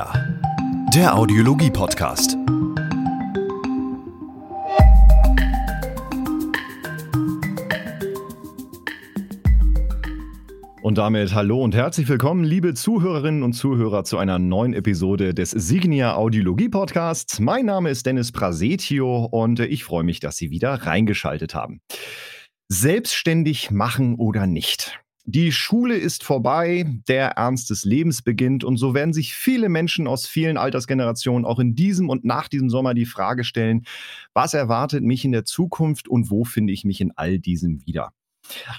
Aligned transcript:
Signia, 0.00 0.12
der 0.94 1.14
Audiologie-Podcast. 1.16 2.36
Und 10.82 10.96
damit 10.96 11.34
hallo 11.34 11.62
und 11.62 11.74
herzlich 11.74 12.08
willkommen, 12.08 12.44
liebe 12.44 12.72
Zuhörerinnen 12.72 13.42
und 13.42 13.52
Zuhörer, 13.52 14.04
zu 14.04 14.16
einer 14.16 14.38
neuen 14.38 14.72
Episode 14.72 15.34
des 15.34 15.50
Signia 15.50 16.14
Audiologie 16.14 16.70
Podcasts. 16.70 17.38
Mein 17.38 17.66
Name 17.66 17.90
ist 17.90 18.06
Dennis 18.06 18.32
Prasetio 18.32 19.26
und 19.26 19.60
ich 19.60 19.84
freue 19.84 20.04
mich, 20.04 20.20
dass 20.20 20.36
Sie 20.36 20.50
wieder 20.50 20.72
reingeschaltet 20.74 21.54
haben. 21.54 21.80
Selbstständig 22.68 23.70
machen 23.70 24.14
oder 24.14 24.46
nicht? 24.46 24.98
Die 25.24 25.52
Schule 25.52 25.96
ist 25.96 26.24
vorbei, 26.24 26.86
der 27.06 27.32
Ernst 27.32 27.70
des 27.70 27.84
Lebens 27.84 28.22
beginnt 28.22 28.64
und 28.64 28.78
so 28.78 28.94
werden 28.94 29.12
sich 29.12 29.34
viele 29.34 29.68
Menschen 29.68 30.06
aus 30.06 30.26
vielen 30.26 30.56
Altersgenerationen 30.56 31.44
auch 31.44 31.58
in 31.58 31.74
diesem 31.74 32.08
und 32.08 32.24
nach 32.24 32.48
diesem 32.48 32.70
Sommer 32.70 32.94
die 32.94 33.06
Frage 33.06 33.44
stellen, 33.44 33.84
was 34.32 34.54
erwartet 34.54 35.02
mich 35.04 35.24
in 35.24 35.32
der 35.32 35.44
Zukunft 35.44 36.08
und 36.08 36.30
wo 36.30 36.44
finde 36.44 36.72
ich 36.72 36.84
mich 36.84 37.00
in 37.00 37.12
all 37.16 37.38
diesem 37.38 37.84
wieder? 37.86 38.12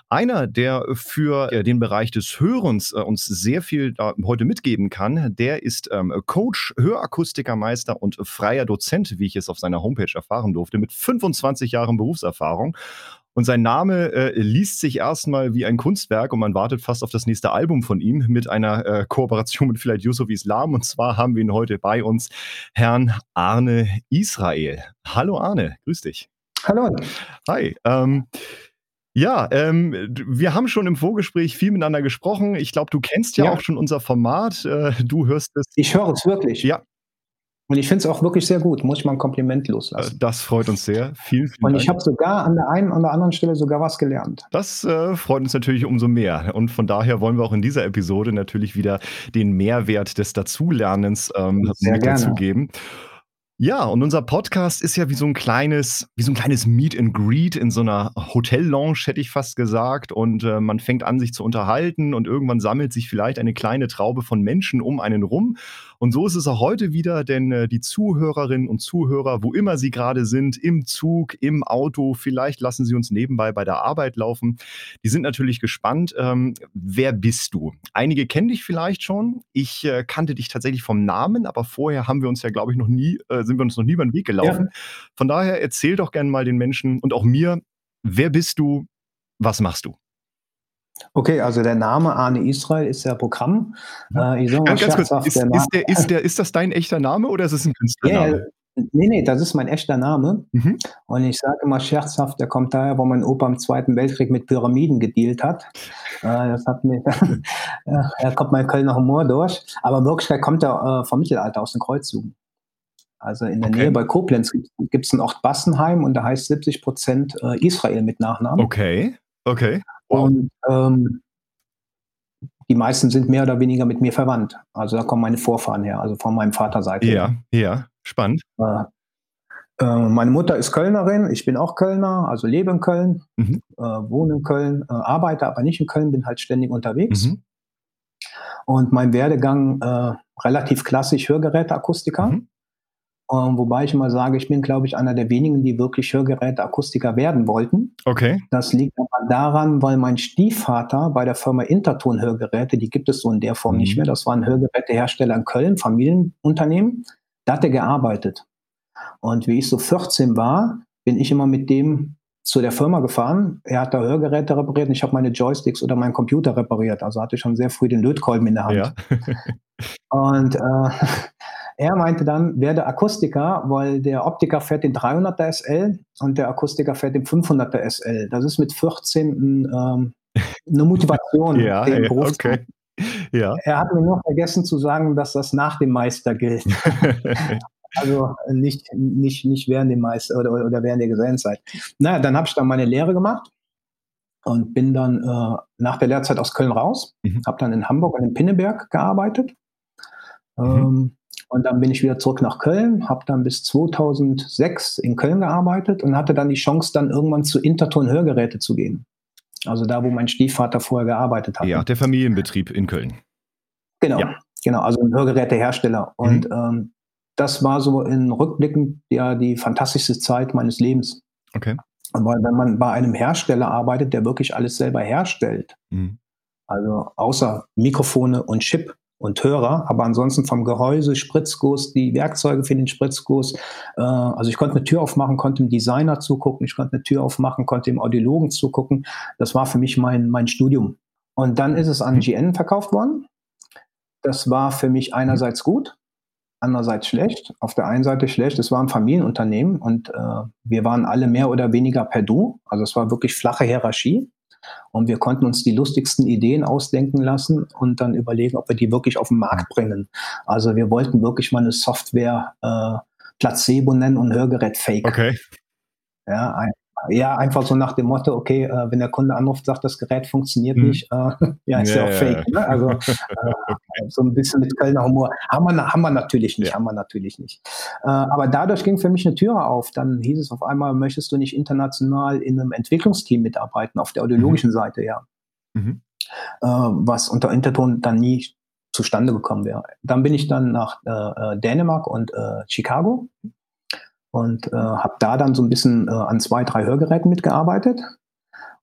Einer, 0.10 0.48
der 0.48 0.86
für 0.94 1.52
äh, 1.52 1.64
den 1.64 1.80
Bereich 1.80 2.12
des 2.12 2.40
Hörens 2.40 2.92
äh, 2.94 3.00
uns 3.00 3.26
sehr 3.26 3.62
viel 3.62 3.94
heute 4.24 4.46
mitgeben 4.46 4.90
kann, 4.90 5.36
der 5.36 5.64
ist 5.64 5.90
ähm, 5.92 6.14
Coach, 6.26 6.74
Hörakustikermeister 6.78 8.02
und 8.02 8.18
freier 8.24 8.66
Dozent, 8.66 9.16
wie 9.18 9.26
ich 9.26 9.36
es 9.36 9.50
auf 9.50 9.60
seiner 9.60 9.82
Homepage 9.82 10.12
erfahren 10.14 10.54
durfte, 10.54 10.78
mit 10.78 10.92
25 10.92 11.72
Jahren 11.72 11.98
Berufserfahrung. 11.98 12.76
Und 13.34 13.46
sein 13.46 13.62
Name 13.62 14.12
äh, 14.12 14.40
liest 14.40 14.80
sich 14.80 14.98
erstmal 14.98 15.54
wie 15.54 15.66
ein 15.66 15.78
Kunstwerk 15.78 16.34
und 16.34 16.40
man 16.40 16.54
wartet 16.54 16.82
fast 16.82 17.04
auf 17.04 17.12
das 17.12 17.26
nächste 17.26 17.52
Album 17.52 17.82
von 17.82 18.02
ihm 18.02 18.26
mit 18.28 18.50
einer 18.50 18.86
äh, 18.86 19.06
Kooperation 19.08 19.70
mit 19.70 19.80
vielleicht 19.80 20.04
Yusuf 20.04 20.30
Islam. 20.30 20.74
Und 20.74 20.84
zwar 20.84 21.16
haben 21.16 21.36
wir 21.36 21.42
ihn 21.42 21.54
heute 21.54 21.80
bei 21.80 22.04
uns, 22.04 22.30
Herrn 22.74 23.14
Arne 23.34 24.02
Israel. 24.10 24.84
Hallo 25.08 25.38
Arne, 25.38 25.78
grüß 25.86 26.02
dich. 26.02 26.30
Hallo. 26.64 26.96
Hi. 27.48 27.76
Ähm, 27.86 28.28
ja, 29.14 29.50
ähm, 29.52 30.16
wir 30.26 30.54
haben 30.54 30.68
schon 30.70 30.88
im 30.88 30.96
Vorgespräch 30.96 31.58
viel 31.58 31.72
miteinander 31.72 32.02
gesprochen. 32.02 32.56
Ich 32.56 32.72
glaube, 32.72 32.90
du 32.92 33.02
kennst 33.02 33.36
ja, 33.38 33.46
ja, 33.46 33.52
auch 33.52 33.60
schon 33.60 33.78
unser 33.78 34.00
Format. 34.00 34.64
Äh, 34.64 34.92
du 35.04 35.26
hörst 35.26 35.52
es. 35.56 35.66
Ich 35.76 35.96
höre 35.96 36.14
es 36.14 36.26
wirklich. 36.26 36.64
Ja, 36.64 36.84
und 37.72 37.78
ich 37.78 37.88
finde 37.88 38.00
es 38.00 38.06
auch 38.06 38.22
wirklich 38.22 38.46
sehr 38.46 38.60
gut, 38.60 38.84
muss 38.84 39.00
ich 39.00 39.06
mal 39.06 39.14
ein 39.14 39.18
Kompliment 39.18 39.66
loslassen. 39.70 40.16
Äh, 40.16 40.18
das 40.20 40.42
freut 40.42 40.68
uns 40.68 40.84
sehr. 40.84 41.14
Vielen, 41.16 41.48
vielen 41.48 41.64
Und 41.64 41.76
ich 41.76 41.88
habe 41.88 42.02
sogar 42.02 42.44
an 42.44 42.56
der 42.56 42.70
einen 42.70 42.92
und 42.92 43.02
der 43.02 43.14
anderen 43.14 43.32
Stelle 43.32 43.56
sogar 43.56 43.80
was 43.80 43.98
gelernt. 43.98 44.44
Das 44.52 44.84
äh, 44.84 45.16
freut 45.16 45.42
uns 45.42 45.54
natürlich 45.54 45.86
umso 45.86 46.10
mehr. 46.10 46.52
Und 46.54 46.70
von 46.70 46.86
daher 46.86 47.22
wollen 47.22 47.38
wir 47.38 47.46
auch 47.46 47.54
in 47.54 47.62
dieser 47.62 47.86
Episode 47.86 48.34
natürlich 48.34 48.76
wieder 48.76 49.00
den 49.34 49.54
Mehrwert 49.54 50.18
des 50.18 50.34
Dazulernens 50.34 51.32
ähm, 51.38 51.72
mit 51.80 52.06
dazu 52.06 52.34
geben. 52.34 52.68
Ja, 53.64 53.86
und 53.86 54.02
unser 54.02 54.24
Podcast 54.24 54.82
ist 54.82 54.96
ja 54.96 55.08
wie 55.08 55.14
so 55.14 55.24
ein 55.28 55.36
kleines, 55.36 56.10
wie 56.16 56.24
so 56.24 56.32
ein 56.32 56.36
kleines 56.36 56.66
Meet 56.66 56.98
and 56.98 57.14
Greet 57.14 57.56
in 57.56 57.70
so 57.70 57.82
einer 57.82 58.12
Hotel-Lounge, 58.16 59.04
hätte 59.06 59.22
ich 59.22 59.30
fast 59.30 59.56
gesagt. 59.56 60.12
Und 60.12 60.44
äh, 60.44 60.60
man 60.60 60.80
fängt 60.80 61.04
an, 61.04 61.20
sich 61.20 61.32
zu 61.32 61.44
unterhalten 61.44 62.16
und 62.16 62.26
irgendwann 62.26 62.60
sammelt 62.60 62.92
sich 62.92 63.08
vielleicht 63.08 63.38
eine 63.38 63.54
kleine 63.54 63.88
Traube 63.88 64.24
von 64.24 64.42
Menschen 64.42 64.82
um 64.82 65.00
einen 65.00 65.22
rum. 65.22 65.58
Und 66.02 66.14
so 66.14 66.26
ist 66.26 66.34
es 66.34 66.48
auch 66.48 66.60
heute 66.60 66.94
wieder, 66.94 67.24
denn 67.24 67.52
äh, 67.52 67.68
die 67.68 67.80
Zuhörerinnen 67.80 68.68
und 68.68 68.80
Zuhörer, 68.80 69.44
wo 69.44 69.54
immer 69.54 69.78
sie 69.78 69.92
gerade 69.92 70.26
sind, 70.26 70.58
im 70.58 70.88
Zug, 70.88 71.38
im 71.42 71.64
Auto, 71.64 72.16
vielleicht 72.16 72.60
lassen 72.60 72.86
sie 72.86 72.96
uns 72.96 73.12
nebenbei 73.12 73.52
bei 73.52 73.66
der 73.66 73.84
Arbeit 73.84 74.16
laufen, 74.16 74.58
die 75.04 75.10
sind 75.10 75.22
natürlich 75.22 75.60
gespannt. 75.60 76.16
Ähm, 76.18 76.56
wer 76.74 77.14
bist 77.14 77.54
du? 77.54 77.74
Einige 77.94 78.26
kennen 78.26 78.48
dich 78.48 78.64
vielleicht 78.64 79.04
schon. 79.04 79.44
Ich 79.54 79.86
äh, 79.86 80.04
kannte 80.04 80.34
dich 80.34 80.48
tatsächlich 80.48 80.82
vom 80.82 81.06
Namen, 81.06 81.46
aber 81.46 81.64
vorher 81.64 82.08
haben 82.08 82.24
wir 82.24 82.30
uns 82.30 82.42
ja, 82.42 82.50
glaube 82.50 82.72
ich, 82.72 82.80
noch 82.80 82.88
nie, 82.88 83.20
äh, 83.30 83.44
sind 83.44 83.60
wir 83.60 83.64
uns 83.64 83.78
noch 83.78 83.84
nie 83.84 83.94
über 83.94 84.04
den 84.04 84.14
Weg 84.14 84.26
gelaufen. 84.26 84.70
Ja. 84.74 84.80
Von 85.16 85.28
daher 85.28 85.62
erzähl 85.62 85.98
doch 85.98 86.12
gerne 86.12 86.32
mal 86.32 86.46
den 86.46 86.58
Menschen 86.58 86.98
und 86.98 87.14
auch 87.14 87.24
mir, 87.24 87.62
wer 88.02 88.32
bist 88.32 88.58
du? 88.58 88.88
Was 89.38 89.62
machst 89.62 89.86
du? 89.86 90.01
Okay, 91.14 91.42
also 91.42 91.64
der 91.64 91.76
Name 91.76 92.16
Arne 92.16 92.48
Israel 92.48 92.88
ist 92.88 93.04
ja 93.04 93.16
Programm. 93.16 93.76
Äh, 94.16 94.46
ich 94.46 94.52
ganz, 94.52 94.82
ganz 94.82 94.96
kurz, 94.96 95.26
ist, 95.26 95.36
der 95.38 95.50
ist, 95.52 95.68
der, 95.74 95.88
ist, 95.88 96.08
der, 96.08 96.22
ist 96.24 96.40
das 96.40 96.52
dein 96.52 96.72
echter 96.72 97.00
Name 97.00 97.28
oder 97.28 97.46
ist 97.46 97.54
es 97.54 97.66
ein 97.66 97.74
Künstlername? 97.74 98.36
Yeah, 98.36 98.46
Nee, 98.76 99.08
nee, 99.10 99.24
das 99.24 99.42
ist 99.42 99.54
mein 99.54 99.68
echter 99.68 99.98
Name. 99.98 100.46
Mhm. 100.54 100.78
Und 101.06 101.24
ich 101.26 101.38
sage 101.38 101.58
immer 101.62 101.80
scherzhaft, 101.82 102.40
der 102.40 102.48
kommt 102.48 102.74
daher, 102.74 102.98
wo 102.98 103.06
mein 103.06 103.24
Opa 103.24 103.46
im 103.48 103.60
Zweiten 103.60 103.98
Weltkrieg 103.98 104.32
mit 104.32 104.48
Pyramiden 104.48 105.00
gedealt 105.00 105.44
hat. 105.44 105.66
Äh, 106.22 106.28
das 106.28 106.66
hat 106.66 106.84
mir, 106.86 107.04
da 107.86 108.32
kommt 108.32 108.54
mein 108.54 108.68
Kölner 108.68 108.96
Humor 108.96 109.26
durch. 109.26 109.62
Aber 109.84 109.98
in 109.98 110.06
Wirklichkeit 110.06 110.42
kommt 110.42 110.64
er 110.64 111.02
äh, 111.02 111.06
vom 111.06 111.20
Mittelalter 111.20 111.62
aus 111.62 111.74
den 111.74 111.80
Kreuzzügen. 111.80 112.36
Also 113.20 113.46
in 113.46 113.62
der 113.62 113.70
okay. 113.70 113.80
Nähe 113.80 113.92
bei 113.92 114.04
Koblenz 114.04 114.52
gibt 114.90 115.06
es 115.06 115.12
einen 115.12 115.22
Ort 115.22 115.42
Bassenheim 115.44 116.04
und 116.04 116.14
da 116.14 116.24
heißt 116.24 116.48
70 116.48 116.82
Prozent 116.82 117.36
äh, 117.44 117.64
Israel 117.66 118.02
mit 118.02 118.20
Nachnamen. 118.20 118.64
Okay, 118.66 119.16
okay. 119.44 119.82
Wow. 120.12 120.24
Und 120.26 120.50
ähm, 120.70 121.22
die 122.70 122.76
meisten 122.76 123.10
sind 123.10 123.30
mehr 123.30 123.44
oder 123.44 123.60
weniger 123.60 123.86
mit 123.86 124.02
mir 124.02 124.14
verwandt. 124.14 124.58
Also 124.74 124.98
da 124.98 125.04
kommen 125.04 125.22
meine 125.22 125.38
Vorfahren 125.38 125.84
her, 125.84 126.00
also 126.02 126.16
von 126.16 126.36
meinem 126.36 126.54
Vaterseite. 126.54 127.08
Ja, 127.08 127.36
ja, 127.52 127.88
spannend. 128.04 128.42
Äh, 128.58 128.84
äh, 129.80 130.10
meine 130.10 130.32
Mutter 130.32 130.58
ist 130.58 130.72
Kölnerin, 130.72 131.30
ich 131.32 131.46
bin 131.46 131.58
auch 131.58 131.76
Kölner, 131.76 132.28
also 132.30 132.48
lebe 132.48 132.72
in 132.72 132.80
Köln, 132.80 133.24
mhm. 133.38 133.62
äh, 133.78 133.82
wohne 133.82 134.36
in 134.36 134.44
Köln, 134.44 134.84
äh, 134.90 134.94
arbeite 134.94 135.48
aber 135.48 135.64
nicht 135.64 135.80
in 135.80 135.88
Köln, 135.88 136.12
bin 136.12 136.26
halt 136.26 136.40
ständig 136.40 136.72
unterwegs. 136.72 137.28
Mhm. 137.28 137.42
Und 138.66 138.92
mein 138.92 139.12
Werdegang 139.12 139.82
äh, 139.82 140.14
relativ 140.44 140.84
klassisch 140.84 141.30
Hörgeräteakustiker. 141.30 142.28
Mhm. 142.28 142.48
Ähm, 143.32 143.58
wobei 143.58 143.86
ich 143.86 143.94
immer 143.94 144.10
sage, 144.10 144.36
ich 144.36 144.50
bin, 144.50 144.62
glaube 144.62 144.88
ich, 144.88 144.98
einer 144.98 145.14
der 145.14 145.30
wenigen, 145.30 145.64
die 145.64 145.80
wirklich 145.80 146.14
Hörgeräteakustiker 146.14 147.16
werden 147.16 147.48
wollten. 147.48 147.96
Okay. 148.04 148.42
Das 148.50 148.74
liegt 148.74 148.98
aber 148.98 149.30
daran, 149.30 149.82
weil 149.82 149.96
mein 149.96 150.18
Stiefvater 150.18 151.10
bei 151.12 151.24
der 151.24 151.36
Firma 151.36 151.64
Interton 151.64 152.22
Hörgeräte, 152.22 152.78
die 152.78 152.90
gibt 152.90 153.08
es 153.08 153.22
so 153.22 153.32
in 153.32 153.40
der 153.40 153.56
Form 153.56 153.76
mhm. 153.76 153.82
nicht 153.82 153.96
mehr, 153.96 154.06
das 154.06 154.26
war 154.26 154.36
ein 154.36 154.46
Hörgerätehersteller 154.46 155.36
in 155.36 155.46
Köln, 155.46 155.78
Familienunternehmen, 155.78 157.06
da 157.46 157.54
hat 157.54 157.64
er 157.64 157.70
gearbeitet. 157.70 158.46
Und 159.22 159.48
wie 159.48 159.60
ich 159.60 159.70
so 159.70 159.78
14 159.78 160.36
war, 160.36 160.80
bin 161.06 161.18
ich 161.18 161.32
immer 161.32 161.48
mit 161.48 161.70
dem 161.70 162.18
zu 162.44 162.60
der 162.60 162.72
Firma 162.72 163.00
gefahren. 163.00 163.62
Er 163.64 163.82
hat 163.82 163.94
da 163.94 164.02
Hörgeräte 164.02 164.58
repariert 164.58 164.90
und 164.90 164.94
ich 164.96 165.04
habe 165.04 165.14
meine 165.14 165.30
Joysticks 165.30 165.82
oder 165.84 165.96
meinen 165.96 166.14
Computer 166.14 166.58
repariert. 166.58 167.04
Also 167.04 167.22
hatte 167.22 167.36
ich 167.36 167.42
schon 167.42 167.56
sehr 167.56 167.70
früh 167.70 167.88
den 167.88 168.02
Lötkolben 168.02 168.48
in 168.48 168.56
der 168.56 168.66
Hand. 168.66 168.78
Ja. 168.78 168.94
und 170.10 170.56
äh, 170.56 170.90
er 171.82 171.96
meinte 171.96 172.24
dann, 172.24 172.62
werde 172.62 172.86
Akustiker, 172.86 173.64
weil 173.66 174.02
der 174.02 174.28
Optiker 174.28 174.62
fährt 174.62 174.84
den 174.84 174.94
300er 174.94 175.52
SL 175.52 176.00
und 176.20 176.38
der 176.38 176.48
Akustiker 176.48 176.94
fährt 176.94 177.16
den 177.16 177.26
500er 177.26 177.90
SL. 177.90 178.30
Das 178.30 178.46
ist 178.46 178.60
mit 178.60 178.72
14 178.72 179.66
ähm, 179.66 180.14
eine 180.68 180.86
Motivation. 180.86 181.60
ja, 181.60 181.84
den 181.84 182.04
ja, 182.04 182.12
okay. 182.12 182.68
Ja. 183.32 183.56
Er 183.64 183.80
hat 183.80 183.92
mir 183.96 184.02
nur 184.02 184.22
vergessen 184.24 184.64
zu 184.64 184.78
sagen, 184.78 185.16
dass 185.16 185.34
das 185.34 185.54
nach 185.54 185.80
dem 185.80 185.90
Meister 185.90 186.36
gilt. 186.36 186.66
also 187.96 188.36
nicht, 188.52 188.88
nicht, 188.94 189.46
nicht 189.46 189.68
während 189.68 189.90
dem 189.92 190.02
Meister 190.02 190.38
oder, 190.38 190.52
oder 190.52 190.84
während 190.84 191.02
der 191.02 191.10
Gesellenzeit. 191.10 191.62
Naja, 191.98 192.20
dann 192.20 192.38
habe 192.38 192.48
ich 192.48 192.54
dann 192.54 192.68
meine 192.68 192.86
Lehre 192.86 193.16
gemacht 193.16 193.50
und 194.46 194.76
bin 194.76 194.94
dann 194.94 195.24
äh, 195.24 195.58
nach 195.80 195.98
der 195.98 196.10
Lehrzeit 196.10 196.38
aus 196.38 196.54
Köln 196.54 196.72
raus, 196.72 197.16
mhm. 197.24 197.42
habe 197.48 197.58
dann 197.58 197.74
in 197.74 197.90
Hamburg 197.90 198.20
und 198.20 198.24
in 198.24 198.34
Pinneberg 198.36 198.92
gearbeitet. 198.92 199.56
Mhm. 200.58 200.66
Ähm, 200.66 201.18
und 201.52 201.64
dann 201.64 201.82
bin 201.82 201.92
ich 201.92 202.02
wieder 202.02 202.18
zurück 202.18 202.42
nach 202.42 202.60
Köln, 202.60 203.10
habe 203.10 203.26
dann 203.26 203.44
bis 203.44 203.62
2006 203.64 205.00
in 205.00 205.18
Köln 205.18 205.42
gearbeitet 205.42 206.02
und 206.02 206.16
hatte 206.16 206.34
dann 206.34 206.48
die 206.48 206.56
Chance, 206.56 206.92
dann 206.94 207.10
irgendwann 207.10 207.44
zu 207.44 207.60
Interton 207.60 208.10
Hörgeräte 208.10 208.58
zu 208.60 208.74
gehen. 208.74 209.06
Also 209.66 209.86
da, 209.86 210.02
wo 210.02 210.10
mein 210.10 210.30
Stiefvater 210.30 210.80
vorher 210.80 211.06
gearbeitet 211.06 211.60
hat. 211.60 211.68
Ja, 211.68 211.84
der 211.84 211.98
Familienbetrieb 211.98 212.72
in 212.72 212.88
Köln. 212.88 213.16
Genau, 214.00 214.20
ja. 214.20 214.40
genau, 214.64 214.80
also 214.80 215.02
ein 215.02 215.14
Hörgerätehersteller. 215.14 216.14
Mhm. 216.18 216.26
Und 216.26 216.46
ähm, 216.54 216.94
das 217.36 217.62
war 217.62 217.82
so 217.82 218.02
in 218.02 218.32
Rückblicken 218.32 219.04
ja 219.10 219.36
die 219.36 219.58
fantastischste 219.58 220.18
Zeit 220.20 220.54
meines 220.54 220.80
Lebens. 220.80 221.22
Okay. 221.54 221.76
Weil 222.14 222.42
wenn 222.44 222.56
man 222.56 222.80
bei 222.80 222.94
einem 222.94 223.14
Hersteller 223.14 223.70
arbeitet, 223.70 224.14
der 224.14 224.24
wirklich 224.24 224.56
alles 224.56 224.78
selber 224.78 225.02
herstellt, 225.02 225.76
mhm. 225.90 226.18
also 226.68 227.12
außer 227.18 227.66
Mikrofone 227.76 228.42
und 228.42 228.62
Chip, 228.62 228.96
und 229.22 229.44
Hörer, 229.44 229.86
aber 229.88 230.04
ansonsten 230.04 230.46
vom 230.46 230.66
Gehäuse, 230.66 231.16
Spritzguss, 231.16 231.94
die 231.94 232.14
Werkzeuge 232.16 232.64
für 232.64 232.76
den 232.76 232.88
Spritzguss. 232.88 233.54
Äh, 233.96 234.02
also 234.02 234.50
ich 234.50 234.58
konnte 234.58 234.76
eine 234.76 234.84
Tür 234.84 235.02
aufmachen, 235.02 235.38
konnte 235.38 235.64
dem 235.64 235.70
Designer 235.70 236.20
zugucken, 236.20 236.66
ich 236.66 236.76
konnte 236.76 236.94
eine 236.94 237.04
Tür 237.04 237.24
aufmachen, 237.24 237.66
konnte 237.66 237.92
dem 237.92 238.02
Audiologen 238.02 238.50
zugucken. 238.50 239.06
Das 239.38 239.54
war 239.54 239.68
für 239.68 239.78
mich 239.78 239.98
mein, 239.98 240.30
mein 240.30 240.48
Studium. 240.48 240.98
Und 241.36 241.60
dann 241.60 241.76
ist 241.76 241.88
es 241.88 242.02
an 242.02 242.16
mhm. 242.16 242.20
GN 242.22 242.54
verkauft 242.56 242.94
worden. 242.94 243.28
Das 244.24 244.50
war 244.50 244.72
für 244.72 244.90
mich 244.90 245.14
einerseits 245.14 245.64
gut, 245.64 245.96
andererseits 246.60 247.08
schlecht. 247.08 247.54
Auf 247.60 247.76
der 247.76 247.88
einen 247.88 248.04
Seite 248.04 248.28
schlecht, 248.28 248.58
es 248.60 248.72
war 248.72 248.82
ein 248.82 248.90
Familienunternehmen 248.90 249.78
und 249.78 250.10
äh, 250.10 250.44
wir 250.64 250.84
waren 250.84 251.06
alle 251.06 251.28
mehr 251.28 251.50
oder 251.50 251.72
weniger 251.72 252.06
per 252.06 252.24
Du. 252.24 252.60
Also 252.66 252.84
es 252.84 252.96
war 252.96 253.12
wirklich 253.12 253.36
flache 253.36 253.66
Hierarchie. 253.66 254.32
Und 254.92 255.08
wir 255.08 255.18
konnten 255.18 255.46
uns 255.46 255.64
die 255.64 255.72
lustigsten 255.72 256.28
Ideen 256.28 256.64
ausdenken 256.64 257.22
lassen 257.22 257.68
und 257.80 258.02
dann 258.02 258.14
überlegen, 258.14 258.58
ob 258.58 258.70
wir 258.70 258.76
die 258.76 258.92
wirklich 258.92 259.18
auf 259.18 259.30
den 259.30 259.38
Markt 259.38 259.70
bringen. 259.70 260.10
Also 260.46 260.76
wir 260.76 260.90
wollten 260.90 261.22
wirklich 261.22 261.52
mal 261.52 261.60
eine 261.60 261.72
Software 261.72 262.54
äh, 262.62 262.98
Placebo 263.40 263.94
nennen 263.94 264.18
und 264.18 264.34
Hörgerät 264.34 264.78
Fake. 264.78 265.08
Okay. 265.08 265.38
Ja, 266.28 266.54
ein, 266.56 266.72
ja, 267.10 267.36
einfach 267.36 267.64
so 267.64 267.76
nach 267.76 267.94
dem 267.94 268.06
Motto, 268.06 268.34
okay, 268.34 268.66
äh, 268.66 268.92
wenn 268.92 269.00
der 269.00 269.10
Kunde 269.10 269.36
anruft, 269.36 269.66
sagt, 269.66 269.84
das 269.84 269.98
Gerät 269.98 270.28
funktioniert 270.28 270.78
mhm. 270.78 270.90
nicht, 270.90 271.12
äh, 271.12 271.32
ja, 271.66 271.82
ist 271.82 271.96
ja, 271.96 272.06
ja 272.06 272.10
auch 272.10 272.14
fake. 272.14 272.48
Ne? 272.48 272.68
Also 272.68 272.90
äh, 273.00 274.10
so 274.10 274.22
ein 274.22 274.34
bisschen 274.34 274.60
mit 274.60 274.78
Kölner 274.78 275.04
Humor. 275.04 275.30
Haben 275.50 275.66
wir, 275.66 275.88
haben 275.88 276.02
wir 276.02 276.12
natürlich 276.12 276.58
nicht, 276.58 276.70
ja. 276.70 276.76
haben 276.76 276.84
wir 276.84 276.94
natürlich 276.94 277.40
nicht. 277.40 277.62
Äh, 278.04 278.10
aber 278.10 278.48
dadurch 278.48 278.84
ging 278.84 278.98
für 278.98 279.10
mich 279.10 279.26
eine 279.26 279.36
Tür 279.36 279.66
auf. 279.66 279.92
Dann 279.92 280.22
hieß 280.22 280.40
es 280.40 280.52
auf 280.52 280.64
einmal, 280.64 280.94
möchtest 280.94 281.32
du 281.32 281.38
nicht 281.38 281.56
international 281.56 282.42
in 282.42 282.60
einem 282.60 282.72
Entwicklungsteam 282.72 283.42
mitarbeiten, 283.42 284.00
auf 284.00 284.14
der 284.14 284.24
audiologischen 284.24 284.70
mhm. 284.70 284.74
Seite, 284.74 285.04
ja. 285.04 285.26
Mhm. 285.74 286.02
Äh, 286.62 286.68
was 286.68 287.30
unter 287.30 287.52
Interton 287.52 288.02
dann 288.02 288.18
nie 288.18 288.46
zustande 288.94 289.34
gekommen 289.34 289.66
wäre. 289.66 289.84
Dann 290.04 290.22
bin 290.22 290.34
ich 290.34 290.48
dann 290.48 290.72
nach 290.72 291.00
äh, 291.06 291.58
Dänemark 291.58 292.08
und 292.08 292.32
Chicago 292.68 293.30
und 294.32 294.72
äh, 294.72 294.76
habe 294.76 295.16
da 295.20 295.38
dann 295.38 295.54
so 295.54 295.62
ein 295.62 295.70
bisschen 295.70 296.08
äh, 296.08 296.12
an 296.12 296.40
zwei, 296.40 296.64
drei 296.64 296.86
Hörgeräten 296.86 297.30
mitgearbeitet. 297.30 298.02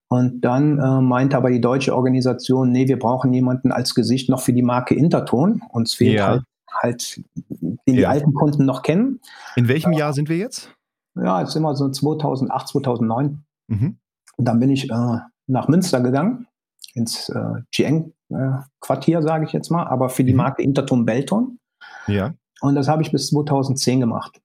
Und 0.07 0.41
dann 0.41 0.79
äh, 0.79 1.01
meinte 1.01 1.37
aber 1.37 1.51
die 1.51 1.61
deutsche 1.61 1.95
Organisation, 1.95 2.71
nee, 2.71 2.87
wir 2.87 2.97
brauchen 2.97 3.31
jemanden 3.33 3.71
als 3.71 3.93
Gesicht 3.93 4.29
noch 4.29 4.41
für 4.41 4.53
die 4.53 4.63
Marke 4.63 4.95
Interton. 4.95 5.61
Uns 5.69 5.93
fehlt 5.93 6.15
ja. 6.15 6.27
halt, 6.27 6.43
halt, 6.71 7.21
den 7.61 7.79
ja. 7.85 7.93
die 7.93 8.07
alten 8.07 8.33
Kunden 8.33 8.65
noch 8.65 8.81
kennen. 8.81 9.19
In 9.55 9.67
welchem 9.67 9.93
Jahr 9.93 10.13
sind 10.13 10.29
wir 10.29 10.37
jetzt? 10.37 10.73
Ja, 11.15 11.41
jetzt 11.41 11.51
sind 11.51 11.61
wir 11.61 11.75
so 11.75 11.89
2008, 11.89 12.67
2009. 12.69 13.43
Mhm. 13.67 13.97
Und 14.37 14.45
dann 14.45 14.59
bin 14.59 14.69
ich 14.69 14.89
äh, 14.89 15.17
nach 15.47 15.67
Münster 15.67 16.01
gegangen, 16.01 16.47
ins 16.93 17.29
äh, 17.29 17.61
GN-Quartier, 17.71 19.19
äh, 19.19 19.21
sage 19.21 19.45
ich 19.45 19.53
jetzt 19.53 19.69
mal, 19.69 19.85
aber 19.85 20.09
für 20.09 20.23
die 20.23 20.31
mhm. 20.31 20.37
Marke 20.37 20.63
Interton 20.63 21.05
Belton. 21.05 21.59
Ja. 22.07 22.33
Und 22.61 22.75
das 22.75 22.87
habe 22.87 23.03
ich 23.03 23.11
bis 23.11 23.27
2010 23.27 23.99
gemacht. 23.99 24.41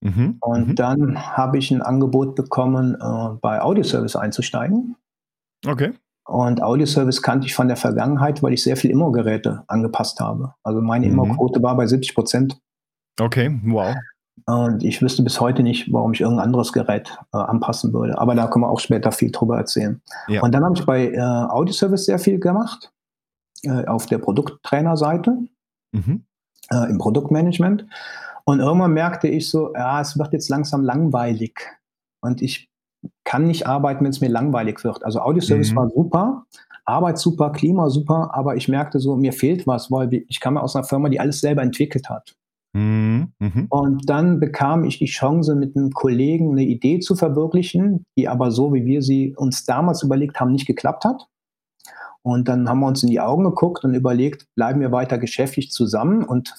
Mhm. 0.00 0.36
Und 0.40 0.68
mhm. 0.68 0.74
dann 0.74 1.36
habe 1.36 1.58
ich 1.58 1.70
ein 1.70 1.82
Angebot 1.82 2.34
bekommen, 2.34 2.94
äh, 2.94 3.36
bei 3.40 3.60
Audioservice 3.60 4.16
einzusteigen. 4.16 4.96
Okay. 5.66 5.92
Und 6.26 6.62
Audioservice 6.62 7.22
kannte 7.22 7.46
ich 7.46 7.54
von 7.54 7.68
der 7.68 7.76
Vergangenheit, 7.76 8.42
weil 8.42 8.52
ich 8.52 8.62
sehr 8.62 8.76
viel 8.76 8.90
Immo-Geräte 8.90 9.62
angepasst 9.68 10.20
habe. 10.20 10.54
Also 10.64 10.80
meine 10.80 11.06
mhm. 11.06 11.12
Immo-Quote 11.12 11.62
war 11.62 11.76
bei 11.76 11.86
70 11.86 12.14
Prozent. 12.14 12.58
Okay, 13.20 13.58
wow. 13.64 13.94
Und 14.44 14.84
ich 14.84 15.00
wüsste 15.00 15.22
bis 15.22 15.40
heute 15.40 15.62
nicht, 15.62 15.92
warum 15.92 16.12
ich 16.12 16.20
irgendein 16.20 16.46
anderes 16.46 16.72
Gerät 16.72 17.16
äh, 17.32 17.38
anpassen 17.38 17.92
würde. 17.92 18.18
Aber 18.18 18.34
da 18.34 18.46
können 18.48 18.64
wir 18.64 18.68
auch 18.68 18.80
später 18.80 19.10
viel 19.10 19.30
drüber 19.30 19.56
erzählen. 19.56 20.02
Ja. 20.28 20.42
Und 20.42 20.52
dann 20.52 20.64
habe 20.64 20.76
ich 20.76 20.84
bei 20.84 21.10
äh, 21.10 21.20
Audioservice 21.20 22.04
sehr 22.04 22.18
viel 22.18 22.38
gemacht, 22.38 22.92
äh, 23.62 23.86
auf 23.86 24.06
der 24.06 24.18
Produkttrainerseite, 24.18 25.38
mhm. 25.92 26.24
äh, 26.70 26.90
im 26.90 26.98
Produktmanagement. 26.98 27.86
Und 28.48 28.60
irgendwann 28.60 28.92
merkte 28.92 29.28
ich 29.28 29.50
so, 29.50 29.74
ja, 29.74 30.00
es 30.00 30.18
wird 30.18 30.32
jetzt 30.32 30.48
langsam 30.48 30.84
langweilig. 30.84 31.58
Und 32.22 32.42
ich 32.42 32.68
kann 33.24 33.46
nicht 33.46 33.66
arbeiten, 33.66 34.04
wenn 34.04 34.10
es 34.10 34.20
mir 34.20 34.28
langweilig 34.28 34.82
wird. 34.84 35.04
Also 35.04 35.20
Audioservice 35.20 35.72
mhm. 35.72 35.76
war 35.76 35.90
super, 35.90 36.46
Arbeit 36.84 37.18
super, 37.18 37.50
Klima 37.50 37.90
super, 37.90 38.30
aber 38.32 38.56
ich 38.56 38.68
merkte 38.68 39.00
so, 39.00 39.16
mir 39.16 39.32
fehlt 39.32 39.66
was, 39.66 39.90
weil 39.90 40.24
ich 40.28 40.40
kam 40.40 40.56
aus 40.56 40.76
einer 40.76 40.84
Firma, 40.84 41.08
die 41.08 41.20
alles 41.20 41.40
selber 41.40 41.62
entwickelt 41.62 42.08
hat. 42.08 42.36
Mhm. 42.72 43.32
Mhm. 43.40 43.66
Und 43.68 44.08
dann 44.08 44.38
bekam 44.38 44.84
ich 44.84 44.98
die 44.98 45.06
Chance, 45.06 45.56
mit 45.56 45.76
einem 45.76 45.90
Kollegen 45.90 46.52
eine 46.52 46.64
Idee 46.64 47.00
zu 47.00 47.16
verwirklichen, 47.16 48.04
die 48.16 48.28
aber 48.28 48.50
so, 48.52 48.72
wie 48.72 48.84
wir 48.84 49.02
sie 49.02 49.34
uns 49.36 49.64
damals 49.64 50.02
überlegt 50.02 50.38
haben, 50.38 50.52
nicht 50.52 50.66
geklappt 50.66 51.04
hat. 51.04 51.26
Und 52.22 52.48
dann 52.48 52.68
haben 52.68 52.80
wir 52.80 52.86
uns 52.86 53.02
in 53.02 53.10
die 53.10 53.20
Augen 53.20 53.44
geguckt 53.44 53.84
und 53.84 53.94
überlegt, 53.94 54.46
bleiben 54.56 54.80
wir 54.80 54.92
weiter 54.92 55.18
geschäftlich 55.18 55.70
zusammen 55.70 56.24
und 56.24 56.54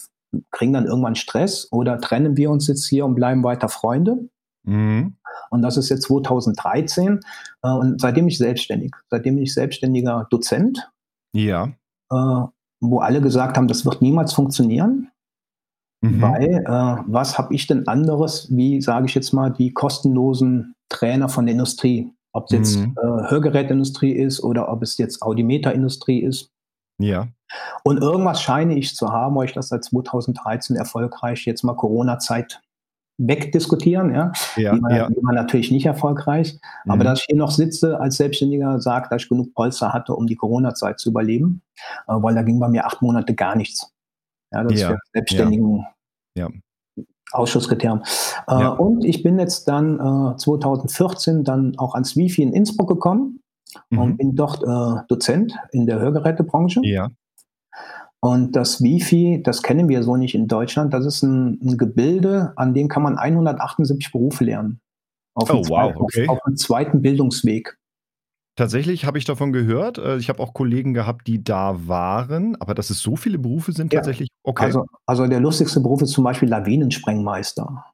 kriegen 0.52 0.74
dann 0.74 0.86
irgendwann 0.86 1.16
Stress 1.16 1.68
oder 1.72 2.00
trennen 2.00 2.38
wir 2.38 2.52
uns 2.52 2.68
jetzt 2.68 2.88
hier 2.88 3.06
und 3.06 3.16
bleiben 3.16 3.44
weiter 3.44 3.70
Freunde. 3.70 4.30
Mhm. 4.64 5.16
Und 5.50 5.62
das 5.62 5.78
ist 5.78 5.90
jetzt 5.90 6.04
2013 6.04 7.20
äh, 7.64 7.70
und 7.70 8.02
seitdem 8.02 8.28
ich 8.28 8.38
selbstständig. 8.38 8.94
Seitdem 9.10 9.36
bin 9.36 9.44
ich 9.44 9.54
selbstständiger 9.54 10.28
Dozent. 10.30 10.90
Ja. 11.34 11.72
Äh, 12.12 12.44
wo 12.80 13.00
alle 13.00 13.22
gesagt 13.22 13.58
haben, 13.58 13.68
das 13.68 13.86
wird 13.86 14.02
niemals 14.02 14.34
funktionieren. 14.34 15.10
Mhm. 16.02 16.22
Weil, 16.22 16.64
äh, 16.66 17.04
was 17.08 17.38
habe 17.38 17.56
ich 17.56 17.66
denn 17.68 17.88
anderes, 17.88 18.48
wie 18.56 18.82
sage 18.82 19.08
ich 19.08 19.16
jetzt 19.16 19.34
mal, 19.34 19.50
die 19.50 19.72
kostenlosen 19.72 20.76
Trainer 20.90 21.30
von 21.30 21.46
der 21.46 21.54
Industrie? 21.54 22.14
Ob 22.34 22.46
es 22.46 22.52
jetzt 22.52 22.78
mhm. 22.78 22.96
äh, 23.02 23.30
Hörgerätindustrie 23.30 24.12
ist 24.12 24.44
oder 24.44 24.72
ob 24.72 24.84
es 24.84 24.98
jetzt 24.98 25.24
Audimeterindustrie 25.24 26.20
ist. 26.20 26.52
Ja. 27.00 27.28
Und 27.84 28.02
irgendwas 28.02 28.42
scheine 28.42 28.78
ich 28.78 28.96
zu 28.96 29.12
haben, 29.12 29.36
weil 29.36 29.46
ich 29.46 29.54
das 29.54 29.70
seit 29.70 29.84
2013 29.84 30.76
erfolgreich 30.76 31.46
jetzt 31.46 31.64
mal 31.64 31.76
Corona-Zeit 31.76 32.62
wegdiskutieren, 33.20 34.14
ja. 34.14 34.32
ja, 34.58 34.76
die, 34.76 34.82
war, 34.82 34.92
ja. 34.96 35.10
die 35.10 35.24
war 35.24 35.34
natürlich 35.34 35.72
nicht 35.72 35.86
erfolgreich. 35.86 36.60
Mhm. 36.86 36.92
Aber 36.92 37.04
dass 37.04 37.22
ich 37.22 37.26
hier 37.28 37.38
noch 37.38 37.52
sitze 37.52 38.00
als 38.00 38.18
Selbstständiger, 38.18 38.80
sagt, 38.80 39.12
dass 39.12 39.24
ich 39.24 39.30
genug 39.30 39.54
Polster 39.54 39.92
hatte, 39.92 40.14
um 40.14 40.28
die 40.28 40.36
Corona-Zeit 40.36 41.00
zu 41.00 41.10
überleben, 41.10 41.62
äh, 42.08 42.14
weil 42.14 42.36
da 42.36 42.44
ging 42.44 42.60
bei 42.60 42.68
mir 42.68 42.86
acht 42.86 43.02
Monate 43.02 43.34
gar 43.34 43.56
nichts. 43.56 43.92
Ja, 44.54 44.64
das 44.64 44.80
ja. 44.80 44.90
ist 44.90 44.94
für 44.94 45.00
Selbstständigen 45.14 45.86
ja. 46.38 46.50
Ausschusskriterium. 47.32 48.04
Äh, 48.48 48.52
ja. 48.52 48.70
Und 48.70 49.04
ich 49.04 49.24
bin 49.24 49.40
jetzt 49.40 49.68
dann 49.68 49.96
äh, 49.96 50.38
2014 50.38 51.44
dann 51.44 51.78
auch 51.78 51.96
ans 51.96 52.16
Wifi 52.16 52.44
in 52.44 52.54
Innsbruck 52.54 52.88
gekommen 52.88 53.40
mhm. 53.90 54.00
und 54.00 54.18
bin 54.18 54.36
dort 54.36 54.64
äh, 54.64 55.04
Dozent 55.08 55.56
in 55.72 55.86
der 55.86 56.00
Hörgerätebranche. 56.00 56.82
Ja. 56.84 57.10
Und 58.20 58.56
das 58.56 58.82
Wifi, 58.82 59.42
das 59.44 59.62
kennen 59.62 59.90
wir 59.90 60.04
so 60.04 60.16
nicht 60.16 60.36
in 60.36 60.48
Deutschland. 60.48 60.94
Das 60.94 61.06
ist 61.06 61.22
ein, 61.24 61.60
ein 61.62 61.78
Gebilde, 61.78 62.54
an 62.56 62.74
dem 62.74 62.88
kann 62.88 63.04
man 63.04 63.18
178 63.18 64.12
Berufe 64.12 64.44
lernen. 64.44 64.80
Auf 65.36 65.52
oh, 65.52 65.62
wow, 65.68 65.94
okay. 65.96 66.28
Auf, 66.28 66.38
auf 66.38 66.46
einem 66.46 66.58
zweiten 66.58 67.02
Bildungsweg. 67.02 67.78
Tatsächlich 68.58 69.06
habe 69.06 69.20
ich 69.20 69.26
davon 69.26 69.54
gehört. 69.54 70.00
Äh, 70.00 70.18
ich 70.18 70.30
habe 70.30 70.42
auch 70.42 70.56
Kollegen 70.56 70.96
gehabt, 70.96 71.28
die 71.28 71.44
da 71.44 71.88
waren, 71.88 72.60
aber 72.60 72.74
dass 72.74 72.90
es 72.90 73.00
so 73.00 73.16
viele 73.16 73.38
Berufe 73.38 73.72
sind, 73.72 73.94
ja. 73.94 74.00
tatsächlich 74.00 74.30
okay. 74.44 74.66
Also, 74.66 74.86
also 75.06 75.28
der 75.28 75.40
lustigste 75.40 75.80
Beruf 75.80 76.02
ist 76.02 76.12
zum 76.12 76.24
Beispiel 76.24 76.50
Lawinensprengmeister. 76.50 77.86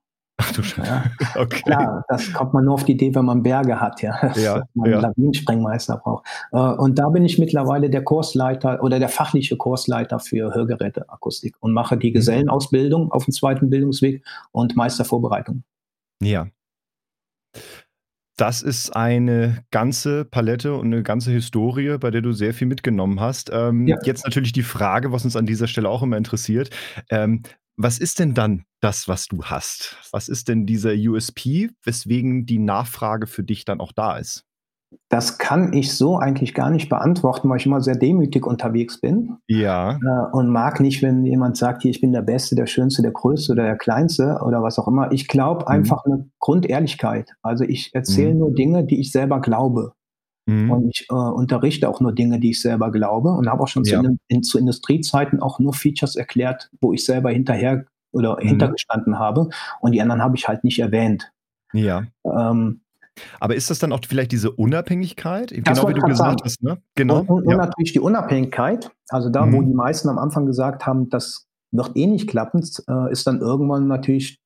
Ach 0.43 0.51
du 0.51 0.63
Scheiße. 0.63 0.89
Ja. 0.89 1.03
Okay. 1.35 1.61
Klar, 1.65 2.05
das 2.09 2.31
kommt 2.31 2.53
man 2.53 2.65
nur 2.65 2.75
auf 2.75 2.83
die 2.83 2.91
Idee, 2.91 3.15
wenn 3.15 3.25
man 3.25 3.41
Berge 3.41 3.79
hat, 3.79 4.01
ja. 4.01 4.33
ja 4.35 4.63
man 4.73 4.91
ja. 4.91 4.99
Lawinensprengmeister 4.99 5.97
braucht. 5.97 6.27
Äh, 6.51 6.57
und 6.57 6.99
da 6.99 7.09
bin 7.09 7.25
ich 7.25 7.39
mittlerweile 7.39 7.89
der 7.89 8.03
Kursleiter 8.03 8.83
oder 8.83 8.99
der 8.99 9.09
fachliche 9.09 9.57
Kursleiter 9.57 10.19
für 10.19 10.53
Hörgeräteakustik 10.53 11.55
und 11.59 11.73
mache 11.73 11.97
die 11.97 12.09
mhm. 12.09 12.15
Gesellenausbildung 12.15 13.11
auf 13.11 13.25
dem 13.25 13.33
zweiten 13.33 13.69
Bildungsweg 13.69 14.23
und 14.51 14.75
Meistervorbereitung. 14.75 15.63
Ja. 16.21 16.47
Das 18.37 18.63
ist 18.63 18.95
eine 18.95 19.63
ganze 19.69 20.25
Palette 20.25 20.73
und 20.73 20.87
eine 20.87 21.03
ganze 21.03 21.31
Historie, 21.31 21.97
bei 21.99 22.09
der 22.09 22.21
du 22.21 22.31
sehr 22.31 22.53
viel 22.53 22.67
mitgenommen 22.67 23.19
hast. 23.19 23.51
Ähm, 23.53 23.87
ja. 23.87 23.97
Jetzt 24.03 24.23
natürlich 24.23 24.53
die 24.53 24.63
Frage, 24.63 25.11
was 25.11 25.23
uns 25.23 25.35
an 25.35 25.45
dieser 25.45 25.67
Stelle 25.67 25.89
auch 25.89 26.01
immer 26.01 26.17
interessiert. 26.17 26.71
Ähm, 27.09 27.43
was 27.77 27.99
ist 27.99 28.19
denn 28.19 28.33
dann 28.33 28.65
das, 28.81 29.07
was 29.07 29.27
du 29.27 29.43
hast? 29.43 29.97
Was 30.11 30.29
ist 30.29 30.47
denn 30.47 30.65
dieser 30.65 30.93
USP, 30.93 31.69
weswegen 31.83 32.45
die 32.45 32.59
Nachfrage 32.59 33.27
für 33.27 33.43
dich 33.43 33.65
dann 33.65 33.79
auch 33.79 33.91
da 33.91 34.17
ist? 34.17 34.45
Das 35.09 35.39
kann 35.39 35.73
ich 35.73 35.95
so 35.95 36.17
eigentlich 36.17 36.53
gar 36.53 36.69
nicht 36.69 36.87
beantworten, 36.87 37.49
weil 37.49 37.57
ich 37.57 37.65
immer 37.65 37.81
sehr 37.81 37.95
demütig 37.95 38.45
unterwegs 38.45 39.01
bin. 39.01 39.37
Ja. 39.47 39.93
Äh, 39.93 40.35
und 40.35 40.49
mag 40.49 40.79
nicht, 40.79 41.01
wenn 41.01 41.25
jemand 41.25 41.57
sagt, 41.57 41.81
hier, 41.81 41.91
ich 41.91 42.01
bin 42.01 42.11
der 42.11 42.21
Beste, 42.21 42.55
der 42.55 42.67
Schönste, 42.67 43.01
der 43.01 43.11
Größte 43.11 43.53
oder 43.53 43.63
der 43.63 43.77
Kleinste 43.77 44.39
oder 44.43 44.61
was 44.61 44.77
auch 44.77 44.87
immer. 44.87 45.11
Ich 45.11 45.27
glaube 45.27 45.61
mhm. 45.61 45.67
einfach 45.67 46.05
eine 46.05 46.29
Grundehrlichkeit. 46.39 47.31
Also 47.41 47.63
ich 47.63 47.89
erzähle 47.93 48.33
mhm. 48.33 48.39
nur 48.39 48.53
Dinge, 48.53 48.85
die 48.85 48.99
ich 48.99 49.11
selber 49.11 49.41
glaube. 49.41 49.93
Mhm. 50.45 50.71
Und 50.71 50.89
ich 50.89 51.07
äh, 51.09 51.13
unterrichte 51.13 51.87
auch 51.89 52.01
nur 52.01 52.13
Dinge, 52.13 52.39
die 52.39 52.51
ich 52.51 52.61
selber 52.61 52.91
glaube 52.91 53.29
und 53.29 53.49
habe 53.49 53.63
auch 53.63 53.67
schon 53.67 53.83
ja. 53.85 54.01
zu, 54.01 54.17
in, 54.27 54.43
zu, 54.43 54.57
Industriezeiten 54.57 55.41
auch 55.41 55.59
nur 55.59 55.73
Features 55.73 56.15
erklärt, 56.15 56.69
wo 56.81 56.93
ich 56.93 57.05
selber 57.05 57.31
hinterher 57.31 57.85
oder 58.11 58.37
mhm. 58.41 58.47
hintergestanden 58.47 59.19
habe 59.19 59.49
und 59.81 59.93
die 59.93 60.01
anderen 60.01 60.21
habe 60.21 60.35
ich 60.35 60.47
halt 60.47 60.63
nicht 60.63 60.79
erwähnt. 60.79 61.31
Ja. 61.73 62.03
Ähm, 62.25 62.81
aber 63.39 63.55
ist 63.55 63.69
das 63.69 63.79
dann 63.79 63.91
auch 63.91 63.99
vielleicht 64.07 64.31
diese 64.31 64.51
Unabhängigkeit? 64.51 65.51
Genau 65.51 65.87
wie 65.87 65.93
du 65.93 66.01
gesagt 66.01 66.39
sagen. 66.39 66.41
hast, 66.43 66.63
ne? 66.63 66.81
Genau. 66.95 67.19
Und, 67.19 67.29
und, 67.29 67.49
ja. 67.49 67.55
und, 67.55 67.61
natürlich 67.61 67.93
die 67.93 67.99
Unabhängigkeit. 67.99 68.91
Also 69.09 69.29
da, 69.29 69.45
mhm. 69.45 69.53
wo 69.53 69.61
die 69.61 69.73
meisten 69.73 70.09
am 70.09 70.17
Anfang 70.17 70.45
gesagt 70.45 70.85
haben, 70.85 71.09
das 71.09 71.47
wird 71.71 71.95
eh 71.95 72.07
nicht 72.07 72.27
klappen, 72.27 72.63
äh, 72.87 73.11
ist 73.11 73.27
dann 73.27 73.39
irgendwann 73.39 73.87
natürlich 73.87 74.39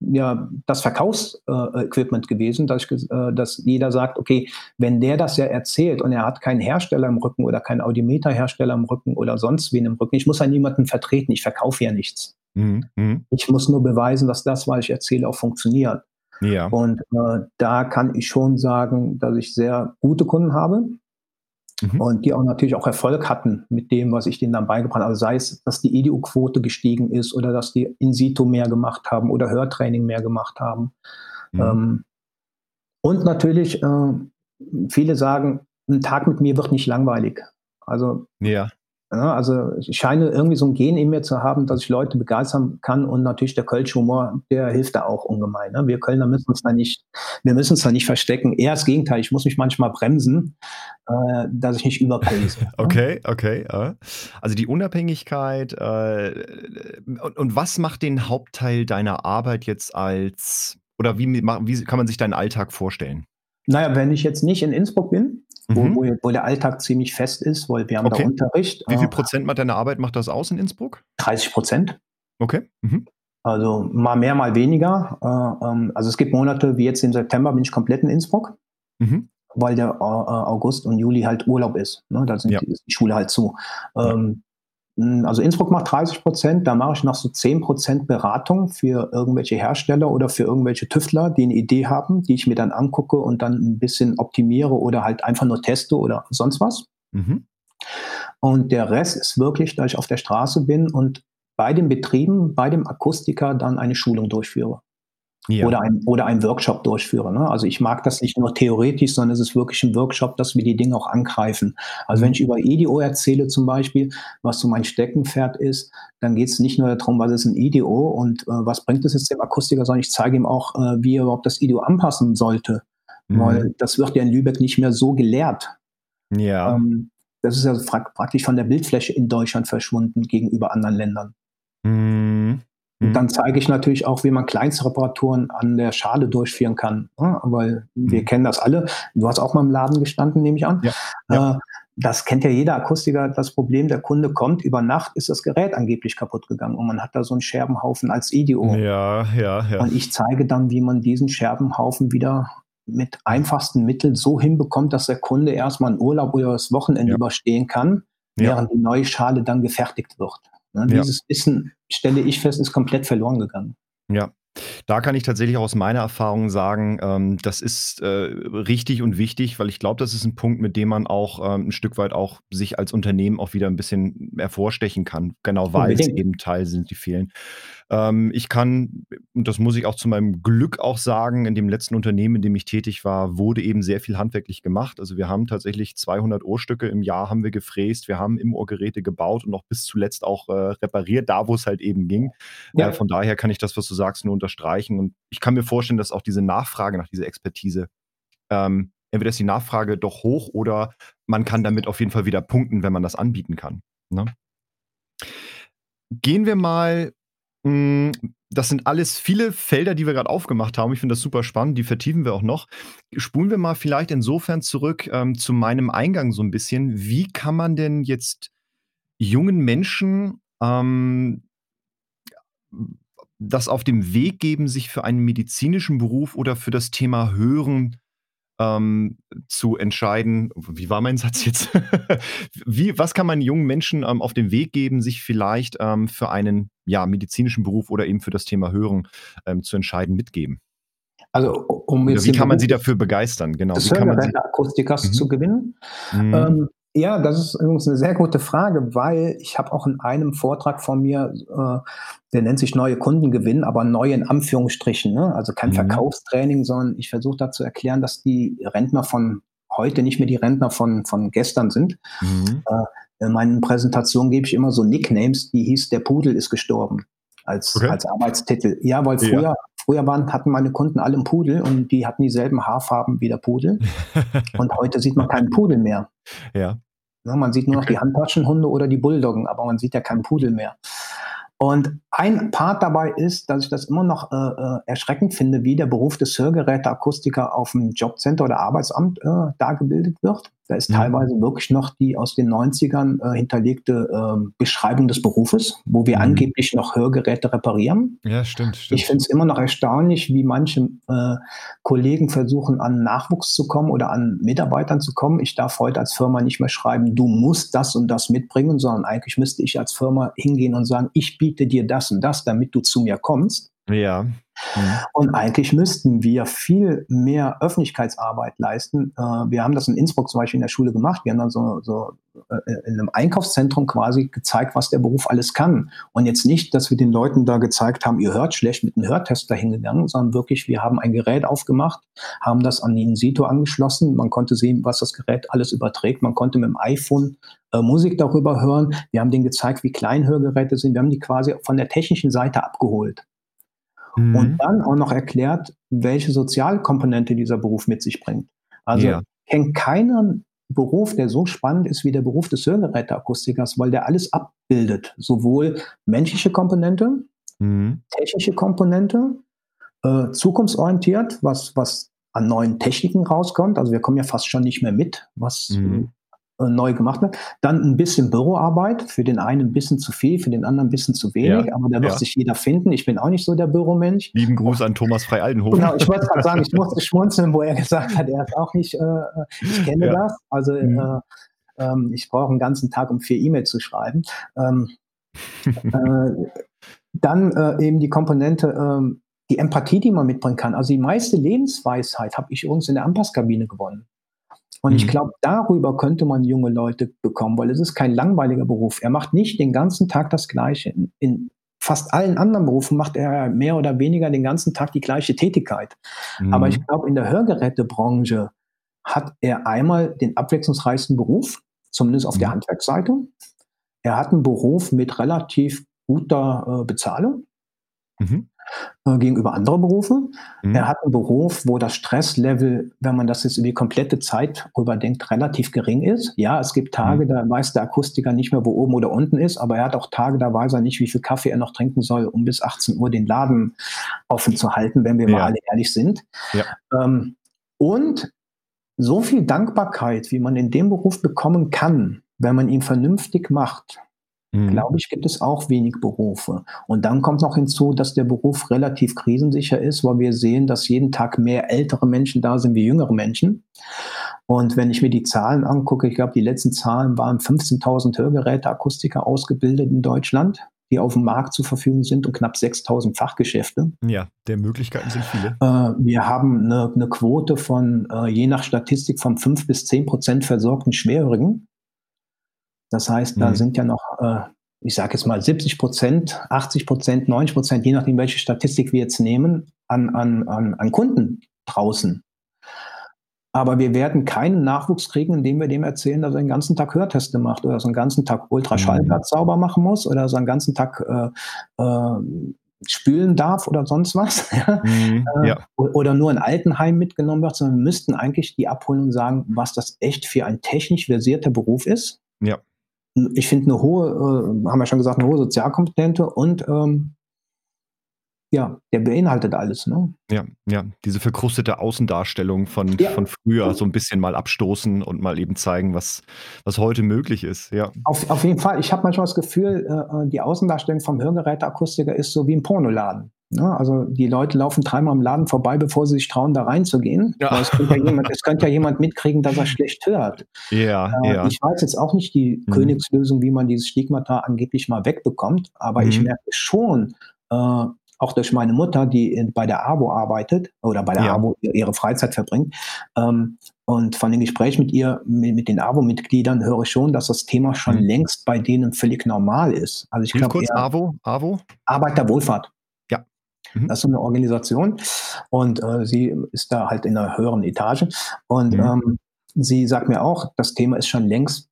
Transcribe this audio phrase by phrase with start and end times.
[0.00, 4.48] ja das Verkaufsequipment äh, gewesen, dass, ich, äh, dass jeder sagt, okay,
[4.78, 8.74] wenn der das ja erzählt und er hat keinen Hersteller im Rücken oder keinen Audiometer-Hersteller
[8.74, 11.92] im Rücken oder sonst wen im Rücken, ich muss ja niemanden vertreten, ich verkaufe ja
[11.92, 12.36] nichts.
[12.54, 12.84] Mhm.
[12.96, 13.24] mhm.
[13.30, 16.02] Ich muss nur beweisen, dass das, was ich erzähle, auch funktioniert.
[16.40, 16.66] Ja.
[16.66, 20.84] Und äh, da kann ich schon sagen, dass ich sehr gute Kunden habe.
[21.82, 22.00] Mhm.
[22.00, 25.06] Und die auch natürlich auch Erfolg hatten mit dem, was ich denen dann beigebracht habe.
[25.06, 29.10] Also sei es, dass die EDU-Quote gestiegen ist oder dass die in situ mehr gemacht
[29.10, 30.92] haben oder Hörtraining mehr gemacht haben.
[31.52, 31.60] Mhm.
[31.60, 32.04] Ähm,
[33.02, 34.12] und natürlich, äh,
[34.88, 37.40] viele sagen, ein Tag mit mir wird nicht langweilig.
[37.80, 38.68] Also ja.
[39.16, 42.18] Ja, also ich scheine irgendwie so ein Gen in mir zu haben, dass ich Leute
[42.18, 45.72] begeistern kann und natürlich der Kölsch Humor, der hilft da auch ungemein.
[45.72, 45.86] Ne?
[45.86, 47.04] Wir Kölner müssen uns da nicht,
[47.44, 48.52] wir müssen uns da nicht verstecken.
[48.54, 50.56] Eher das Gegenteil, ich muss mich manchmal bremsen,
[51.06, 52.58] äh, dass ich nicht überpace.
[52.76, 53.64] okay, okay.
[54.40, 56.44] Also die Unabhängigkeit äh,
[57.06, 62.06] und, und was macht den Hauptteil deiner Arbeit jetzt als, oder wie, wie kann man
[62.06, 63.26] sich deinen Alltag vorstellen?
[63.66, 65.94] Naja, wenn ich jetzt nicht in Innsbruck bin, mhm.
[65.94, 68.22] wo, wo, der Alltag ziemlich fest ist, weil wir haben okay.
[68.22, 68.84] da Unterricht.
[68.88, 71.02] Wie viel äh, Prozent macht deine Arbeit macht das aus in Innsbruck?
[71.18, 71.98] 30 Prozent.
[72.38, 72.70] Okay.
[72.82, 73.06] Mhm.
[73.42, 75.18] Also mal mehr, mal weniger.
[75.22, 78.56] Äh, ähm, also es gibt Monate, wie jetzt im September, bin ich komplett in Innsbruck,
[78.98, 79.28] mhm.
[79.54, 82.04] weil der äh, August und Juli halt Urlaub ist.
[82.08, 82.24] Ne?
[82.26, 82.60] Da sind ja.
[82.60, 83.54] die, ist die Schule halt zu.
[83.96, 84.42] Ähm, hm,
[84.96, 89.56] also Innsbruck macht 30 Prozent, da mache ich noch so 10 Prozent Beratung für irgendwelche
[89.56, 93.42] Hersteller oder für irgendwelche Tüftler, die eine Idee haben, die ich mir dann angucke und
[93.42, 96.86] dann ein bisschen optimiere oder halt einfach nur teste oder sonst was.
[97.10, 97.46] Mhm.
[98.38, 101.24] Und der Rest ist wirklich, da ich auf der Straße bin und
[101.56, 104.80] bei den Betrieben, bei dem Akustiker dann eine Schulung durchführe
[105.48, 105.66] ja.
[105.66, 107.32] oder, ein, oder einen Workshop durchführe.
[107.32, 107.48] Ne?
[107.48, 110.64] Also ich mag das nicht nur theoretisch, sondern es ist wirklich ein Workshop, dass wir
[110.64, 111.76] die Dinge auch angreifen.
[112.06, 114.10] Also wenn ich über EDO erzähle zum Beispiel,
[114.42, 118.08] was so mein Steckenpferd ist, dann geht es nicht nur darum, was ist ein EDO
[118.10, 121.16] und äh, was bringt es jetzt dem Akustiker, sondern ich zeige ihm auch, äh, wie
[121.16, 122.82] er überhaupt das EDO anpassen sollte.
[123.28, 123.40] Mhm.
[123.40, 125.76] Weil das wird ja in Lübeck nicht mehr so gelehrt.
[126.34, 126.74] Ja.
[126.74, 127.10] Ähm,
[127.42, 127.74] das ist ja
[128.14, 131.34] praktisch von der Bildfläche in Deutschland verschwunden gegenüber anderen Ländern.
[131.82, 132.62] Mhm.
[133.00, 133.30] Und dann mhm.
[133.30, 137.10] zeige ich natürlich auch, wie man Kleinstreparaturen an der Schale durchführen kann.
[137.18, 138.24] Ja, weil wir mhm.
[138.24, 138.86] kennen das alle.
[139.14, 140.80] Du hast auch mal im Laden gestanden, nehme ich an.
[140.82, 140.92] Ja.
[141.30, 141.52] ja.
[141.52, 141.58] Äh,
[141.96, 143.28] das kennt ja jeder Akustiker.
[143.28, 147.00] Das Problem, der Kunde kommt, über Nacht ist das Gerät angeblich kaputt gegangen und man
[147.00, 148.74] hat da so einen Scherbenhaufen als IDO.
[148.74, 149.80] Ja, ja, ja.
[149.80, 152.50] Und ich zeige dann, wie man diesen Scherbenhaufen wieder
[152.86, 157.16] mit einfachsten Mitteln so hinbekommt, dass der Kunde erstmal einen Urlaub oder das Wochenende ja.
[157.16, 158.02] überstehen kann,
[158.36, 160.40] während die neue Schale dann gefertigt wird.
[160.74, 160.86] Ne?
[160.86, 163.76] Dieses Wissen, stelle ich fest, ist komplett verloren gegangen.
[164.10, 164.32] Ja,
[164.86, 169.58] da kann ich tatsächlich aus meiner Erfahrung sagen, ähm, das ist äh, richtig und wichtig,
[169.58, 172.12] weil ich glaube, das ist ein Punkt, mit dem man auch ähm, ein Stück weit
[172.12, 175.34] auch sich als Unternehmen auch wieder ein bisschen hervorstechen kann.
[175.42, 177.32] Genau, weil es eben Teil sind, die fehlen.
[177.90, 181.68] Ähm, ich kann, und das muss ich auch zu meinem Glück auch sagen, in dem
[181.68, 185.00] letzten Unternehmen, in dem ich tätig war, wurde eben sehr viel handwerklich gemacht.
[185.00, 189.02] Also wir haben tatsächlich 200 Ohrstücke im Jahr haben wir gefräst, wir haben im Ohrgeräte
[189.02, 192.30] gebaut und auch bis zuletzt auch äh, repariert, da wo es halt eben ging.
[192.72, 192.88] Ja.
[192.88, 194.98] Äh, von daher kann ich das, was du sagst, nur unterstreichen.
[194.98, 197.88] Und ich kann mir vorstellen, dass auch diese Nachfrage nach dieser Expertise
[198.50, 200.94] ähm, entweder ist die Nachfrage doch hoch oder
[201.26, 203.80] man kann damit auf jeden Fall wieder punkten, wenn man das anbieten kann.
[204.10, 204.26] Ne?
[206.10, 207.12] Gehen wir mal
[207.64, 210.92] das sind alles viele Felder, die wir gerade aufgemacht haben.
[210.92, 211.78] Ich finde das super spannend.
[211.78, 212.66] Die vertiefen wir auch noch.
[213.16, 216.98] Spulen wir mal vielleicht insofern zurück ähm, zu meinem Eingang so ein bisschen.
[216.98, 218.50] Wie kann man denn jetzt
[219.18, 221.44] jungen Menschen ähm,
[223.38, 227.96] das auf dem Weg geben, sich für einen medizinischen Beruf oder für das Thema Hören
[228.58, 229.18] ähm,
[229.48, 230.50] zu entscheiden.
[230.54, 231.70] Wie war mein Satz jetzt?
[232.66, 236.30] Wie, was kann man jungen Menschen ähm, auf den Weg geben, sich vielleicht ähm, für
[236.30, 239.08] einen ja, medizinischen Beruf oder eben für das Thema Hören
[239.46, 240.60] ähm, zu entscheiden, mitgeben?
[241.32, 243.54] Also, um wie kann man sie dafür begeistern?
[243.56, 243.74] Genau.
[243.74, 245.12] Des Akustikers mhm.
[245.12, 245.74] zu gewinnen.
[246.12, 246.68] Mhm.
[246.96, 250.80] Ja, das ist übrigens eine sehr gute Frage, weil ich habe auch in einem Vortrag
[250.80, 251.90] von mir, äh,
[252.32, 255.34] der nennt sich neue Kunden gewinnen, aber neu in Anführungsstrichen, ne?
[255.34, 255.74] also kein mhm.
[255.74, 259.42] Verkaufstraining, sondern ich versuche da zu erklären, dass die Rentner von
[259.76, 261.98] heute nicht mehr die Rentner von, von gestern sind.
[262.20, 262.62] Mhm.
[262.64, 267.06] Äh, in meinen Präsentationen gebe ich immer so Nicknames, die hieß, der Pudel ist gestorben
[267.44, 267.88] als, okay.
[267.88, 268.78] als Arbeitstitel.
[268.82, 269.54] Ja, weil früher, ja.
[269.84, 273.38] früher waren, hatten meine Kunden alle einen Pudel und die hatten dieselben Haarfarben wie der
[273.38, 273.78] Pudel.
[274.58, 276.10] und heute sieht man keinen Pudel mehr.
[276.54, 276.78] Ja.
[277.24, 280.50] Man sieht nur noch die Handtaschenhunde oder die Bulldoggen, aber man sieht ja keinen Pudel
[280.50, 280.76] mehr.
[281.56, 285.74] Und ein Part dabei ist, dass ich das immer noch äh, äh, erschreckend finde, wie
[285.74, 290.52] der Beruf des Hörgeräteakustiker auf dem Jobcenter oder Arbeitsamt äh, dargebildet wird.
[290.66, 290.94] Da ist mhm.
[290.94, 296.16] teilweise wirklich noch die aus den 90ern äh, hinterlegte äh, Beschreibung des Berufes, wo wir
[296.16, 296.22] mhm.
[296.22, 298.18] angeblich noch Hörgeräte reparieren.
[298.24, 298.76] Ja, stimmt.
[298.76, 298.98] stimmt.
[298.98, 301.36] Ich finde es immer noch erstaunlich, wie manche äh,
[301.82, 305.40] Kollegen versuchen, an Nachwuchs zu kommen oder an Mitarbeitern zu kommen.
[305.40, 309.04] Ich darf heute als Firma nicht mehr schreiben, du musst das und das mitbringen, sondern
[309.04, 312.74] eigentlich müsste ich als Firma hingehen und sagen, ich biete dir das und das, damit
[312.74, 313.70] du zu mir kommst.
[313.88, 314.22] Ja.
[314.22, 314.32] Mhm.
[315.12, 319.12] Und eigentlich müssten wir viel mehr Öffentlichkeitsarbeit leisten.
[319.16, 321.22] Äh, wir haben das in Innsbruck zum Beispiel in der Schule gemacht.
[321.24, 325.54] Wir haben dann so, so äh, in einem Einkaufszentrum quasi gezeigt, was der Beruf alles
[325.54, 325.90] kann.
[326.12, 329.08] Und jetzt nicht, dass wir den Leuten da gezeigt haben, ihr hört schlecht mit einem
[329.08, 332.00] Hörtester hingegangen, sondern wirklich, wir haben ein Gerät aufgemacht,
[332.40, 334.14] haben das an den Sito angeschlossen.
[334.14, 336.22] Man konnte sehen, was das Gerät alles überträgt.
[336.22, 337.36] Man konnte mit dem iPhone
[337.74, 338.94] äh, Musik darüber hören.
[339.10, 340.94] Wir haben denen gezeigt, wie klein Hörgeräte sind.
[340.94, 343.24] Wir haben die quasi von der technischen Seite abgeholt.
[344.16, 344.36] Mhm.
[344.36, 348.48] Und dann auch noch erklärt, welche Sozialkomponente dieser Beruf mit sich bringt.
[348.84, 349.22] Also ja.
[349.46, 354.32] kennt keinen Beruf, der so spannend ist wie der Beruf des Hörgeräteakustikers, weil der alles
[354.32, 355.14] abbildet.
[355.18, 357.24] Sowohl menschliche Komponente,
[357.58, 358.02] mhm.
[358.10, 359.36] technische Komponente,
[360.04, 363.78] äh, zukunftsorientiert, was, was an neuen Techniken rauskommt.
[363.78, 366.10] Also wir kommen ja fast schon nicht mehr mit, was mhm.
[366.60, 367.36] Äh, neu gemacht wird.
[367.62, 370.90] Dann ein bisschen Büroarbeit, für den einen ein bisschen zu viel, für den anderen ein
[370.90, 372.18] bisschen zu wenig, ja, aber da wird ja.
[372.18, 372.92] sich jeder finden.
[372.92, 374.30] Ich bin auch nicht so der Büromensch.
[374.34, 375.80] Lieben Gruß an Thomas Frei-Aldenhofen.
[375.80, 378.72] Genau, ich wollte gerade sagen, ich musste schmunzeln, wo er gesagt hat, er ist auch
[378.72, 379.22] nicht, äh,
[379.62, 380.12] ich kenne ja.
[380.12, 380.38] das.
[380.48, 380.96] Also mhm.
[381.00, 381.20] äh,
[381.84, 384.22] ähm, ich brauche einen ganzen Tag, um vier E-Mails zu schreiben.
[384.56, 384.90] Ähm,
[385.66, 386.50] äh,
[387.14, 390.76] dann äh, eben die Komponente, ähm, die Empathie, die man mitbringen kann.
[390.76, 394.06] Also die meiste Lebensweisheit habe ich übrigens in der Ampasskabine gewonnen.
[394.84, 394.96] Und mhm.
[394.98, 399.00] ich glaube, darüber könnte man junge Leute bekommen, weil es ist kein langweiliger Beruf.
[399.00, 400.90] Er macht nicht den ganzen Tag das Gleiche.
[400.90, 401.50] In, in
[401.82, 405.96] fast allen anderen Berufen macht er mehr oder weniger den ganzen Tag die gleiche Tätigkeit.
[406.38, 406.52] Mhm.
[406.52, 408.50] Aber ich glaube, in der Hörgerätebranche
[409.02, 412.40] hat er einmal den abwechslungsreichsten Beruf, zumindest auf mhm.
[412.40, 413.12] der Handwerksseite.
[414.02, 417.46] Er hat einen Beruf mit relativ guter äh, Bezahlung.
[418.18, 418.50] Mhm.
[419.06, 420.34] Äh, gegenüber anderen Berufen.
[420.62, 420.74] Mhm.
[420.74, 424.68] Er hat einen Beruf, wo das Stresslevel, wenn man das jetzt über die komplette Zeit
[424.78, 426.32] überdenkt, relativ gering ist.
[426.36, 427.28] Ja, es gibt Tage, mhm.
[427.28, 430.08] da weiß der Akustiker nicht mehr, wo oben oder unten ist, aber er hat auch
[430.10, 432.96] Tage, da weiß er nicht, wie viel Kaffee er noch trinken soll, um bis 18
[432.96, 433.76] Uhr den Laden
[434.28, 435.36] offen zu halten, wenn wir ja.
[435.36, 436.24] mal alle ehrlich sind.
[436.54, 436.64] Ja.
[436.98, 437.36] Ähm,
[437.76, 438.32] und
[438.96, 443.98] so viel Dankbarkeit, wie man in dem Beruf bekommen kann, wenn man ihn vernünftig macht,
[444.54, 444.70] mhm.
[444.70, 446.64] glaube ich, gibt es auch wenig Berufe.
[446.86, 450.88] Und dann kommt noch hinzu, dass der Beruf relativ krisensicher ist, weil wir sehen, dass
[450.88, 453.64] jeden Tag mehr ältere Menschen da sind wie jüngere Menschen.
[454.46, 459.26] Und wenn ich mir die Zahlen angucke, ich glaube, die letzten Zahlen waren 15.000 Hörgeräteakustiker
[459.26, 463.90] ausgebildet in Deutschland, die auf dem Markt zur Verfügung sind und knapp 6.000 Fachgeschäfte.
[464.06, 465.56] Ja, der Möglichkeiten sind viele.
[465.60, 470.06] Äh, wir haben eine, eine Quote von, äh, je nach Statistik, von 5 bis 10
[470.06, 471.66] Prozent versorgten Schwerhörigen.
[472.90, 473.54] Das heißt, da mhm.
[473.56, 474.40] sind ja noch, äh,
[474.84, 479.00] ich sage jetzt mal 70 Prozent, 80 Prozent, 90 Prozent, je nachdem, welche Statistik wir
[479.00, 482.22] jetzt nehmen, an, an, an, an Kunden draußen.
[483.52, 486.94] Aber wir werden keinen Nachwuchs kriegen, indem wir dem erzählen, dass er den ganzen Tag
[486.94, 489.36] Hörteste macht oder so einen ganzen Tag Ultraschallplatz mhm.
[489.36, 492.16] sauber machen muss oder so einen ganzen Tag äh, äh,
[492.86, 494.50] spülen darf oder sonst was.
[494.84, 495.66] Mhm, äh, ja.
[495.76, 499.72] Oder nur ein Altenheim mitgenommen wird, sondern wir müssten eigentlich die abholen und sagen, was
[499.72, 502.20] das echt für ein technisch versierter Beruf ist.
[502.40, 502.58] Ja
[503.34, 507.14] ich finde eine hohe, äh, haben wir schon gesagt, eine hohe Sozialkompetente und ähm,
[508.54, 509.88] ja, der beinhaltet alles.
[509.88, 510.14] Ne?
[510.30, 513.10] Ja, ja, diese verkrustete Außendarstellung von, ja.
[513.10, 516.22] von früher so ein bisschen mal abstoßen und mal eben zeigen, was,
[516.64, 517.72] was heute möglich ist.
[517.72, 517.90] Ja.
[518.04, 518.78] Auf, auf jeden Fall.
[518.78, 523.32] Ich habe manchmal das Gefühl, äh, die Außendarstellung vom Hörgeräteakustiker ist so wie ein Pornoladen.
[523.50, 523.76] Ne?
[523.76, 527.34] Also die Leute laufen dreimal im Laden vorbei, bevor sie sich trauen, da reinzugehen.
[527.40, 527.60] Ja.
[527.60, 530.46] Es, könnte ja jemand, es könnte ja jemand mitkriegen, dass er schlecht hört.
[530.70, 531.46] Ja, äh, ja.
[531.46, 532.72] Ich weiß jetzt auch nicht die mhm.
[532.72, 536.08] Königslösung, wie man dieses Stigmata angeblich mal wegbekommt, aber mhm.
[536.08, 537.14] ich merke schon,
[537.50, 537.86] äh,
[538.18, 541.34] auch durch meine Mutter, die in, bei der AWO arbeitet oder bei der ja.
[541.34, 542.74] AWO ihre Freizeit verbringt.
[543.16, 547.26] Ähm, und von den Gesprächen mit ihr, mit, mit den AWO-Mitgliedern, höre ich schon, dass
[547.26, 548.04] das Thema schon mhm.
[548.04, 550.06] längst bei denen völlig normal ist.
[550.10, 551.58] Also ich glaube, kurz AWO, AWO?
[551.84, 552.70] Arbeiterwohlfahrt.
[553.72, 553.88] Mhm.
[553.88, 555.00] Das ist so eine Organisation
[555.50, 558.06] und äh, sie ist da halt in einer höheren Etage.
[558.46, 558.80] Und mhm.
[558.80, 559.18] ähm,
[559.54, 561.70] sie sagt mir auch, das Thema ist schon längst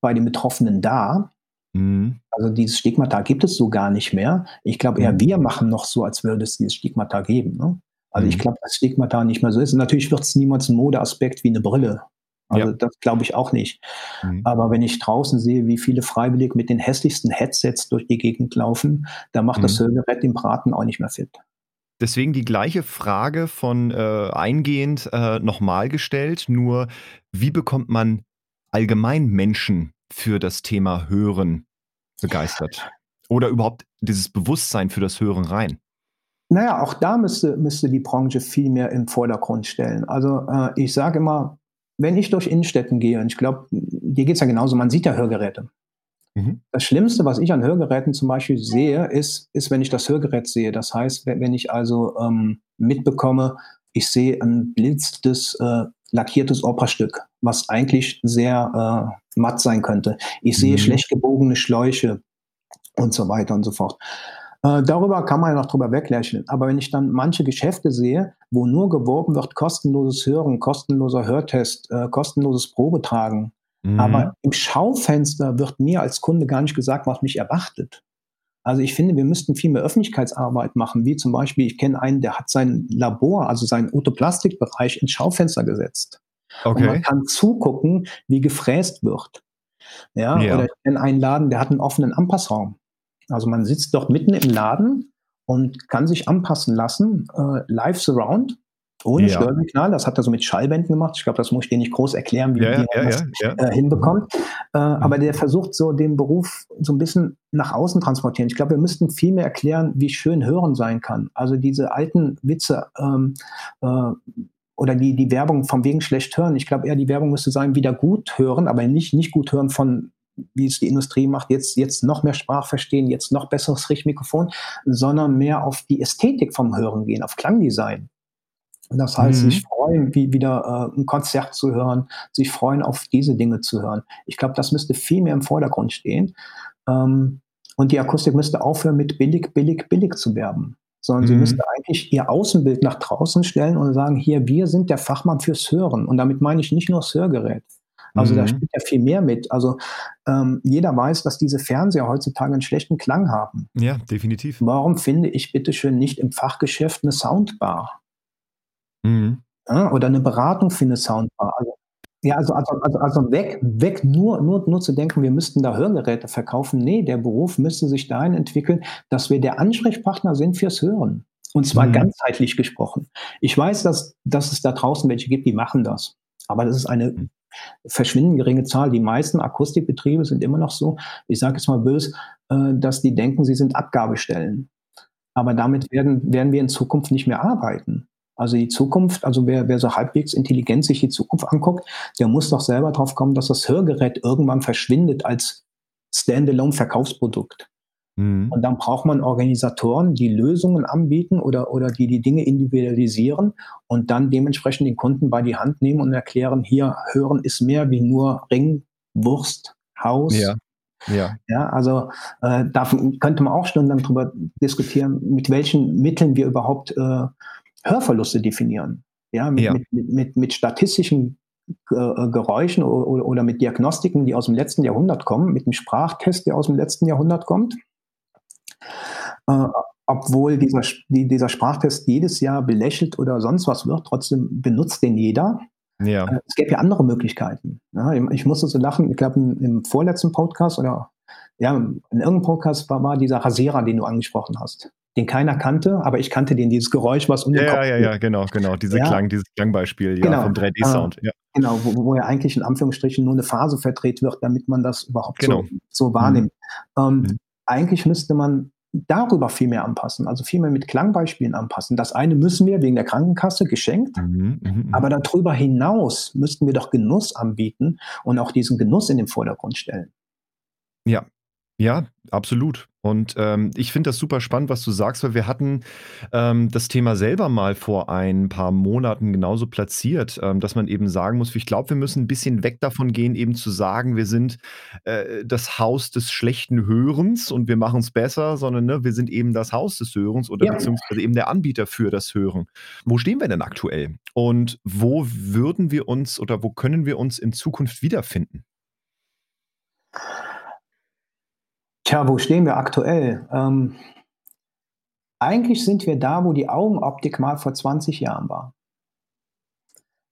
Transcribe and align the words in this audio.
bei 0.00 0.14
den 0.14 0.24
Betroffenen 0.24 0.80
da. 0.80 1.32
Mhm. 1.72 2.20
Also 2.30 2.50
dieses 2.50 2.78
Stigmata 2.78 3.22
gibt 3.22 3.44
es 3.44 3.56
so 3.56 3.68
gar 3.68 3.90
nicht 3.90 4.12
mehr. 4.12 4.46
Ich 4.62 4.78
glaube 4.78 5.00
eher, 5.00 5.12
mhm. 5.12 5.20
wir 5.20 5.38
machen 5.38 5.68
noch 5.68 5.84
so, 5.84 6.04
als 6.04 6.24
würde 6.24 6.44
es 6.44 6.56
dieses 6.56 6.74
Stigmata 6.74 7.22
geben. 7.22 7.56
Ne? 7.56 7.78
Also 8.10 8.28
ich 8.28 8.36
mhm. 8.36 8.40
glaube, 8.40 8.58
dass 8.62 8.76
Stigmata 8.76 9.24
nicht 9.24 9.42
mehr 9.42 9.52
so 9.52 9.60
ist. 9.60 9.72
Und 9.72 9.78
natürlich 9.78 10.10
wird 10.10 10.22
es 10.22 10.36
niemals 10.36 10.68
ein 10.68 10.76
Modeaspekt 10.76 11.44
wie 11.44 11.48
eine 11.48 11.60
Brille. 11.60 12.02
Also 12.48 12.68
ja. 12.68 12.72
das 12.74 12.98
glaube 13.00 13.22
ich 13.22 13.34
auch 13.34 13.52
nicht. 13.52 13.80
Mhm. 14.22 14.42
Aber 14.44 14.70
wenn 14.70 14.82
ich 14.82 14.98
draußen 14.98 15.40
sehe, 15.40 15.66
wie 15.66 15.78
viele 15.78 16.02
freiwillig 16.02 16.54
mit 16.54 16.70
den 16.70 16.78
hässlichsten 16.78 17.30
Headsets 17.30 17.88
durch 17.88 18.06
die 18.06 18.18
Gegend 18.18 18.54
laufen, 18.54 19.06
da 19.32 19.42
macht 19.42 19.58
mhm. 19.58 19.62
das 19.62 19.80
Hörgerät 19.80 20.22
den 20.22 20.34
Braten 20.34 20.72
auch 20.72 20.84
nicht 20.84 21.00
mehr 21.00 21.08
fit. 21.08 21.30
Deswegen 22.00 22.32
die 22.32 22.44
gleiche 22.44 22.82
Frage 22.82 23.48
von 23.48 23.90
äh, 23.90 24.30
eingehend 24.32 25.08
äh, 25.12 25.38
nochmal 25.38 25.88
gestellt, 25.88 26.44
nur 26.48 26.88
wie 27.32 27.50
bekommt 27.50 27.88
man 27.88 28.22
allgemein 28.70 29.26
Menschen 29.28 29.92
für 30.12 30.38
das 30.38 30.62
Thema 30.62 31.08
Hören 31.08 31.66
begeistert? 32.20 32.90
Oder 33.28 33.48
überhaupt 33.48 33.86
dieses 34.00 34.28
Bewusstsein 34.28 34.90
für 34.90 35.00
das 35.00 35.20
Hören 35.20 35.46
rein? 35.46 35.78
Naja, 36.48 36.80
auch 36.80 36.94
da 36.94 37.16
müsste, 37.16 37.56
müsste 37.56 37.88
die 37.88 37.98
Branche 37.98 38.40
viel 38.40 38.70
mehr 38.70 38.92
im 38.92 39.08
Vordergrund 39.08 39.66
stellen. 39.66 40.04
Also 40.04 40.46
äh, 40.48 40.70
ich 40.76 40.92
sage 40.92 41.18
immer, 41.18 41.58
wenn 41.98 42.16
ich 42.16 42.30
durch 42.30 42.46
Innenstädten 42.46 43.00
gehe, 43.00 43.20
und 43.20 43.32
ich 43.32 43.36
glaube, 43.36 43.66
dir 43.70 44.24
geht 44.24 44.36
es 44.36 44.40
ja 44.40 44.46
genauso, 44.46 44.76
man 44.76 44.90
sieht 44.90 45.06
ja 45.06 45.14
Hörgeräte. 45.14 45.68
Mhm. 46.34 46.60
Das 46.70 46.84
Schlimmste, 46.84 47.24
was 47.24 47.38
ich 47.38 47.52
an 47.52 47.64
Hörgeräten 47.64 48.12
zum 48.12 48.28
Beispiel 48.28 48.58
sehe, 48.58 49.06
ist, 49.06 49.48
ist, 49.52 49.70
wenn 49.70 49.80
ich 49.80 49.88
das 49.88 50.08
Hörgerät 50.08 50.46
sehe. 50.46 50.70
Das 50.70 50.92
heißt, 50.92 51.26
wenn 51.26 51.54
ich 51.54 51.70
also 51.70 52.16
ähm, 52.18 52.60
mitbekomme, 52.76 53.56
ich 53.92 54.08
sehe 54.08 54.40
ein 54.42 54.74
blitztes, 54.74 55.56
äh, 55.60 55.84
lackiertes 56.12 56.62
Operastück, 56.62 57.22
was 57.40 57.68
eigentlich 57.70 58.20
sehr 58.22 58.70
äh, 58.74 59.40
matt 59.40 59.60
sein 59.60 59.80
könnte. 59.80 60.18
Ich 60.42 60.58
sehe 60.58 60.72
mhm. 60.72 60.78
schlecht 60.78 61.08
gebogene 61.08 61.56
Schläuche 61.56 62.20
und 62.96 63.14
so 63.14 63.28
weiter 63.28 63.54
und 63.54 63.64
so 63.64 63.72
fort. 63.72 63.98
Äh, 64.66 64.82
darüber 64.82 65.24
kann 65.24 65.40
man 65.40 65.50
ja 65.50 65.56
noch 65.56 65.66
drüber 65.66 65.92
weglächeln. 65.92 66.44
Aber 66.48 66.66
wenn 66.66 66.78
ich 66.78 66.90
dann 66.90 67.10
manche 67.10 67.44
Geschäfte 67.44 67.92
sehe, 67.92 68.34
wo 68.50 68.66
nur 68.66 68.88
geworben 68.88 69.34
wird, 69.34 69.54
kostenloses 69.54 70.26
Hören, 70.26 70.58
kostenloser 70.58 71.26
Hörtest, 71.26 71.90
äh, 71.90 72.08
kostenloses 72.08 72.72
Probetragen, 72.72 73.52
mhm. 73.82 74.00
aber 74.00 74.34
im 74.42 74.52
Schaufenster 74.52 75.58
wird 75.58 75.78
mir 75.78 76.00
als 76.00 76.20
Kunde 76.20 76.46
gar 76.46 76.62
nicht 76.62 76.74
gesagt, 76.74 77.06
was 77.06 77.22
mich 77.22 77.36
erwartet. 77.36 78.02
Also 78.64 78.82
ich 78.82 78.94
finde, 78.94 79.14
wir 79.14 79.24
müssten 79.24 79.54
viel 79.54 79.70
mehr 79.70 79.82
Öffentlichkeitsarbeit 79.82 80.74
machen, 80.74 81.04
wie 81.04 81.14
zum 81.14 81.30
Beispiel, 81.30 81.66
ich 81.66 81.78
kenne 81.78 82.02
einen, 82.02 82.20
der 82.20 82.36
hat 82.36 82.50
sein 82.50 82.88
Labor, 82.90 83.48
also 83.48 83.64
seinen 83.64 83.92
Autoplastikbereich 83.92 85.00
ins 85.00 85.12
Schaufenster 85.12 85.62
gesetzt. 85.62 86.20
Okay. 86.64 86.80
Und 86.80 86.86
man 86.86 87.02
kann 87.02 87.24
zugucken, 87.26 88.08
wie 88.26 88.40
gefräst 88.40 89.04
wird. 89.04 89.44
Ja, 90.14 90.40
ja. 90.40 90.54
oder 90.54 90.64
ich 90.64 90.72
kenne 90.82 91.00
einen 91.00 91.20
Laden, 91.20 91.50
der 91.50 91.60
hat 91.60 91.70
einen 91.70 91.78
offenen 91.78 92.12
Ampassraum. 92.12 92.80
Also 93.28 93.48
man 93.48 93.64
sitzt 93.64 93.94
dort 93.94 94.10
mitten 94.10 94.34
im 94.34 94.50
Laden 94.50 95.12
und 95.46 95.88
kann 95.88 96.06
sich 96.06 96.28
anpassen 96.28 96.74
lassen, 96.74 97.26
äh, 97.34 97.60
live 97.68 98.00
surround, 98.00 98.58
ohne 99.04 99.28
ja. 99.28 99.40
Störsignal. 99.40 99.90
Das 99.90 100.06
hat 100.06 100.18
er 100.18 100.24
so 100.24 100.30
mit 100.30 100.44
Schallwänden 100.44 100.88
gemacht. 100.88 101.14
Ich 101.16 101.24
glaube, 101.24 101.36
das 101.36 101.52
muss 101.52 101.64
ich 101.64 101.70
dir 101.70 101.78
nicht 101.78 101.92
groß 101.92 102.14
erklären, 102.14 102.54
wie, 102.54 102.62
ja, 102.62 102.84
er 102.92 103.04
das 103.04 103.24
äh, 103.40 103.72
hinbekommt. 103.72 104.32
Äh, 104.74 104.78
mhm. 104.78 105.02
Aber 105.02 105.18
der 105.18 105.34
versucht 105.34 105.74
so 105.74 105.92
den 105.92 106.16
Beruf 106.16 106.66
so 106.80 106.92
ein 106.92 106.98
bisschen 106.98 107.36
nach 107.52 107.72
außen 107.72 108.00
transportieren. 108.00 108.48
Ich 108.48 108.56
glaube, 108.56 108.72
wir 108.72 108.78
müssten 108.78 109.10
viel 109.10 109.32
mehr 109.32 109.44
erklären, 109.44 109.92
wie 109.94 110.08
schön 110.08 110.44
Hören 110.44 110.74
sein 110.74 111.00
kann. 111.00 111.30
Also 111.34 111.56
diese 111.56 111.92
alten 111.92 112.36
Witze 112.42 112.86
ähm, 112.98 113.34
äh, 113.80 114.12
oder 114.76 114.94
die, 114.94 115.16
die 115.16 115.30
Werbung 115.30 115.64
vom 115.64 115.84
wegen 115.84 116.00
schlecht 116.00 116.36
hören. 116.36 116.56
Ich 116.56 116.66
glaube 116.66 116.86
eher, 116.86 116.96
die 116.96 117.08
Werbung 117.08 117.30
müsste 117.30 117.50
sein, 117.50 117.74
wieder 117.74 117.92
gut 117.92 118.38
hören, 118.38 118.68
aber 118.68 118.86
nicht, 118.86 119.14
nicht 119.14 119.30
gut 119.30 119.52
hören 119.52 119.70
von 119.70 120.12
wie 120.54 120.66
es 120.66 120.78
die 120.78 120.88
Industrie 120.88 121.26
macht, 121.26 121.50
jetzt, 121.50 121.76
jetzt 121.76 122.04
noch 122.04 122.22
mehr 122.22 122.34
Sprachverstehen, 122.34 123.08
jetzt 123.08 123.32
noch 123.32 123.48
besseres 123.48 123.90
Richtmikrofon, 123.90 124.50
sondern 124.84 125.38
mehr 125.38 125.64
auf 125.64 125.82
die 125.88 126.00
Ästhetik 126.00 126.54
vom 126.54 126.76
Hören 126.76 127.06
gehen, 127.06 127.22
auf 127.22 127.36
Klangdesign. 127.36 128.08
Das 128.90 129.18
heißt, 129.18 129.44
mhm. 129.44 129.50
sich 129.50 129.62
freuen, 129.62 130.14
wie 130.14 130.32
wieder 130.32 130.92
äh, 130.94 131.00
ein 131.00 131.06
Konzert 131.06 131.54
zu 131.54 131.74
hören, 131.74 132.08
sich 132.32 132.50
freuen, 132.50 132.82
auf 132.82 133.06
diese 133.12 133.34
Dinge 133.34 133.60
zu 133.60 133.82
hören. 133.82 134.02
Ich 134.26 134.36
glaube, 134.36 134.54
das 134.54 134.72
müsste 134.72 134.94
viel 134.94 135.22
mehr 135.22 135.34
im 135.34 135.42
Vordergrund 135.42 135.92
stehen. 135.92 136.34
Ähm, 136.88 137.40
und 137.76 137.92
die 137.92 138.00
Akustik 138.00 138.34
müsste 138.34 138.62
aufhören, 138.62 138.96
mit 138.96 139.18
billig, 139.18 139.52
billig, 139.52 139.88
billig 139.88 140.14
zu 140.14 140.34
werben. 140.34 140.76
Sondern 141.00 141.24
mhm. 141.24 141.28
sie 141.28 141.34
müsste 141.34 141.64
eigentlich 141.76 142.12
ihr 142.12 142.30
Außenbild 142.30 142.82
nach 142.82 142.96
draußen 142.96 143.44
stellen 143.44 143.76
und 143.76 143.92
sagen, 143.92 144.16
hier, 144.16 144.46
wir 144.46 144.66
sind 144.66 144.88
der 144.88 144.98
Fachmann 144.98 145.40
fürs 145.40 145.70
Hören. 145.72 146.06
Und 146.06 146.16
damit 146.16 146.40
meine 146.40 146.60
ich 146.60 146.72
nicht 146.72 146.88
nur 146.88 147.00
das 147.00 147.12
Hörgerät. 147.14 147.64
Also 148.16 148.34
mhm. 148.34 148.38
da 148.38 148.46
spielt 148.46 148.70
ja 148.72 148.80
viel 148.84 149.00
mehr 149.00 149.20
mit. 149.20 149.50
Also 149.52 149.78
ähm, 150.26 150.60
jeder 150.64 150.96
weiß, 150.96 151.22
dass 151.22 151.38
diese 151.38 151.58
Fernseher 151.58 152.08
heutzutage 152.08 152.52
einen 152.52 152.62
schlechten 152.62 152.96
Klang 152.96 153.30
haben. 153.30 153.68
Ja, 153.74 153.98
definitiv. 154.10 154.58
Warum 154.60 154.96
finde 154.96 155.28
ich 155.28 155.52
bitteschön 155.52 155.98
nicht 155.98 156.18
im 156.18 156.32
Fachgeschäft 156.32 157.04
eine 157.04 157.12
Soundbar? 157.12 158.00
Mhm. 159.02 159.42
Ja, 159.68 159.92
oder 159.92 160.06
eine 160.06 160.20
Beratung 160.20 160.70
für 160.70 160.84
eine 160.84 160.96
Soundbar? 160.96 161.52
Also, 161.58 161.72
ja, 162.22 162.36
also, 162.36 162.54
also, 162.54 162.72
also, 162.80 162.98
also 162.98 163.30
weg, 163.30 163.58
weg 163.62 164.02
nur, 164.02 164.40
nur, 164.40 164.68
nur 164.68 164.80
zu 164.80 164.92
denken, 164.92 165.22
wir 165.22 165.30
müssten 165.30 165.62
da 165.62 165.76
Hörgeräte 165.76 166.28
verkaufen. 166.28 166.80
Nee, 166.80 167.02
der 167.02 167.18
Beruf 167.18 167.58
müsste 167.58 167.88
sich 167.88 168.08
dahin 168.08 168.34
entwickeln, 168.34 168.84
dass 169.10 169.30
wir 169.30 169.40
der 169.40 169.60
Ansprechpartner 169.60 170.34
sind 170.34 170.56
fürs 170.56 170.82
Hören. 170.82 171.26
Und 171.52 171.64
zwar 171.64 171.86
mhm. 171.86 171.92
ganzheitlich 171.92 172.56
gesprochen. 172.56 173.08
Ich 173.40 173.56
weiß, 173.56 173.82
dass, 173.82 174.16
dass 174.24 174.52
es 174.52 174.60
da 174.60 174.72
draußen 174.72 175.08
welche 175.08 175.28
gibt, 175.28 175.46
die 175.46 175.52
machen 175.52 175.84
das. 175.84 176.16
Aber 176.48 176.64
das 176.64 176.76
ist 176.76 176.86
eine 176.86 177.12
mhm 177.12 177.30
verschwindend 177.86 178.38
geringe 178.38 178.64
Zahl. 178.64 178.90
Die 178.90 179.00
meisten 179.00 179.40
Akustikbetriebe 179.40 180.24
sind 180.24 180.42
immer 180.42 180.58
noch 180.58 180.70
so, 180.70 180.96
ich 181.28 181.38
sage 181.38 181.56
jetzt 181.56 181.68
mal 181.68 181.78
böse, 181.78 182.12
äh, 182.48 182.72
dass 182.74 183.02
die 183.02 183.14
denken, 183.14 183.44
sie 183.44 183.54
sind 183.54 183.76
Abgabestellen. 183.76 184.68
Aber 185.34 185.54
damit 185.54 185.90
werden, 185.90 186.32
werden 186.32 186.52
wir 186.52 186.60
in 186.60 186.68
Zukunft 186.68 187.12
nicht 187.12 187.26
mehr 187.26 187.42
arbeiten. 187.42 188.08
Also 188.36 188.56
die 188.56 188.68
Zukunft, 188.68 189.24
also 189.24 189.46
wer, 189.46 189.68
wer 189.68 189.78
so 189.78 189.96
halbwegs 189.96 190.34
intelligent 190.34 190.84
sich 190.84 191.00
die 191.00 191.08
Zukunft 191.08 191.46
anguckt, 191.48 191.88
der 192.18 192.28
muss 192.28 192.50
doch 192.50 192.60
selber 192.60 192.92
drauf 192.92 193.14
kommen, 193.14 193.34
dass 193.34 193.48
das 193.48 193.68
Hörgerät 193.68 194.20
irgendwann 194.22 194.62
verschwindet 194.62 195.24
als 195.24 195.66
Standalone-Verkaufsprodukt. 196.14 197.68
Mhm. 198.16 198.50
Und 198.50 198.62
dann 198.62 198.78
braucht 198.78 199.04
man 199.04 199.20
Organisatoren, 199.20 200.14
die 200.14 200.28
Lösungen 200.28 200.84
anbieten 200.84 201.38
oder, 201.38 201.70
oder 201.70 201.88
die 201.88 202.06
die 202.06 202.20
Dinge 202.20 202.44
individualisieren 202.44 203.52
und 203.86 204.10
dann 204.10 204.30
dementsprechend 204.30 204.88
den 204.88 204.96
Kunden 204.96 205.30
bei 205.30 205.42
die 205.42 205.56
Hand 205.56 205.82
nehmen 205.82 206.00
und 206.00 206.12
erklären, 206.12 206.64
hier, 206.64 206.96
hören 207.12 207.40
ist 207.42 207.60
mehr 207.60 207.90
wie 207.90 208.00
nur 208.00 208.46
Ring, 208.50 208.84
Wurst, 209.14 209.74
Haus. 210.02 210.38
Ja. 210.38 210.54
Ja. 211.08 211.36
ja, 211.46 211.68
also 211.68 212.10
äh, 212.42 212.64
da 212.72 212.90
könnte 213.20 213.42
man 213.42 213.52
auch 213.52 213.66
stundenlang 213.66 214.02
darüber 214.02 214.32
diskutieren, 214.60 215.20
mit 215.22 215.50
welchen 215.50 215.96
Mitteln 216.00 216.34
wir 216.34 216.46
überhaupt 216.46 216.96
äh, 216.96 217.26
Hörverluste 217.84 218.40
definieren. 218.40 219.04
Ja, 219.30 219.50
mit, 219.50 219.64
ja. 219.64 219.72
mit, 219.74 219.84
mit, 219.92 220.08
mit, 220.08 220.36
mit 220.36 220.52
statistischen 220.54 221.38
äh, 221.68 222.28
Geräuschen 222.30 222.82
oder, 222.82 223.26
oder, 223.26 223.42
mit 223.42 223.60
Diagnostiken, 223.60 224.24
die 224.24 224.34
aus 224.34 224.46
dem 224.46 224.54
letzten 224.54 224.84
Jahrhundert 224.84 225.24
kommen, 225.24 225.52
mit 225.52 225.66
einem 225.66 225.72
Sprachtest, 225.72 226.46
der 226.46 226.56
aus 226.56 226.66
dem 226.66 226.76
letzten 226.76 227.06
Jahrhundert 227.06 227.44
kommt. 227.46 227.76
Äh, 229.48 229.66
obwohl 230.08 230.56
dieser, 230.56 230.82
dieser 231.08 231.48
Sprachtest 231.48 232.06
jedes 232.06 232.40
Jahr 232.40 232.62
belächelt 232.62 233.18
oder 233.18 233.40
sonst 233.40 233.66
was 233.66 233.86
wird, 233.86 234.06
trotzdem 234.06 234.48
benutzt 234.62 235.02
den 235.02 235.16
jeder. 235.16 235.60
Ja. 236.02 236.26
Äh, 236.26 236.40
es 236.46 236.54
gäbe 236.54 236.72
ja 236.72 236.78
andere 236.78 237.04
Möglichkeiten. 237.04 237.80
Ja, 237.92 238.12
ich 238.12 238.46
musste 238.46 238.66
so 238.68 238.78
lachen, 238.78 239.10
ich 239.10 239.16
glaube 239.16 239.40
im, 239.40 239.62
im, 239.62 239.84
vorletzten 239.84 240.32
Podcast 240.32 240.78
oder 240.78 241.10
ja, 241.58 241.74
in 241.74 242.02
irgendeinem 242.12 242.42
Podcast 242.42 242.88
war, 242.90 243.02
war 243.02 243.16
dieser 243.16 243.38
Rasierer, 243.38 243.82
den 243.82 243.96
du 243.96 244.04
angesprochen 244.04 244.60
hast 244.60 244.92
den 245.16 245.26
keiner 245.26 245.56
kannte, 245.56 246.00
aber 246.04 246.18
ich 246.18 246.28
kannte 246.30 246.54
den, 246.54 246.68
dieses 246.68 246.90
Geräusch, 246.90 247.28
was 247.28 247.44
um 247.44 247.54
den 247.54 247.64
ja, 247.64 247.70
Kopf 247.70 247.84
Ja, 247.84 247.96
ja, 247.96 247.96
ja, 247.96 248.16
genau, 248.18 248.44
genau, 248.52 248.76
diese 248.76 248.98
ja. 248.98 249.06
Klang, 249.06 249.28
dieses 249.28 249.44
Klangbeispiel 249.54 250.18
ja, 250.18 250.22
genau. 250.22 250.42
vom 250.42 250.52
3D-Sound. 250.52 251.16
Ja. 251.22 251.32
Genau, 251.54 251.80
wo, 251.84 252.04
wo 252.04 252.14
ja 252.14 252.24
eigentlich 252.24 252.56
in 252.56 252.62
Anführungsstrichen 252.62 253.24
nur 253.24 253.32
eine 253.32 253.42
Phase 253.42 253.78
verdreht 253.78 254.22
wird, 254.22 254.36
damit 254.42 254.68
man 254.68 254.82
das 254.82 255.04
überhaupt 255.04 255.38
genau. 255.38 255.62
so, 255.62 255.68
so 255.88 256.14
wahrnimmt. 256.14 256.52
Mhm. 256.96 257.02
Ähm, 257.02 257.16
mhm. 257.20 257.36
Eigentlich 257.64 258.04
müsste 258.04 258.34
man 258.34 258.72
darüber 259.06 259.48
viel 259.48 259.68
mehr 259.68 259.84
anpassen, 259.84 260.26
also 260.26 260.44
viel 260.44 260.60
mehr 260.60 260.70
mit 260.70 260.88
Klangbeispielen 260.88 261.54
anpassen. 261.54 261.96
Das 261.96 262.12
eine 262.12 262.34
müssen 262.34 262.66
wir 262.66 262.82
wegen 262.82 262.96
der 262.96 263.04
Krankenkasse 263.04 263.64
geschenkt, 263.64 264.16
mhm, 264.16 264.60
mh, 264.62 264.70
mh. 264.70 264.96
aber 264.96 265.08
darüber 265.08 265.52
hinaus 265.52 266.34
müssten 266.34 266.66
wir 266.66 266.72
doch 266.72 266.90
Genuss 266.90 267.34
anbieten 267.34 267.98
und 268.24 268.38
auch 268.38 268.52
diesen 268.52 268.78
Genuss 268.78 269.10
in 269.10 269.16
den 269.16 269.28
Vordergrund 269.28 269.76
stellen. 269.76 270.12
Ja, 271.06 271.26
ja, 271.78 272.06
absolut. 272.30 272.88
Und 273.06 273.34
ähm, 273.36 273.70
ich 273.76 273.92
finde 273.92 274.08
das 274.08 274.18
super 274.18 274.40
spannend, 274.40 274.68
was 274.68 274.82
du 274.82 274.90
sagst, 274.90 275.22
weil 275.22 275.34
wir 275.34 275.46
hatten 275.46 275.80
ähm, 276.32 276.68
das 276.70 276.88
Thema 276.88 277.14
selber 277.14 277.48
mal 277.48 277.74
vor 277.74 278.10
ein 278.10 278.48
paar 278.48 278.72
Monaten 278.72 279.32
genauso 279.32 279.68
platziert, 279.68 280.40
ähm, 280.42 280.58
dass 280.58 280.74
man 280.74 280.88
eben 280.88 281.08
sagen 281.08 281.38
muss, 281.38 281.54
ich 281.54 281.66
glaube, 281.66 281.90
wir 281.90 281.96
müssen 281.96 282.24
ein 282.24 282.26
bisschen 282.26 282.64
weg 282.64 282.80
davon 282.80 283.12
gehen, 283.12 283.36
eben 283.36 283.54
zu 283.54 283.70
sagen, 283.70 284.16
wir 284.16 284.26
sind 284.26 284.58
äh, 285.04 285.44
das 285.44 285.78
Haus 285.78 286.10
des 286.10 286.32
schlechten 286.32 286.86
Hörens 286.86 287.52
und 287.52 287.68
wir 287.68 287.76
machen 287.76 288.00
es 288.00 288.10
besser, 288.10 288.56
sondern 288.56 288.86
ne, 288.86 289.04
wir 289.04 289.12
sind 289.12 289.30
eben 289.30 289.52
das 289.52 289.72
Haus 289.72 289.98
des 289.98 290.14
Hörens 290.14 290.50
oder 290.50 290.66
ja. 290.66 290.72
beziehungsweise 290.72 291.20
eben 291.20 291.34
der 291.34 291.48
Anbieter 291.48 291.86
für 291.86 292.10
das 292.10 292.34
Hören. 292.34 292.66
Wo 293.04 293.18
stehen 293.18 293.40
wir 293.40 293.48
denn 293.48 293.62
aktuell? 293.62 294.16
Und 294.34 294.80
wo 294.82 295.26
würden 295.30 295.92
wir 295.92 296.08
uns 296.08 296.40
oder 296.40 296.62
wo 296.62 296.70
können 296.70 297.06
wir 297.06 297.18
uns 297.18 297.38
in 297.38 297.52
Zukunft 297.52 298.02
wiederfinden? 298.02 298.64
Tja, 302.06 302.28
wo 302.28 302.38
stehen 302.38 302.64
wir 302.64 302.76
aktuell? 302.76 303.48
Ähm, 303.52 303.96
eigentlich 305.40 305.84
sind 305.84 306.06
wir 306.06 306.16
da, 306.16 306.44
wo 306.44 306.52
die 306.52 306.68
Augenoptik 306.68 307.40
mal 307.40 307.56
vor 307.56 307.74
20 307.74 308.20
Jahren 308.20 308.48
war. 308.48 308.74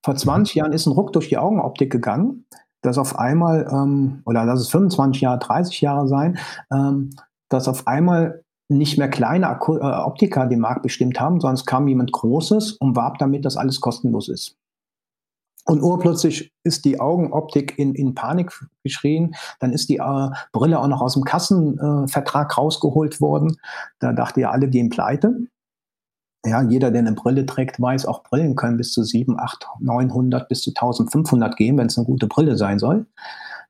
Vor 0.05 0.15
20 0.15 0.55
mhm. 0.55 0.59
Jahren 0.59 0.73
ist 0.73 0.87
ein 0.87 0.93
Ruck 0.93 1.13
durch 1.13 1.31
die 1.31 1.37
Augenoptik 1.37 1.91
gegangen, 1.91 2.47
dass 2.81 2.97
auf 2.97 3.19
einmal, 3.19 3.69
ähm, 3.73 4.23
oder 4.25 4.45
lass 4.45 4.61
es 4.61 4.69
25 4.69 5.23
Jahre, 5.23 5.41
30 5.41 5.81
Jahre 5.81 6.07
sein, 6.07 6.39
ähm, 6.73 7.11
dass 7.49 7.67
auf 7.67 7.89
einmal 7.89 8.45
nicht 8.69 8.97
mehr 8.97 9.11
kleine 9.11 9.47
äh, 9.47 9.83
Optiker 9.83 10.47
den 10.47 10.61
Markt 10.61 10.83
bestimmt 10.83 11.19
haben, 11.19 11.41
sondern 11.41 11.57
es 11.57 11.67
kam 11.67 11.89
jemand 11.89 12.13
Großes 12.13 12.75
und 12.75 12.95
warb 12.95 13.19
damit, 13.19 13.45
dass 13.45 13.57
alles 13.57 13.81
kostenlos 13.81 14.29
ist. 14.29 14.57
Und 15.67 15.83
urplötzlich 15.83 16.53
ist 16.63 16.85
die 16.85 17.01
Augenoptik 17.01 17.79
in, 17.79 17.95
in 17.95 18.15
Panik 18.15 18.53
geschrien. 18.83 19.35
Dann 19.61 19.73
ist 19.73 19.89
die 19.89 19.97
äh, 19.97 20.31
Brille 20.53 20.79
auch 20.79 20.89
noch 20.89 21.01
aus 21.01 21.15
dem 21.15 21.25
Kassenvertrag 21.25 22.51
äh, 22.51 22.55
rausgeholt 22.61 23.21
worden. 23.21 23.57
Da 23.99 24.13
dachte 24.13 24.43
ja 24.43 24.51
alle 24.51 24.69
gehen 24.69 24.91
pleite. 24.91 25.47
Ja, 26.47 26.63
jeder, 26.63 26.91
der 26.91 27.01
eine 27.01 27.13
Brille 27.13 27.47
trägt, 27.47 27.81
weiß, 27.81 28.05
auch 28.05 28.23
Brillen 28.23 28.55
können 28.55 28.77
bis 28.77 28.93
zu 28.93 29.03
7, 29.03 29.41
8, 29.41 29.67
900 29.81 30.47
bis 30.47 30.61
zu 30.61 30.71
1500 30.71 31.57
gehen, 31.57 31.79
wenn 31.79 31.87
es 31.87 31.97
eine 31.97 32.07
gute 32.07 32.27
Brille 32.27 32.59
sein 32.59 32.79
soll. 32.79 33.07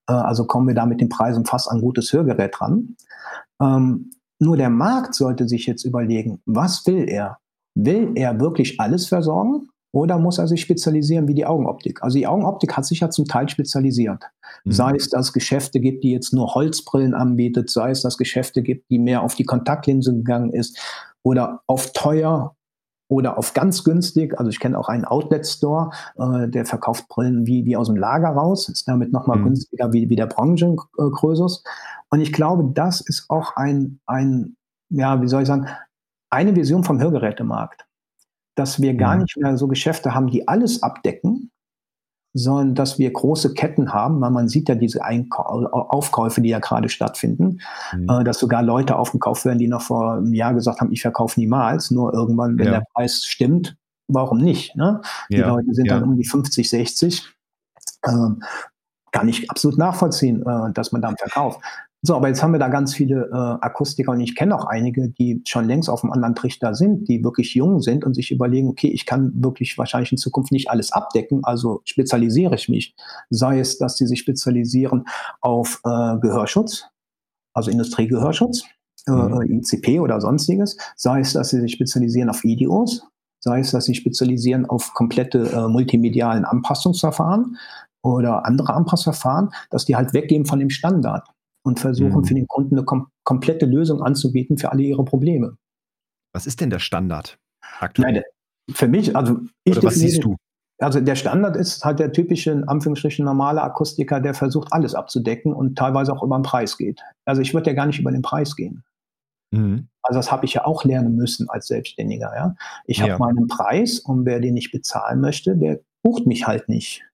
Äh, 0.09 0.15
also 0.15 0.45
kommen 0.45 0.67
wir 0.67 0.75
da 0.75 0.87
mit 0.87 1.01
den 1.01 1.09
Preisen 1.09 1.45
fast 1.45 1.71
an 1.71 1.81
gutes 1.81 2.13
Hörgerät 2.13 2.61
ran. 2.61 2.97
Ähm, 3.63 4.11
nur 4.41 4.57
der 4.57 4.71
Markt 4.71 5.15
sollte 5.15 5.49
sich 5.49 5.67
jetzt 5.67 5.85
überlegen, 5.85 6.43
was 6.45 6.85
will 6.87 7.09
er? 7.09 7.39
Will 7.77 8.13
er 8.17 8.41
wirklich 8.41 8.81
alles 8.81 9.07
versorgen? 9.07 9.69
Oder 9.95 10.19
muss 10.19 10.39
er 10.39 10.49
sich 10.49 10.61
spezialisieren 10.61 11.29
wie 11.29 11.35
die 11.35 11.47
Augenoptik? 11.47 12.03
Also 12.03 12.19
die 12.19 12.27
Augenoptik 12.27 12.77
hat 12.77 12.85
sich 12.85 12.99
ja 12.99 13.11
zum 13.11 13.27
Teil 13.27 13.49
spezialisiert. 13.49 14.25
Mhm. 14.65 14.73
Sei 14.73 14.93
es, 14.97 15.09
dass 15.09 15.27
es 15.27 15.33
Geschäfte 15.33 15.79
gibt, 15.79 16.03
die 16.03 16.11
jetzt 16.11 16.33
nur 16.33 16.53
Holzbrillen 16.53 17.15
anbietet, 17.15 17.71
sei 17.71 17.91
es, 17.91 18.03
dass 18.03 18.15
es 18.15 18.19
Geschäfte 18.19 18.63
gibt, 18.63 18.91
die 18.91 18.99
mehr 18.99 19.23
auf 19.23 19.37
die 19.37 19.45
Kontaktlinse 19.45 20.13
gegangen 20.13 20.53
ist 20.53 20.81
oder 21.23 21.61
auf 21.69 21.93
teuer 21.93 22.57
oder 23.09 23.39
auf 23.39 23.55
ganz 23.55 23.85
günstig. 23.85 24.37
Also 24.37 24.51
ich 24.51 24.59
kenne 24.59 24.77
auch 24.77 24.89
einen 24.89 25.05
Outlet-Store, 25.05 25.91
äh, 26.19 26.49
der 26.49 26.67
verkauft 26.67 27.07
Brillen 27.07 27.47
wie, 27.47 27.65
wie 27.65 27.77
aus 27.77 27.87
dem 27.87 27.97
Lager 27.97 28.31
raus, 28.31 28.69
ist 28.69 28.89
damit 28.89 29.13
nochmal 29.13 29.39
mhm. 29.39 29.45
günstiger 29.45 29.93
wie, 29.93 30.11
wie 30.11 30.17
der 30.17 30.27
Branchenkrösus. 30.27 31.63
Und 32.11 32.21
ich 32.21 32.33
glaube, 32.33 32.69
das 32.75 33.01
ist 33.01 33.27
auch 33.29 33.55
ein, 33.55 34.01
ein, 34.07 34.57
ja, 34.89 35.23
wie 35.23 35.29
soll 35.29 35.43
ich 35.43 35.49
sagen, 35.49 35.69
eine 36.31 36.57
Vision 36.57 36.83
vom 36.83 37.01
Hörgerätemarkt 37.01 37.87
dass 38.55 38.81
wir 38.81 38.95
gar 38.95 39.17
mhm. 39.17 39.23
nicht 39.23 39.37
mehr 39.37 39.57
so 39.57 39.69
Geschäfte 39.69 40.14
haben, 40.14 40.29
die 40.29 40.47
alles 40.49 40.83
abdecken, 40.83 41.51
sondern 42.35 42.75
dass 42.75 42.99
wir 42.99 43.12
große 43.12 43.55
Ketten 43.55 43.93
haben, 43.93 44.21
weil 44.21 44.31
man 44.31 44.49
sieht 44.49 44.69
ja 44.69 44.75
diese 44.75 45.05
Einkau 45.05 45.43
Aufkäufe, 45.43 46.40
die 46.40 46.49
ja 46.49 46.59
gerade 46.59 46.88
stattfinden, 46.88 47.61
mhm. 47.93 48.09
äh, 48.09 48.25
dass 48.25 48.40
sogar 48.40 48.62
Leute 48.62 48.97
aufgekauft 48.97 49.45
werden, 49.45 49.59
die 49.59 49.69
noch 49.69 49.83
vor 49.83 50.14
einem 50.14 50.35
Jahr 50.35 50.53
gesagt 50.53 50.81
haben, 50.81 50.93
ich 50.93 51.03
verkaufe 51.03 51.38
niemals, 51.38 51.90
nur 51.90 52.12
irgendwann, 52.12 52.59
wenn 52.59 52.67
ja. 52.67 52.73
der 52.73 52.85
Preis 52.93 53.25
stimmt, 53.25 53.77
warum 54.09 54.38
nicht? 54.38 54.75
Ne? 54.77 55.01
Die 55.31 55.37
ja. 55.37 55.49
Leute 55.49 55.73
sind 55.73 55.87
ja. 55.87 55.95
dann 55.95 56.11
um 56.11 56.17
die 56.17 56.27
50, 56.27 56.69
60. 56.69 57.25
Ähm, 58.07 58.43
kann 59.12 59.29
ich 59.29 59.49
absolut 59.49 59.79
nachvollziehen, 59.79 60.43
äh, 60.45 60.73
dass 60.73 60.90
man 60.90 61.01
dann 61.01 61.17
verkauft. 61.17 61.61
So, 62.07 62.14
aber 62.14 62.29
jetzt 62.29 62.43
haben 62.43 62.53
wir 62.53 62.59
da 62.59 62.69
ganz 62.69 62.93
viele 62.93 63.31
äh, 63.33 63.64
Akustiker 63.64 64.12
und 64.12 64.21
ich 64.21 64.37
kenne 64.37 64.55
auch 64.55 64.67
einige, 64.67 65.09
die 65.09 65.40
schon 65.47 65.67
längst 65.67 65.88
auf 65.88 66.05
einem 66.05 66.12
anderen 66.12 66.35
Trichter 66.35 66.75
sind, 66.75 67.09
die 67.09 67.25
wirklich 67.25 67.55
jung 67.55 67.81
sind 67.81 68.05
und 68.05 68.12
sich 68.12 68.31
überlegen, 68.31 68.69
okay, 68.69 68.88
ich 68.88 69.07
kann 69.07 69.33
wirklich 69.43 69.79
wahrscheinlich 69.79 70.12
in 70.12 70.19
Zukunft 70.19 70.53
nicht 70.53 70.69
alles 70.69 70.93
abdecken, 70.93 71.40
also 71.45 71.81
spezialisiere 71.87 72.57
ich 72.57 72.69
mich. 72.69 72.95
Sei 73.31 73.59
es, 73.59 73.79
dass 73.79 73.97
sie 73.97 74.07
sich 74.07 74.19
spezialisieren 74.19 75.07
auf 75.40 75.81
äh, 75.83 76.19
Gehörschutz, 76.19 76.85
also 77.55 77.71
Industriegehörschutz, 77.71 78.64
äh, 79.07 79.11
mhm. 79.11 79.40
äh, 79.40 79.55
ICP 79.55 79.99
oder 80.01 80.21
sonstiges, 80.21 80.77
sei 80.97 81.21
es, 81.21 81.33
dass 81.33 81.49
sie 81.49 81.61
sich 81.61 81.73
spezialisieren 81.73 82.29
auf 82.29 82.45
Videos, 82.45 83.07
sei 83.40 83.61
es, 83.61 83.71
dass 83.71 83.87
sie 83.87 83.95
spezialisieren 83.95 84.67
auf 84.67 84.93
komplette 84.93 85.51
äh, 85.51 85.69
multimedialen 85.69 86.45
Anpassungsverfahren 86.45 87.57
oder 88.03 88.45
andere 88.45 88.75
Anpassverfahren, 88.75 89.49
dass 89.71 89.87
die 89.87 89.97
halt 89.97 90.12
weggehen 90.12 90.45
von 90.45 90.59
dem 90.59 90.69
Standard 90.69 91.27
und 91.64 91.81
versuchen 91.81 92.20
mhm. 92.20 92.24
für 92.24 92.35
den 92.35 92.46
Kunden 92.46 92.77
eine 92.77 92.85
kom 92.85 93.09
komplette 93.24 93.66
Lösung 93.66 94.03
anzubieten 94.03 94.59
für 94.59 94.70
alle 94.70 94.83
ihre 94.83 95.05
Probleme. 95.05 95.57
Was 96.33 96.46
ist 96.46 96.61
denn 96.61 96.70
der 96.70 96.79
Standard 96.79 97.38
aktuell? 97.81 98.12
Nein, 98.12 98.22
für 98.70 98.88
mich, 98.88 99.16
also 99.16 99.38
ich 99.64 99.77
Oder 99.77 99.88
was 99.88 99.94
siehst 99.94 100.24
du? 100.24 100.37
Also 100.79 101.00
der 101.00 101.14
Standard 101.14 101.57
ist 101.57 101.85
halt 101.85 102.00
der 102.00 102.12
typische, 102.12 102.50
in 102.50 102.64
Anführungsstrichen, 102.64 103.24
normale 103.24 103.62
Akustiker, 103.62 104.20
der 104.20 104.35
versucht, 104.35 104.72
alles 104.72 104.94
abzudecken 104.94 105.53
und 105.53 105.79
teilweise 105.79 106.12
auch 106.12 106.22
über 106.22 106.37
den 106.37 106.42
Preis 106.42 106.77
geht. 106.77 107.00
Also 107.24 107.42
ich 107.42 107.55
würde 107.55 107.70
ja 107.70 107.77
gar 107.77 107.87
nicht 107.87 108.00
über 108.00 108.11
den 108.11 108.22
Preis 108.22 108.57
gehen. 108.57 108.83
Mhm. 109.53 109.88
Also 110.03 110.18
das 110.18 110.33
habe 110.33 110.44
ich 110.44 110.55
ja 110.55 110.66
auch 110.66 110.85
lernen 110.85 111.14
müssen 111.16 111.48
als 111.48 111.68
Selbstständiger. 111.68 112.33
Ja? 112.35 112.57
Ich 112.87 112.98
ja. 112.98 113.09
habe 113.09 113.18
meinen 113.18 113.46
Preis 113.46 114.00
und 114.00 114.27
wer 114.27 114.40
den 114.40 114.55
nicht 114.55 114.72
bezahlen 114.72 115.20
möchte, 115.20 115.57
der 115.57 115.81
bucht 116.03 116.27
mich 116.27 116.46
halt 116.46 116.68
nicht. 116.68 117.05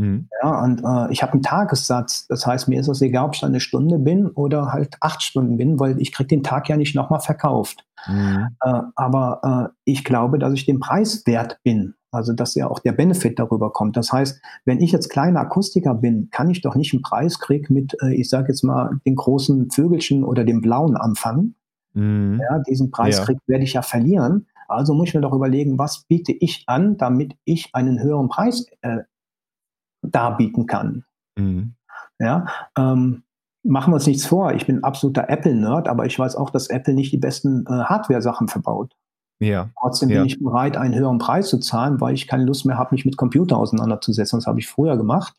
Mhm. 0.00 0.28
Ja, 0.42 0.64
und 0.64 0.82
äh, 0.82 1.12
ich 1.12 1.22
habe 1.22 1.34
einen 1.34 1.42
Tagessatz. 1.42 2.26
Das 2.26 2.46
heißt, 2.46 2.68
mir 2.68 2.80
ist 2.80 2.88
es 2.88 3.02
egal, 3.02 3.26
ob 3.26 3.34
ich 3.34 3.44
eine 3.44 3.60
Stunde 3.60 3.98
bin 3.98 4.28
oder 4.28 4.72
halt 4.72 4.96
acht 5.00 5.22
Stunden 5.22 5.58
bin, 5.58 5.78
weil 5.78 6.00
ich 6.00 6.12
kriege 6.12 6.28
den 6.28 6.42
Tag 6.42 6.70
ja 6.70 6.78
nicht 6.78 6.94
nochmal 6.94 7.20
verkauft. 7.20 7.84
Mhm. 8.06 8.48
Äh, 8.64 8.80
aber 8.96 9.68
äh, 9.68 9.74
ich 9.84 10.04
glaube, 10.04 10.38
dass 10.38 10.54
ich 10.54 10.64
den 10.64 10.80
Preis 10.80 11.26
wert 11.26 11.58
bin. 11.62 11.94
Also, 12.12 12.32
dass 12.32 12.54
ja 12.54 12.68
auch 12.68 12.80
der 12.80 12.92
Benefit 12.92 13.38
darüber 13.38 13.72
kommt. 13.72 13.96
Das 13.96 14.10
heißt, 14.10 14.40
wenn 14.64 14.80
ich 14.80 14.90
jetzt 14.90 15.10
kleiner 15.10 15.40
Akustiker 15.40 15.94
bin, 15.94 16.28
kann 16.32 16.50
ich 16.50 16.62
doch 16.62 16.74
nicht 16.74 16.92
einen 16.92 17.02
Preis 17.02 17.38
kriegen 17.38 17.72
mit, 17.72 17.94
äh, 18.02 18.14
ich 18.14 18.30
sage 18.30 18.48
jetzt 18.48 18.64
mal, 18.64 18.98
den 19.04 19.16
großen 19.16 19.70
Vögelchen 19.70 20.24
oder 20.24 20.44
dem 20.44 20.62
blauen 20.62 20.96
anfangen. 20.96 21.56
Mhm. 21.92 22.40
Ja, 22.40 22.58
diesen 22.60 22.90
Preiskrieg 22.90 23.36
ja. 23.36 23.52
werde 23.52 23.64
ich 23.64 23.74
ja 23.74 23.82
verlieren. 23.82 24.46
Also 24.66 24.94
muss 24.94 25.08
ich 25.08 25.14
mir 25.14 25.20
doch 25.20 25.32
überlegen, 25.32 25.78
was 25.78 26.04
biete 26.04 26.32
ich 26.32 26.64
an, 26.68 26.96
damit 26.96 27.36
ich 27.44 27.70
einen 27.74 28.00
höheren 28.00 28.28
Preis 28.28 28.66
äh, 28.82 28.98
darbieten 30.02 30.66
kann. 30.66 31.04
Mhm. 31.36 31.74
Ja, 32.18 32.46
ähm, 32.76 33.22
machen 33.62 33.92
wir 33.92 33.96
uns 33.96 34.06
nichts 34.06 34.26
vor. 34.26 34.52
Ich 34.52 34.66
bin 34.66 34.84
absoluter 34.84 35.28
Apple-Nerd, 35.28 35.88
aber 35.88 36.06
ich 36.06 36.18
weiß 36.18 36.36
auch, 36.36 36.50
dass 36.50 36.68
Apple 36.68 36.94
nicht 36.94 37.12
die 37.12 37.18
besten 37.18 37.64
äh, 37.66 37.84
Hardware-Sachen 37.84 38.48
verbaut. 38.48 38.94
Ja. 39.38 39.70
Trotzdem 39.80 40.10
ja. 40.10 40.18
bin 40.18 40.26
ich 40.26 40.38
bereit, 40.38 40.76
einen 40.76 40.94
höheren 40.94 41.18
Preis 41.18 41.48
zu 41.48 41.58
zahlen, 41.58 42.00
weil 42.00 42.14
ich 42.14 42.28
keine 42.28 42.44
Lust 42.44 42.66
mehr 42.66 42.76
habe, 42.76 42.94
mich 42.94 43.06
mit 43.06 43.16
Computer 43.16 43.56
auseinanderzusetzen. 43.56 44.38
Das 44.38 44.46
habe 44.46 44.60
ich 44.60 44.68
früher 44.68 44.96
gemacht. 44.96 45.34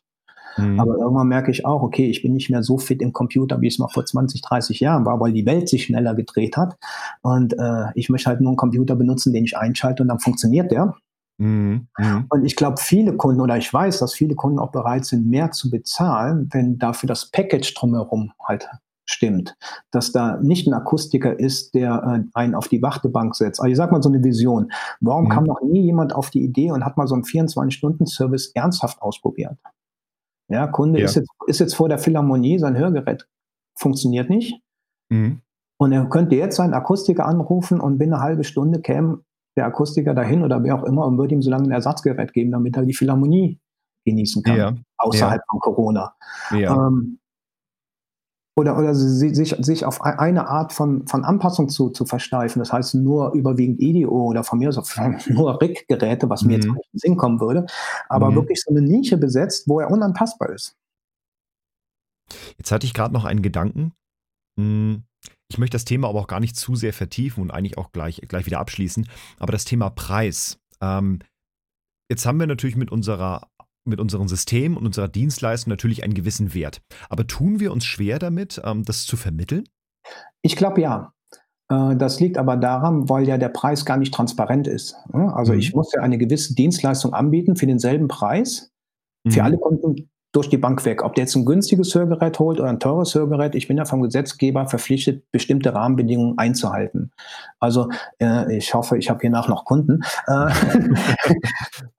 Mhm. 0.56 0.78
Aber 0.78 0.96
irgendwann 0.96 1.28
merke 1.28 1.50
ich 1.50 1.64
auch, 1.64 1.82
okay, 1.82 2.10
ich 2.10 2.22
bin 2.22 2.32
nicht 2.32 2.50
mehr 2.50 2.62
so 2.62 2.78
fit 2.78 3.00
im 3.00 3.12
Computer, 3.12 3.60
wie 3.60 3.68
es 3.68 3.78
mal 3.78 3.88
vor 3.88 4.04
20, 4.04 4.42
30 4.42 4.80
Jahren 4.80 5.06
war, 5.06 5.20
weil 5.20 5.32
die 5.32 5.46
Welt 5.46 5.68
sich 5.68 5.84
schneller 5.84 6.14
gedreht 6.14 6.56
hat. 6.56 6.76
Und 7.22 7.54
äh, 7.58 7.86
ich 7.94 8.10
möchte 8.10 8.28
halt 8.28 8.40
nur 8.40 8.50
einen 8.50 8.56
Computer 8.56 8.96
benutzen, 8.96 9.32
den 9.32 9.44
ich 9.44 9.56
einschalte 9.56 10.02
und 10.02 10.08
dann 10.08 10.18
funktioniert 10.18 10.70
der. 10.70 10.94
Mhm. 11.38 11.88
mhm. 11.98 12.26
Und 12.28 12.44
ich 12.44 12.56
glaube, 12.56 12.80
viele 12.80 13.16
Kunden 13.16 13.40
oder 13.40 13.56
ich 13.56 13.72
weiß, 13.72 13.98
dass 13.98 14.14
viele 14.14 14.34
Kunden 14.34 14.58
auch 14.58 14.70
bereit 14.70 15.04
sind, 15.04 15.28
mehr 15.28 15.50
zu 15.50 15.70
bezahlen, 15.70 16.48
wenn 16.52 16.78
dafür 16.78 17.06
das 17.06 17.30
Package 17.30 17.74
drumherum 17.74 18.32
halt 18.46 18.68
stimmt. 19.04 19.56
Dass 19.90 20.12
da 20.12 20.38
nicht 20.40 20.66
ein 20.66 20.74
Akustiker 20.74 21.38
ist, 21.38 21.74
der 21.74 22.24
äh, 22.24 22.28
einen 22.34 22.54
auf 22.54 22.68
die 22.68 22.82
Wartebank 22.82 23.34
setzt. 23.34 23.60
Also 23.60 23.70
ich 23.70 23.76
sag 23.76 23.92
mal 23.92 24.02
so 24.02 24.08
eine 24.08 24.22
Vision. 24.22 24.72
Warum 25.00 25.24
mhm. 25.24 25.28
kam 25.30 25.44
noch 25.44 25.60
nie 25.62 25.82
jemand 25.82 26.14
auf 26.14 26.30
die 26.30 26.42
Idee 26.42 26.70
und 26.70 26.84
hat 26.84 26.96
mal 26.96 27.06
so 27.06 27.14
einen 27.14 27.24
24-Stunden-Service 27.24 28.52
ernsthaft 28.54 29.02
ausprobiert? 29.02 29.56
Ja, 30.48 30.66
Kunde 30.66 31.00
ja. 31.00 31.06
Ist, 31.06 31.16
jetzt, 31.16 31.30
ist 31.46 31.60
jetzt 31.60 31.74
vor 31.74 31.88
der 31.88 31.98
Philharmonie, 31.98 32.58
sein 32.58 32.76
Hörgerät 32.76 33.26
funktioniert 33.74 34.28
nicht. 34.28 34.60
Mhm. 35.08 35.40
Und 35.78 35.92
er 35.92 36.04
könnte 36.06 36.36
jetzt 36.36 36.56
seinen 36.56 36.74
Akustiker 36.74 37.26
anrufen 37.26 37.80
und 37.80 37.98
binnen 37.98 38.14
eine 38.14 38.22
halbe 38.22 38.44
Stunde 38.44 38.80
käme 38.80 39.20
der 39.56 39.66
Akustiker 39.66 40.14
dahin 40.14 40.42
oder 40.42 40.62
wer 40.62 40.74
auch 40.74 40.84
immer 40.84 41.06
und 41.06 41.18
würde 41.18 41.34
ihm 41.34 41.42
so 41.42 41.50
lange 41.50 41.64
ein 41.64 41.72
Ersatzgerät 41.72 42.32
geben, 42.32 42.52
damit 42.52 42.76
er 42.76 42.84
die 42.84 42.94
Philharmonie 42.94 43.58
genießen 44.04 44.42
kann, 44.42 44.56
ja. 44.56 44.74
außerhalb 44.98 45.40
ja. 45.40 45.44
von 45.50 45.60
Corona. 45.60 46.14
Ja. 46.50 46.88
Ähm, 46.88 47.18
oder, 48.54 48.76
oder 48.76 48.94
sich, 48.94 49.56
sich 49.60 49.84
auf 49.86 50.02
eine 50.02 50.46
Art 50.48 50.74
von, 50.74 51.06
von 51.06 51.24
Anpassung 51.24 51.70
zu, 51.70 51.88
zu 51.88 52.04
versteifen. 52.04 52.58
Das 52.58 52.70
heißt, 52.70 52.94
nur 52.94 53.32
überwiegend 53.32 53.80
IDEO 53.80 54.10
oder 54.10 54.44
von 54.44 54.58
mir 54.58 54.68
aus 54.68 54.96
nur 55.28 55.60
RIC-Geräte, 55.60 56.28
was 56.28 56.42
mir 56.42 56.54
jetzt 56.54 56.66
mhm. 56.66 56.74
nicht 56.74 56.84
in 56.84 56.90
den 56.92 56.98
Sinn 56.98 57.16
kommen 57.16 57.40
würde, 57.40 57.66
aber 58.08 58.30
mhm. 58.30 58.36
wirklich 58.36 58.60
so 58.60 58.70
eine 58.70 58.82
Nische 58.82 59.16
besetzt, 59.16 59.68
wo 59.68 59.80
er 59.80 59.90
unanpassbar 59.90 60.50
ist. 60.50 60.76
Jetzt 62.58 62.70
hatte 62.70 62.86
ich 62.86 62.92
gerade 62.92 63.14
noch 63.14 63.24
einen 63.24 63.42
Gedanken. 63.42 63.92
Hm, 64.58 65.04
ich 65.52 65.58
möchte 65.58 65.74
das 65.74 65.84
Thema 65.84 66.08
aber 66.08 66.18
auch 66.18 66.28
gar 66.28 66.40
nicht 66.40 66.56
zu 66.56 66.74
sehr 66.76 66.94
vertiefen 66.94 67.42
und 67.42 67.50
eigentlich 67.50 67.76
auch 67.76 67.92
gleich, 67.92 68.22
gleich 68.26 68.46
wieder 68.46 68.58
abschließen. 68.58 69.06
Aber 69.38 69.52
das 69.52 69.66
Thema 69.66 69.90
Preis. 69.90 70.58
Ähm, 70.80 71.18
jetzt 72.10 72.24
haben 72.24 72.40
wir 72.40 72.46
natürlich 72.46 72.76
mit 72.76 72.90
unserer 72.90 73.48
mit 73.84 74.00
unserem 74.00 74.28
System 74.28 74.76
und 74.76 74.86
unserer 74.86 75.08
Dienstleistung 75.08 75.70
natürlich 75.70 76.04
einen 76.04 76.14
gewissen 76.14 76.54
Wert. 76.54 76.80
Aber 77.08 77.26
tun 77.26 77.58
wir 77.60 77.72
uns 77.72 77.84
schwer 77.84 78.18
damit, 78.18 78.62
ähm, 78.64 78.84
das 78.84 79.04
zu 79.04 79.16
vermitteln? 79.16 79.64
Ich 80.40 80.56
glaube 80.56 80.80
ja. 80.80 81.12
Äh, 81.68 81.96
das 81.96 82.20
liegt 82.20 82.38
aber 82.38 82.56
daran, 82.56 83.08
weil 83.10 83.26
ja 83.26 83.36
der 83.38 83.48
Preis 83.48 83.84
gar 83.84 83.96
nicht 83.98 84.14
transparent 84.14 84.68
ist. 84.68 84.94
Also 85.12 85.52
mhm. 85.52 85.58
ich 85.58 85.74
muss 85.74 85.92
ja 85.92 86.00
eine 86.00 86.16
gewisse 86.16 86.54
Dienstleistung 86.54 87.12
anbieten 87.12 87.56
für 87.56 87.66
denselben 87.66 88.08
Preis. 88.08 88.70
Für 89.28 89.40
mhm. 89.40 89.44
alle 89.44 89.58
Kunden 89.58 90.10
durch 90.32 90.48
die 90.48 90.56
Bank 90.56 90.84
weg. 90.84 91.02
Ob 91.04 91.14
der 91.14 91.24
jetzt 91.24 91.36
ein 91.36 91.44
günstiges 91.44 91.94
Hörgerät 91.94 92.38
holt 92.38 92.58
oder 92.58 92.70
ein 92.70 92.80
teures 92.80 93.14
Hörgerät, 93.14 93.54
ich 93.54 93.68
bin 93.68 93.76
ja 93.76 93.84
vom 93.84 94.02
Gesetzgeber 94.02 94.66
verpflichtet, 94.66 95.30
bestimmte 95.30 95.74
Rahmenbedingungen 95.74 96.38
einzuhalten. 96.38 97.12
Also 97.60 97.90
äh, 98.18 98.56
ich 98.56 98.72
hoffe, 98.72 98.96
ich 98.96 99.10
habe 99.10 99.20
hiernach 99.20 99.48
noch 99.48 99.66
Kunden. 99.66 100.02
Äh, 100.26 100.48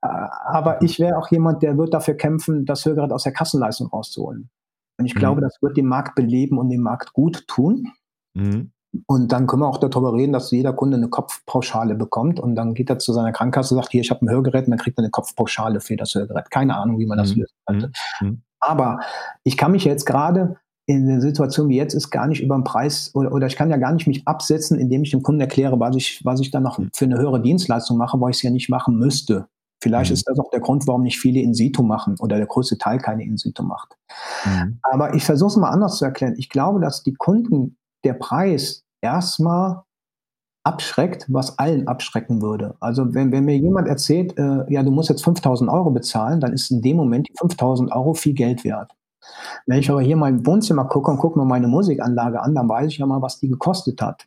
aber 0.00 0.82
ich 0.82 0.98
wäre 0.98 1.16
auch 1.16 1.30
jemand, 1.30 1.62
der 1.62 1.78
wird 1.78 1.94
dafür 1.94 2.14
kämpfen, 2.14 2.66
das 2.66 2.84
Hörgerät 2.84 3.12
aus 3.12 3.22
der 3.22 3.32
Kassenleistung 3.32 3.86
rauszuholen. 3.86 4.50
Und 4.98 5.06
ich 5.06 5.14
mhm. 5.14 5.20
glaube, 5.20 5.40
das 5.40 5.56
wird 5.62 5.76
den 5.76 5.86
Markt 5.86 6.16
beleben 6.16 6.58
und 6.58 6.68
den 6.68 6.82
Markt 6.82 7.12
gut 7.12 7.46
tun. 7.46 7.92
Mhm. 8.34 8.72
Und 9.06 9.32
dann 9.32 9.46
können 9.46 9.62
wir 9.62 9.68
auch 9.68 9.78
darüber 9.78 10.12
reden, 10.12 10.32
dass 10.32 10.50
jeder 10.50 10.72
Kunde 10.72 10.96
eine 10.96 11.08
Kopfpauschale 11.08 11.94
bekommt 11.94 12.40
und 12.40 12.54
dann 12.54 12.74
geht 12.74 12.90
er 12.90 12.98
zu 12.98 13.12
seiner 13.12 13.32
Krankenkasse 13.32 13.74
und 13.74 13.80
sagt, 13.80 13.92
hier, 13.92 14.00
ich 14.00 14.10
habe 14.10 14.24
ein 14.24 14.30
Hörgerät 14.30 14.66
und 14.66 14.70
dann 14.70 14.78
kriegt 14.78 14.98
er 14.98 15.04
eine 15.04 15.10
Kopfpauschale 15.10 15.80
für 15.80 15.96
das 15.96 16.14
Hörgerät. 16.14 16.50
Keine 16.50 16.76
Ahnung, 16.76 16.98
wie 16.98 17.06
man 17.06 17.18
das 17.18 17.34
mhm. 17.34 17.42
lösen 17.42 17.56
könnte. 17.66 17.92
Mhm. 18.20 18.42
Aber 18.60 19.00
ich 19.42 19.56
kann 19.56 19.72
mich 19.72 19.84
jetzt 19.84 20.06
gerade 20.06 20.56
in 20.86 21.06
der 21.08 21.20
Situation 21.20 21.70
wie 21.70 21.76
jetzt 21.76 21.94
ist 21.94 22.10
gar 22.10 22.26
nicht 22.26 22.42
über 22.42 22.56
den 22.56 22.64
Preis 22.64 23.10
oder, 23.14 23.32
oder 23.32 23.46
ich 23.46 23.56
kann 23.56 23.70
ja 23.70 23.78
gar 23.78 23.92
nicht 23.92 24.06
mich 24.06 24.28
absetzen, 24.28 24.78
indem 24.78 25.02
ich 25.02 25.10
dem 25.10 25.22
Kunden 25.22 25.40
erkläre, 25.40 25.80
was 25.80 25.96
ich, 25.96 26.20
was 26.24 26.40
ich 26.40 26.50
dann 26.50 26.62
noch 26.62 26.78
für 26.92 27.06
eine 27.06 27.18
höhere 27.18 27.40
Dienstleistung 27.40 27.96
mache, 27.96 28.20
weil 28.20 28.30
ich 28.30 28.36
es 28.36 28.42
ja 28.42 28.50
nicht 28.50 28.68
machen 28.68 28.98
müsste 28.98 29.48
Vielleicht 29.84 30.10
mhm. 30.10 30.14
ist 30.14 30.26
das 30.26 30.38
auch 30.38 30.48
der 30.50 30.60
Grund, 30.60 30.86
warum 30.86 31.02
nicht 31.02 31.20
viele 31.20 31.40
in 31.40 31.52
situ 31.52 31.82
machen 31.82 32.16
oder 32.18 32.38
der 32.38 32.46
größte 32.46 32.78
Teil 32.78 32.98
keine 32.98 33.22
in 33.22 33.36
situ 33.36 33.62
macht. 33.62 33.98
Mhm. 34.46 34.78
Aber 34.80 35.14
ich 35.14 35.24
versuche 35.24 35.48
es 35.48 35.56
mal 35.56 35.68
anders 35.68 35.98
zu 35.98 36.06
erklären. 36.06 36.36
Ich 36.38 36.48
glaube, 36.48 36.80
dass 36.80 37.02
die 37.02 37.12
Kunden 37.12 37.76
der 38.02 38.14
Preis 38.14 38.83
erstmal 39.04 39.82
abschreckt, 40.64 41.26
was 41.28 41.58
allen 41.58 41.86
abschrecken 41.86 42.40
würde. 42.40 42.74
Also 42.80 43.14
wenn, 43.14 43.30
wenn 43.32 43.44
mir 43.44 43.56
jemand 43.58 43.86
erzählt, 43.86 44.36
äh, 44.38 44.72
ja, 44.72 44.82
du 44.82 44.90
musst 44.90 45.10
jetzt 45.10 45.22
5000 45.22 45.70
Euro 45.70 45.90
bezahlen, 45.90 46.40
dann 46.40 46.54
ist 46.54 46.70
in 46.70 46.80
dem 46.80 46.96
Moment 46.96 47.28
die 47.28 47.34
5000 47.38 47.92
Euro 47.92 48.14
viel 48.14 48.32
Geld 48.32 48.64
wert. 48.64 48.90
Wenn 49.66 49.78
ich 49.78 49.90
aber 49.90 50.00
hier 50.00 50.16
im 50.16 50.46
Wohnzimmer 50.46 50.86
gucke 50.86 51.10
und 51.10 51.18
gucke 51.18 51.38
mir 51.38 51.44
meine 51.44 51.68
Musikanlage 51.68 52.40
an, 52.40 52.54
dann 52.54 52.68
weiß 52.68 52.88
ich 52.88 52.98
ja 52.98 53.06
mal, 53.06 53.22
was 53.22 53.40
die 53.40 53.48
gekostet 53.48 54.00
hat. 54.00 54.26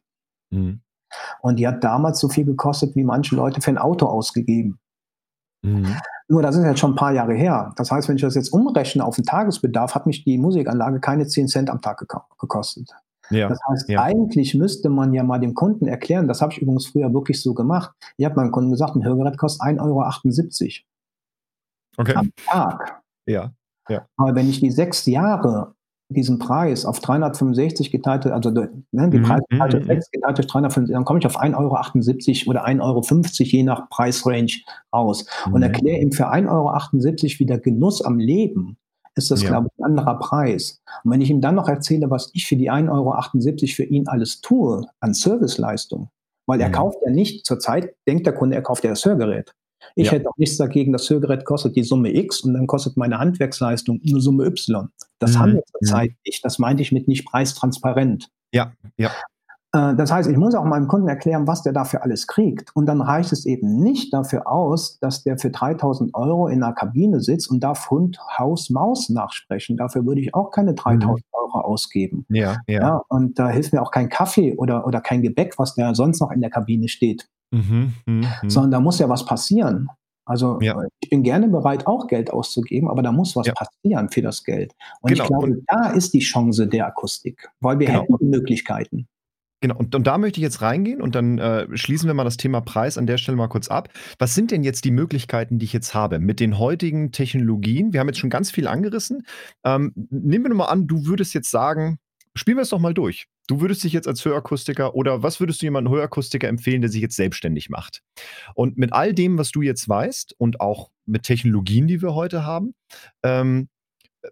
Mhm. 0.51 0.81
Und 1.41 1.57
die 1.57 1.67
hat 1.67 1.83
damals 1.83 2.19
so 2.19 2.29
viel 2.29 2.45
gekostet, 2.45 2.95
wie 2.95 3.03
manche 3.03 3.35
Leute 3.35 3.61
für 3.61 3.71
ein 3.71 3.77
Auto 3.77 4.05
ausgegeben. 4.05 4.79
Mhm. 5.63 5.95
Nur 6.27 6.41
das 6.41 6.55
ist 6.55 6.65
jetzt 6.65 6.79
schon 6.79 6.91
ein 6.91 6.97
paar 6.97 7.13
Jahre 7.13 7.33
her. 7.33 7.73
Das 7.77 7.89
heißt, 7.89 8.07
wenn 8.09 8.17
ich 8.17 8.21
das 8.21 8.35
jetzt 8.35 8.51
umrechne 8.51 9.03
auf 9.03 9.15
den 9.15 9.25
Tagesbedarf, 9.25 9.95
hat 9.95 10.05
mich 10.05 10.23
die 10.23 10.37
Musikanlage 10.37 10.99
keine 10.99 11.25
10 11.25 11.47
Cent 11.47 11.69
am 11.69 11.81
Tag 11.81 12.05
gekostet. 12.39 12.91
Ja, 13.29 13.49
das 13.49 13.59
heißt, 13.69 13.89
ja. 13.89 14.01
eigentlich 14.01 14.55
müsste 14.55 14.89
man 14.89 15.13
ja 15.13 15.23
mal 15.23 15.39
dem 15.39 15.53
Kunden 15.53 15.87
erklären, 15.87 16.27
das 16.27 16.41
habe 16.41 16.53
ich 16.53 16.61
übrigens 16.61 16.87
früher 16.87 17.13
wirklich 17.13 17.41
so 17.41 17.53
gemacht. 17.53 17.91
Ich 18.17 18.25
habe 18.25 18.35
meinem 18.35 18.51
Kunden 18.51 18.71
gesagt, 18.71 18.95
ein 18.95 19.03
Hörgerät 19.03 19.37
kostet 19.37 19.67
1,78 19.67 19.81
Euro 19.81 20.03
okay. 21.97 22.15
am 22.15 22.31
Tag. 22.45 23.01
Ja, 23.27 23.51
ja. 23.89 24.05
Aber 24.17 24.35
wenn 24.35 24.49
ich 24.49 24.59
die 24.59 24.71
sechs 24.71 25.05
Jahre 25.05 25.73
diesen 26.09 26.39
Preis 26.39 26.85
auf 26.85 26.99
365 27.01 27.91
geteilt, 27.91 28.25
also 28.27 28.49
ne, 28.49 28.69
die 28.93 29.19
mhm, 29.19 29.23
Preisgeteilte 29.23 29.79
mhm, 29.81 29.87
6 29.87 30.11
geteilt 30.11 30.37
durch 30.37 30.47
365, 30.47 30.93
dann 30.93 31.03
komme 31.03 31.19
ich 31.19 31.25
auf 31.25 31.39
1,78 31.39 32.47
Euro 32.47 32.51
oder 32.51 32.65
1,50 32.65 32.81
Euro 32.81 33.01
je 33.39 33.63
nach 33.63 33.89
Preisrange 33.89 34.61
raus 34.93 35.25
und 35.47 35.57
mhm. 35.57 35.63
erkläre 35.63 35.99
ihm 35.99 36.11
für 36.11 36.31
1,78 36.31 36.49
Euro 36.49 37.39
wieder 37.39 37.59
Genuss 37.59 38.01
am 38.01 38.19
Leben 38.19 38.77
ist 39.17 39.32
das, 39.32 39.41
ja. 39.41 39.49
glaube 39.49 39.67
ich, 39.67 39.80
ein 39.80 39.86
anderer 39.86 40.19
Preis. 40.19 40.82
Und 41.03 41.12
wenn 41.12 41.21
ich 41.21 41.30
ihm 41.30 41.41
dann 41.41 41.56
noch 41.56 41.67
erzähle, 41.67 42.10
was 42.10 42.30
ich 42.34 42.45
für 42.45 42.56
die 42.56 42.71
1,78 42.71 42.91
Euro 42.91 43.73
für 43.75 43.84
ihn 43.84 44.08
alles 44.08 44.41
tue 44.41 44.86
an 44.99 45.13
Serviceleistung, 45.13 46.10
weil 46.45 46.62
er 46.62 46.69
mhm. 46.69 46.73
kauft 46.73 46.97
ja 47.06 47.12
nicht, 47.12 47.45
zurzeit 47.45 47.95
denkt 48.08 48.25
der 48.25 48.34
Kunde, 48.34 48.56
er 48.56 48.62
kauft 48.62 48.84
ja 48.84 48.91
das 48.91 49.06
Hörgerät. 49.06 49.53
Ich 49.95 50.08
ja. 50.08 50.13
hätte 50.13 50.30
auch 50.30 50.38
nichts 50.38 50.58
dagegen, 50.58 50.91
das 50.91 51.10
Hörgerät 51.10 51.45
kostet 51.45 51.75
die 51.75 51.84
Summe 51.84 52.15
X 52.15 52.41
und 52.41 52.53
dann 52.53 52.67
kostet 52.67 52.97
meine 52.97 53.19
Handwerksleistung 53.19 54.01
eine 54.06 54.19
Summe 54.19 54.45
Y. 54.45 54.89
Das 55.19 55.34
mhm. 55.34 55.39
haben 55.39 55.53
wir 55.53 55.63
zurzeit 55.65 56.12
mhm. 56.12 56.17
nicht. 56.25 56.45
Das 56.45 56.60
meinte 56.60 56.82
ich 56.82 56.91
mit 56.91 57.08
nicht 57.08 57.25
preistransparent. 57.25 58.30
Ja, 58.53 58.73
ja. 58.97 59.12
Äh, 59.73 59.95
das 59.95 60.12
heißt, 60.12 60.30
ich 60.30 60.38
muss 60.38 60.56
auch 60.56 60.63
meinem 60.65 60.88
Kunden 60.88 61.08
erklären, 61.08 61.47
was 61.47 61.63
der 61.63 61.73
dafür 61.73 62.03
alles 62.03 62.27
kriegt. 62.27 62.75
Und 62.75 62.86
dann 62.86 63.01
reicht 63.01 63.32
es 63.32 63.45
eben 63.45 63.80
nicht 63.82 64.13
dafür 64.13 64.47
aus, 64.47 64.99
dass 64.99 65.23
der 65.23 65.38
für 65.38 65.49
3000 65.49 66.13
Euro 66.15 66.47
in 66.47 66.63
einer 66.63 66.73
Kabine 66.73 67.19
sitzt 67.19 67.49
und 67.49 67.62
darf 67.62 67.89
Hund, 67.89 68.19
Haus, 68.38 68.69
Maus 68.69 69.10
nachsprechen. 69.10 69.77
Dafür 69.77 70.06
würde 70.06 70.21
ich 70.21 70.34
auch 70.34 70.51
keine 70.51 70.73
3000 70.73 71.17
mhm. 71.17 71.23
Euro 71.32 71.60
ausgeben. 71.60 72.25
Ja, 72.30 72.58
ja, 72.67 72.82
ja. 72.82 73.01
Und 73.10 73.39
da 73.39 73.49
hilft 73.49 73.73
mir 73.73 73.82
auch 73.82 73.91
kein 73.91 74.10
Kaffee 74.10 74.56
oder, 74.56 74.86
oder 74.88 75.01
kein 75.01 75.21
Gebäck, 75.21 75.58
was 75.58 75.75
da 75.75 75.93
sonst 75.93 76.19
noch 76.19 76.32
in 76.32 76.41
der 76.41 76.49
Kabine 76.49 76.88
steht. 76.88 77.30
Mhm, 77.51 77.93
mh, 78.06 78.27
mh. 78.27 78.49
Sondern 78.49 78.71
da 78.71 78.80
muss 78.80 78.99
ja 78.99 79.08
was 79.10 79.25
passieren. 79.25 79.89
Also 80.25 80.60
ja. 80.60 80.77
ich 80.99 81.10
bin 81.10 81.23
gerne 81.23 81.47
bereit, 81.47 81.88
auch 81.88 82.08
Geld 82.08 82.32
auszugeben, 82.32 82.89
aber 82.89 83.01
da 83.01 83.13
muss 83.13 83.38
was 83.38 83.47
ja. 83.47 83.53
passieren 83.53 84.10
für 84.10 84.21
das 84.21 84.43
Geld. 84.43 84.75
Und 84.99 85.12
genau. 85.12 85.23
ich 85.23 85.30
glaube, 85.30 85.62
da 85.67 85.91
ist 85.91 86.13
die 86.13 86.19
Chance 86.19 86.67
der 86.67 86.86
Akustik, 86.86 87.49
weil 87.62 87.80
wir 87.80 87.88
genau. 87.88 88.01
hätten 88.01 88.30
Möglichkeiten. 88.30 89.08
Genau, 89.59 89.75
und, 89.75 89.95
und, 89.95 90.05
da 90.05 90.19
möchte 90.19 90.39
ich 90.39 90.43
jetzt 90.43 90.61
reingehen 90.61 91.01
und 91.01 91.15
dann 91.15 91.39
äh, 91.39 91.65
schließen 91.75 92.07
wir 92.07 92.13
mal 92.13 92.23
das 92.23 92.37
Thema 92.37 92.61
Preis 92.61 92.97
an 92.97 93.07
der 93.07 93.17
Stelle 93.17 93.37
mal 93.37 93.47
kurz 93.47 93.69
ab. 93.69 93.89
Was 94.19 94.35
sind 94.35 94.51
denn 94.51 94.63
jetzt 94.63 94.85
die 94.85 94.91
Möglichkeiten, 94.91 95.57
die 95.57 95.65
ich 95.65 95.73
jetzt 95.73 95.95
habe 95.95 96.19
mit 96.19 96.39
den 96.39 96.59
heutigen 96.59 97.11
Technologien? 97.11 97.91
Wir 97.91 97.99
haben 97.99 98.07
jetzt 98.07 98.19
schon 98.19 98.29
ganz 98.29 98.51
viel 98.51 98.67
angerissen. 98.67 99.25
Ähm, 99.63 99.93
nehmen 99.95 100.45
wir 100.45 100.53
mal 100.53 100.65
an, 100.65 100.85
du 100.85 101.07
würdest 101.07 101.33
jetzt 101.33 101.49
sagen, 101.49 101.97
spielen 102.35 102.57
wir 102.57 102.61
es 102.61 102.69
doch 102.69 102.79
mal 102.79 102.93
durch. 102.93 103.25
Du 103.47 103.61
würdest 103.61 103.83
dich 103.83 103.93
jetzt 103.93 104.07
als 104.07 104.23
Hörakustiker 104.23 104.93
oder 104.93 105.23
was 105.23 105.39
würdest 105.39 105.61
du 105.61 105.65
jemandem 105.65 105.93
Hörakustiker 105.93 106.47
empfehlen, 106.47 106.81
der 106.81 106.91
sich 106.91 107.01
jetzt 107.01 107.15
selbstständig 107.15 107.69
macht? 107.69 108.03
Und 108.53 108.77
mit 108.77 108.93
all 108.93 109.13
dem, 109.13 109.37
was 109.37 109.51
du 109.51 109.61
jetzt 109.61 109.87
weißt 109.89 110.35
und 110.37 110.59
auch 110.59 110.91
mit 111.05 111.23
Technologien, 111.23 111.87
die 111.87 112.01
wir 112.01 112.13
heute 112.13 112.45
haben, 112.45 112.75
ähm, 113.23 113.69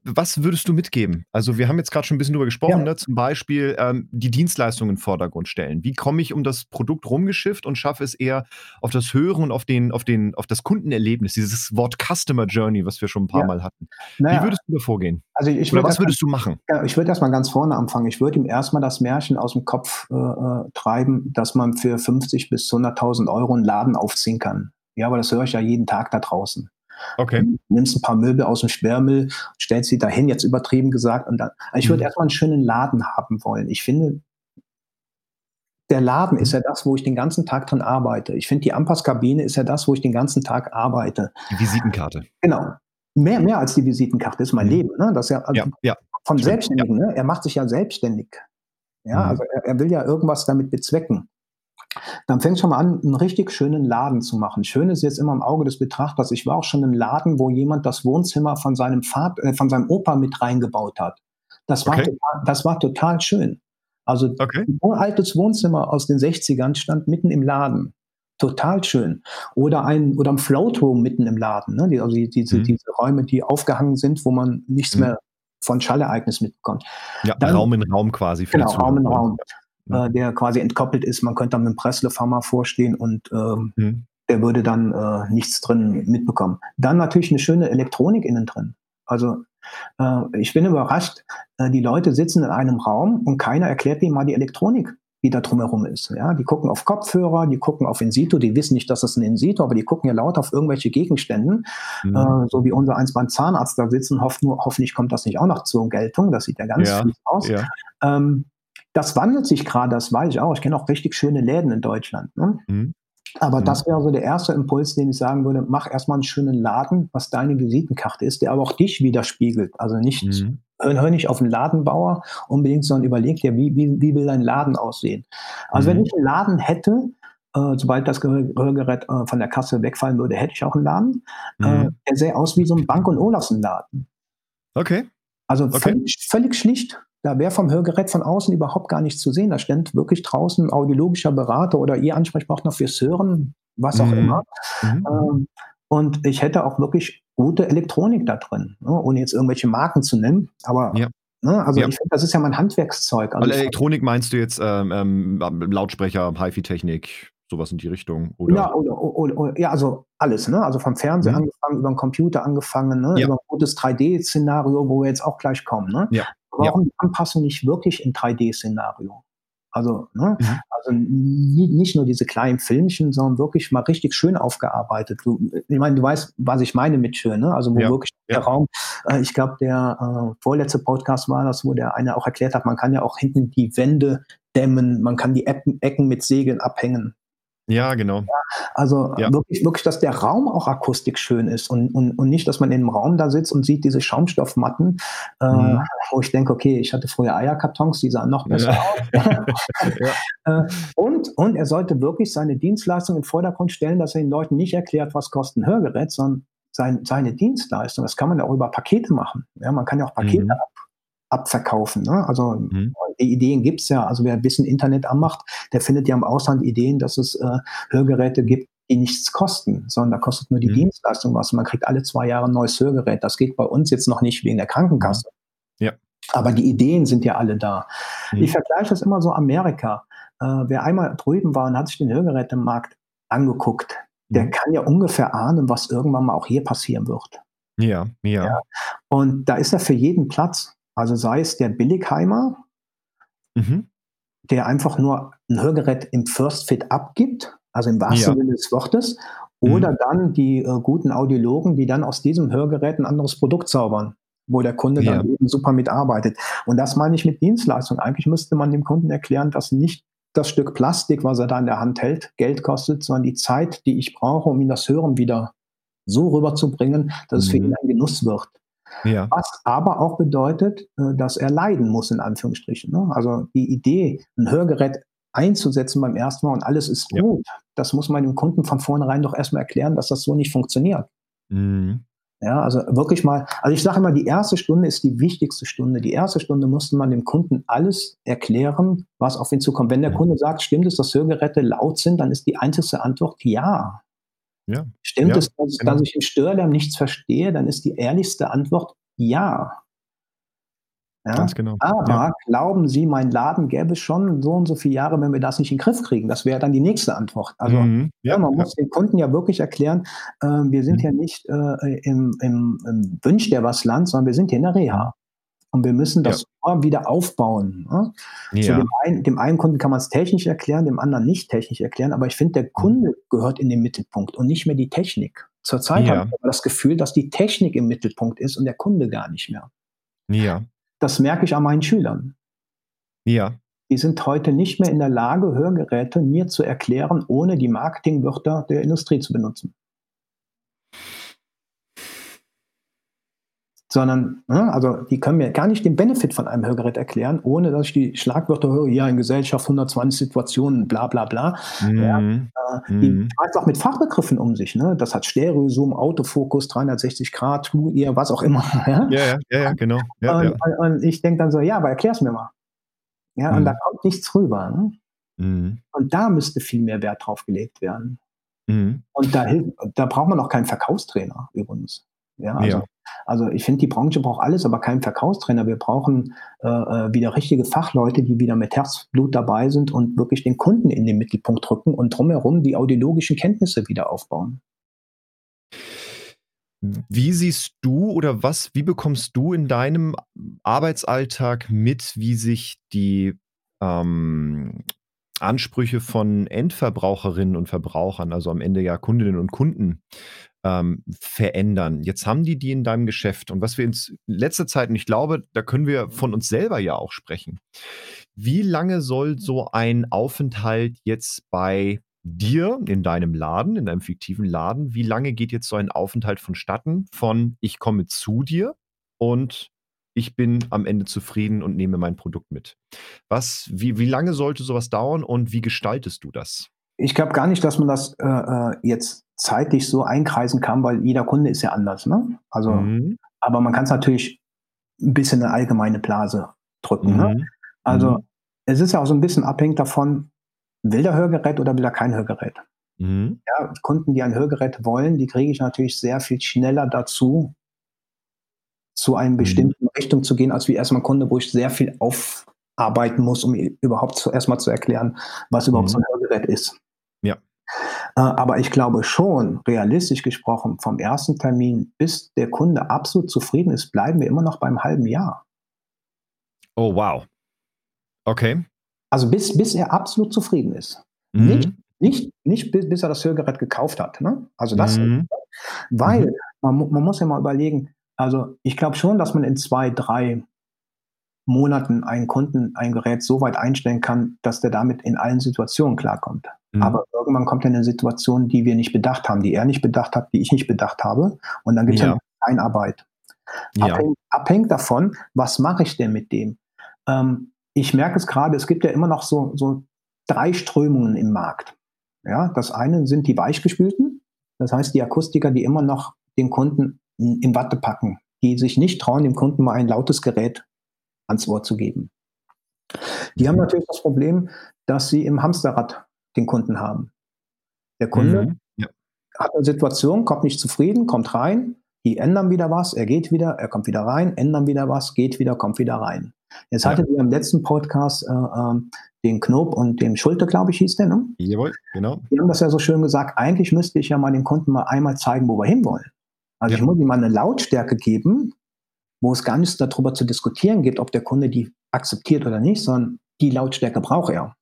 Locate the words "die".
4.12-4.32, 38.64-38.74, 41.52-41.60, 43.76-43.86, 71.90-72.00, 72.16-72.30, 73.24-73.42, 91.70-91.82, 94.26-94.34, 95.26-95.32, 96.36-96.44, 97.48-97.58, 98.38-98.56, 99.74-99.84, 157.78-157.88, 166.86-166.94, 183.52-183.76, 185.34-185.46, 198.02-198.12, 213.20-213.32, 218.90-218.98, 220.60-220.70, 226.52-226.70, 250.34-250.60, 251.76-251.86, 263.24-263.34, 263.86-263.98, 273.54-273.72, 284.12-284.26, 285.04-285.20, 286.02-286.12, 292.46-292.58, 297.86-297.96, 306.72-306.80, 324.76-324.90, 327.12-327.30, 333.92-333.98, 337.58-337.68, 345.10-345.22, 347.94-348.18, 352.90-353.10, 373.80-373.88, 378.24-378.40, 382.62-382.76, 392.94-393.34, 402.44-402.58, 402.58-402.72, 444.14-444.24, 445.18-445.28, 488.48-488.66, 489.44-489.54, 490.34-490.42, 503.28-503.38, 504.96-505.04, 505.52-505.64, 508.44-508.58, 513.36-513.48, 522.06-522.18, 532.30-532.40, 541.50-541.74, 543.42-543.50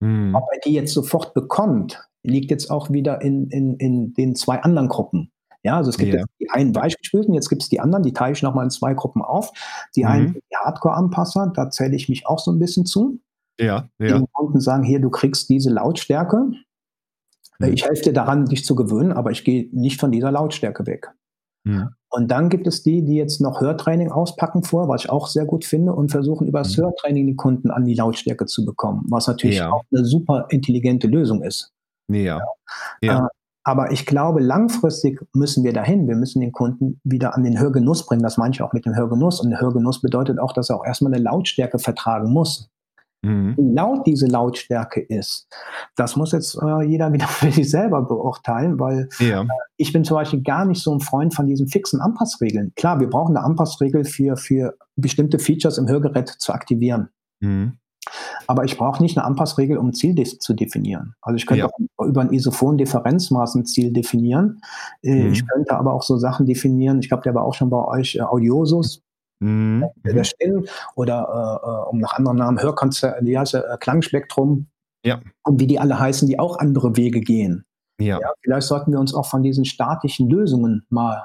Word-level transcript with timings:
Mhm. 0.00 0.34
Ob 0.34 0.44
er 0.52 0.60
die 0.64 0.72
jetzt 0.72 0.92
sofort 0.92 1.34
bekommt, 1.34 2.02
liegt 2.22 2.50
jetzt 2.50 2.70
auch 2.70 2.90
wieder 2.90 3.22
in, 3.22 3.48
in, 3.48 3.76
in 3.76 4.12
den 4.14 4.34
zwei 4.34 4.60
anderen 4.62 4.88
Gruppen. 4.88 5.32
Ja, 5.62 5.76
also 5.76 5.90
es 5.90 5.98
gibt 5.98 6.14
ja. 6.14 6.24
die 6.38 6.48
einen 6.50 6.74
Weichgespülten, 6.74 7.34
jetzt 7.34 7.50
gibt 7.50 7.62
es 7.62 7.68
die 7.68 7.80
anderen, 7.80 8.02
die 8.02 8.14
teile 8.14 8.32
ich 8.32 8.42
nochmal 8.42 8.64
in 8.64 8.70
zwei 8.70 8.94
Gruppen 8.94 9.20
auf. 9.22 9.52
Die 9.94 10.04
mhm. 10.04 10.10
einen, 10.10 10.34
die 10.34 10.56
Hardcore-Anpasser, 10.56 11.52
da 11.54 11.70
zähle 11.70 11.96
ich 11.96 12.08
mich 12.08 12.26
auch 12.26 12.38
so 12.38 12.50
ein 12.50 12.58
bisschen 12.58 12.86
zu. 12.86 13.20
Ja, 13.58 13.88
ja. 13.98 14.18
Die 14.18 14.24
Kunden 14.32 14.60
sagen, 14.60 14.84
hier, 14.84 15.00
du 15.00 15.10
kriegst 15.10 15.50
diese 15.50 15.70
Lautstärke. 15.70 16.50
Mhm. 17.58 17.72
Ich 17.72 17.84
helfe 17.84 18.04
dir 18.04 18.12
daran, 18.14 18.46
dich 18.46 18.64
zu 18.64 18.74
gewöhnen, 18.74 19.12
aber 19.12 19.32
ich 19.32 19.44
gehe 19.44 19.68
nicht 19.72 20.00
von 20.00 20.10
dieser 20.10 20.32
Lautstärke 20.32 20.86
weg. 20.86 21.10
Mhm. 21.64 21.90
Und 22.12 22.30
dann 22.30 22.48
gibt 22.48 22.66
es 22.66 22.82
die, 22.82 23.04
die 23.04 23.14
jetzt 23.14 23.40
noch 23.40 23.60
Hörtraining 23.60 24.10
auspacken 24.10 24.64
vor, 24.64 24.88
was 24.88 25.04
ich 25.04 25.10
auch 25.10 25.28
sehr 25.28 25.44
gut 25.44 25.64
finde, 25.64 25.94
und 25.94 26.10
versuchen 26.10 26.48
über 26.48 26.58
das 26.60 26.76
mhm. 26.76 26.82
Hörtraining 26.82 27.26
die 27.26 27.36
Kunden 27.36 27.70
an 27.70 27.84
die 27.84 27.94
Lautstärke 27.94 28.46
zu 28.46 28.64
bekommen, 28.64 29.06
was 29.08 29.28
natürlich 29.28 29.58
ja. 29.58 29.70
auch 29.70 29.84
eine 29.92 30.04
super 30.04 30.46
intelligente 30.50 31.06
Lösung 31.06 31.42
ist. 31.42 31.72
Ja. 32.08 32.40
ja. 33.00 33.26
Äh, 33.26 33.28
aber 33.62 33.92
ich 33.92 34.06
glaube, 34.06 34.40
langfristig 34.40 35.20
müssen 35.34 35.64
wir 35.64 35.72
dahin. 35.72 36.08
Wir 36.08 36.16
müssen 36.16 36.40
den 36.40 36.50
Kunden 36.50 36.98
wieder 37.04 37.36
an 37.36 37.44
den 37.44 37.60
Hörgenuss 37.60 38.06
bringen. 38.06 38.22
Das 38.22 38.38
meine 38.38 38.54
ich 38.54 38.62
auch 38.62 38.72
mit 38.72 38.86
dem 38.86 38.96
Hörgenuss. 38.96 39.40
Und 39.40 39.50
der 39.50 39.60
Hörgenuss 39.60 40.00
bedeutet 40.00 40.38
auch, 40.40 40.52
dass 40.52 40.70
er 40.70 40.76
auch 40.76 40.84
erstmal 40.84 41.12
eine 41.12 41.22
Lautstärke 41.22 41.78
vertragen 41.78 42.32
muss. 42.32 42.70
Mhm. 43.22 43.54
Wie 43.58 43.74
laut 43.74 44.06
diese 44.06 44.26
Lautstärke 44.26 45.00
ist, 45.00 45.48
das 45.96 46.16
muss 46.16 46.32
jetzt 46.32 46.58
äh, 46.62 46.82
jeder 46.82 47.12
wieder 47.12 47.26
für 47.26 47.50
sich 47.50 47.70
selber 47.70 48.02
beurteilen, 48.02 48.78
weil 48.78 49.08
ja. 49.18 49.42
äh, 49.42 49.46
ich 49.76 49.92
bin 49.92 50.04
zum 50.04 50.16
Beispiel 50.16 50.42
gar 50.42 50.64
nicht 50.64 50.82
so 50.82 50.94
ein 50.94 51.00
Freund 51.00 51.34
von 51.34 51.46
diesen 51.46 51.68
fixen 51.68 52.00
Anpassregeln. 52.00 52.72
Klar, 52.76 53.00
wir 53.00 53.08
brauchen 53.08 53.36
eine 53.36 53.44
Anpassregel 53.44 54.04
für, 54.04 54.36
für 54.36 54.76
bestimmte 54.96 55.38
Features 55.38 55.78
im 55.78 55.88
Hörgerät 55.88 56.28
zu 56.28 56.52
aktivieren. 56.52 57.10
Mhm. 57.40 57.78
Aber 58.46 58.64
ich 58.64 58.76
brauche 58.76 59.02
nicht 59.02 59.16
eine 59.16 59.26
Anpassregel, 59.26 59.76
um 59.76 59.88
ein 59.88 59.92
Ziel 59.92 60.14
de 60.14 60.24
zu 60.24 60.54
definieren. 60.54 61.14
Also 61.20 61.36
ich 61.36 61.46
könnte 61.46 61.66
ja. 61.66 61.70
auch 61.96 62.06
über 62.06 62.22
ein 62.22 62.32
Isophon-Differenzmaß 62.32 63.54
ein 63.54 63.66
Ziel 63.66 63.92
definieren. 63.92 64.60
Äh, 65.02 65.24
mhm. 65.24 65.32
Ich 65.32 65.46
könnte 65.46 65.76
aber 65.76 65.92
auch 65.92 66.02
so 66.02 66.16
Sachen 66.16 66.46
definieren. 66.46 66.98
Ich 67.00 67.08
glaube, 67.08 67.22
der 67.22 67.34
war 67.34 67.44
auch 67.44 67.54
schon 67.54 67.70
bei 67.70 67.84
euch 67.84 68.16
äh, 68.16 68.22
Audiosus. 68.22 69.02
Mhm. 69.40 69.86
Der 70.04 70.24
Stimmen 70.24 70.66
oder 70.94 71.60
äh, 71.64 71.66
äh, 71.66 71.90
um 71.90 71.98
nach 71.98 72.12
anderen 72.12 72.38
Namen 72.38 72.62
Hörkonzert, 72.62 73.26
die 73.26 73.38
heißt 73.38 73.54
äh, 73.54 73.62
Klangspektrum. 73.80 74.68
Ja. 75.04 75.20
Und 75.44 75.58
wie 75.60 75.66
die 75.66 75.78
alle 75.78 75.98
heißen, 75.98 76.28
die 76.28 76.38
auch 76.38 76.58
andere 76.58 76.96
Wege 76.96 77.20
gehen. 77.20 77.64
Ja. 77.98 78.20
ja. 78.20 78.32
Vielleicht 78.42 78.66
sollten 78.66 78.92
wir 78.92 79.00
uns 79.00 79.14
auch 79.14 79.26
von 79.26 79.42
diesen 79.42 79.64
statischen 79.64 80.28
Lösungen 80.28 80.84
mal 80.90 81.24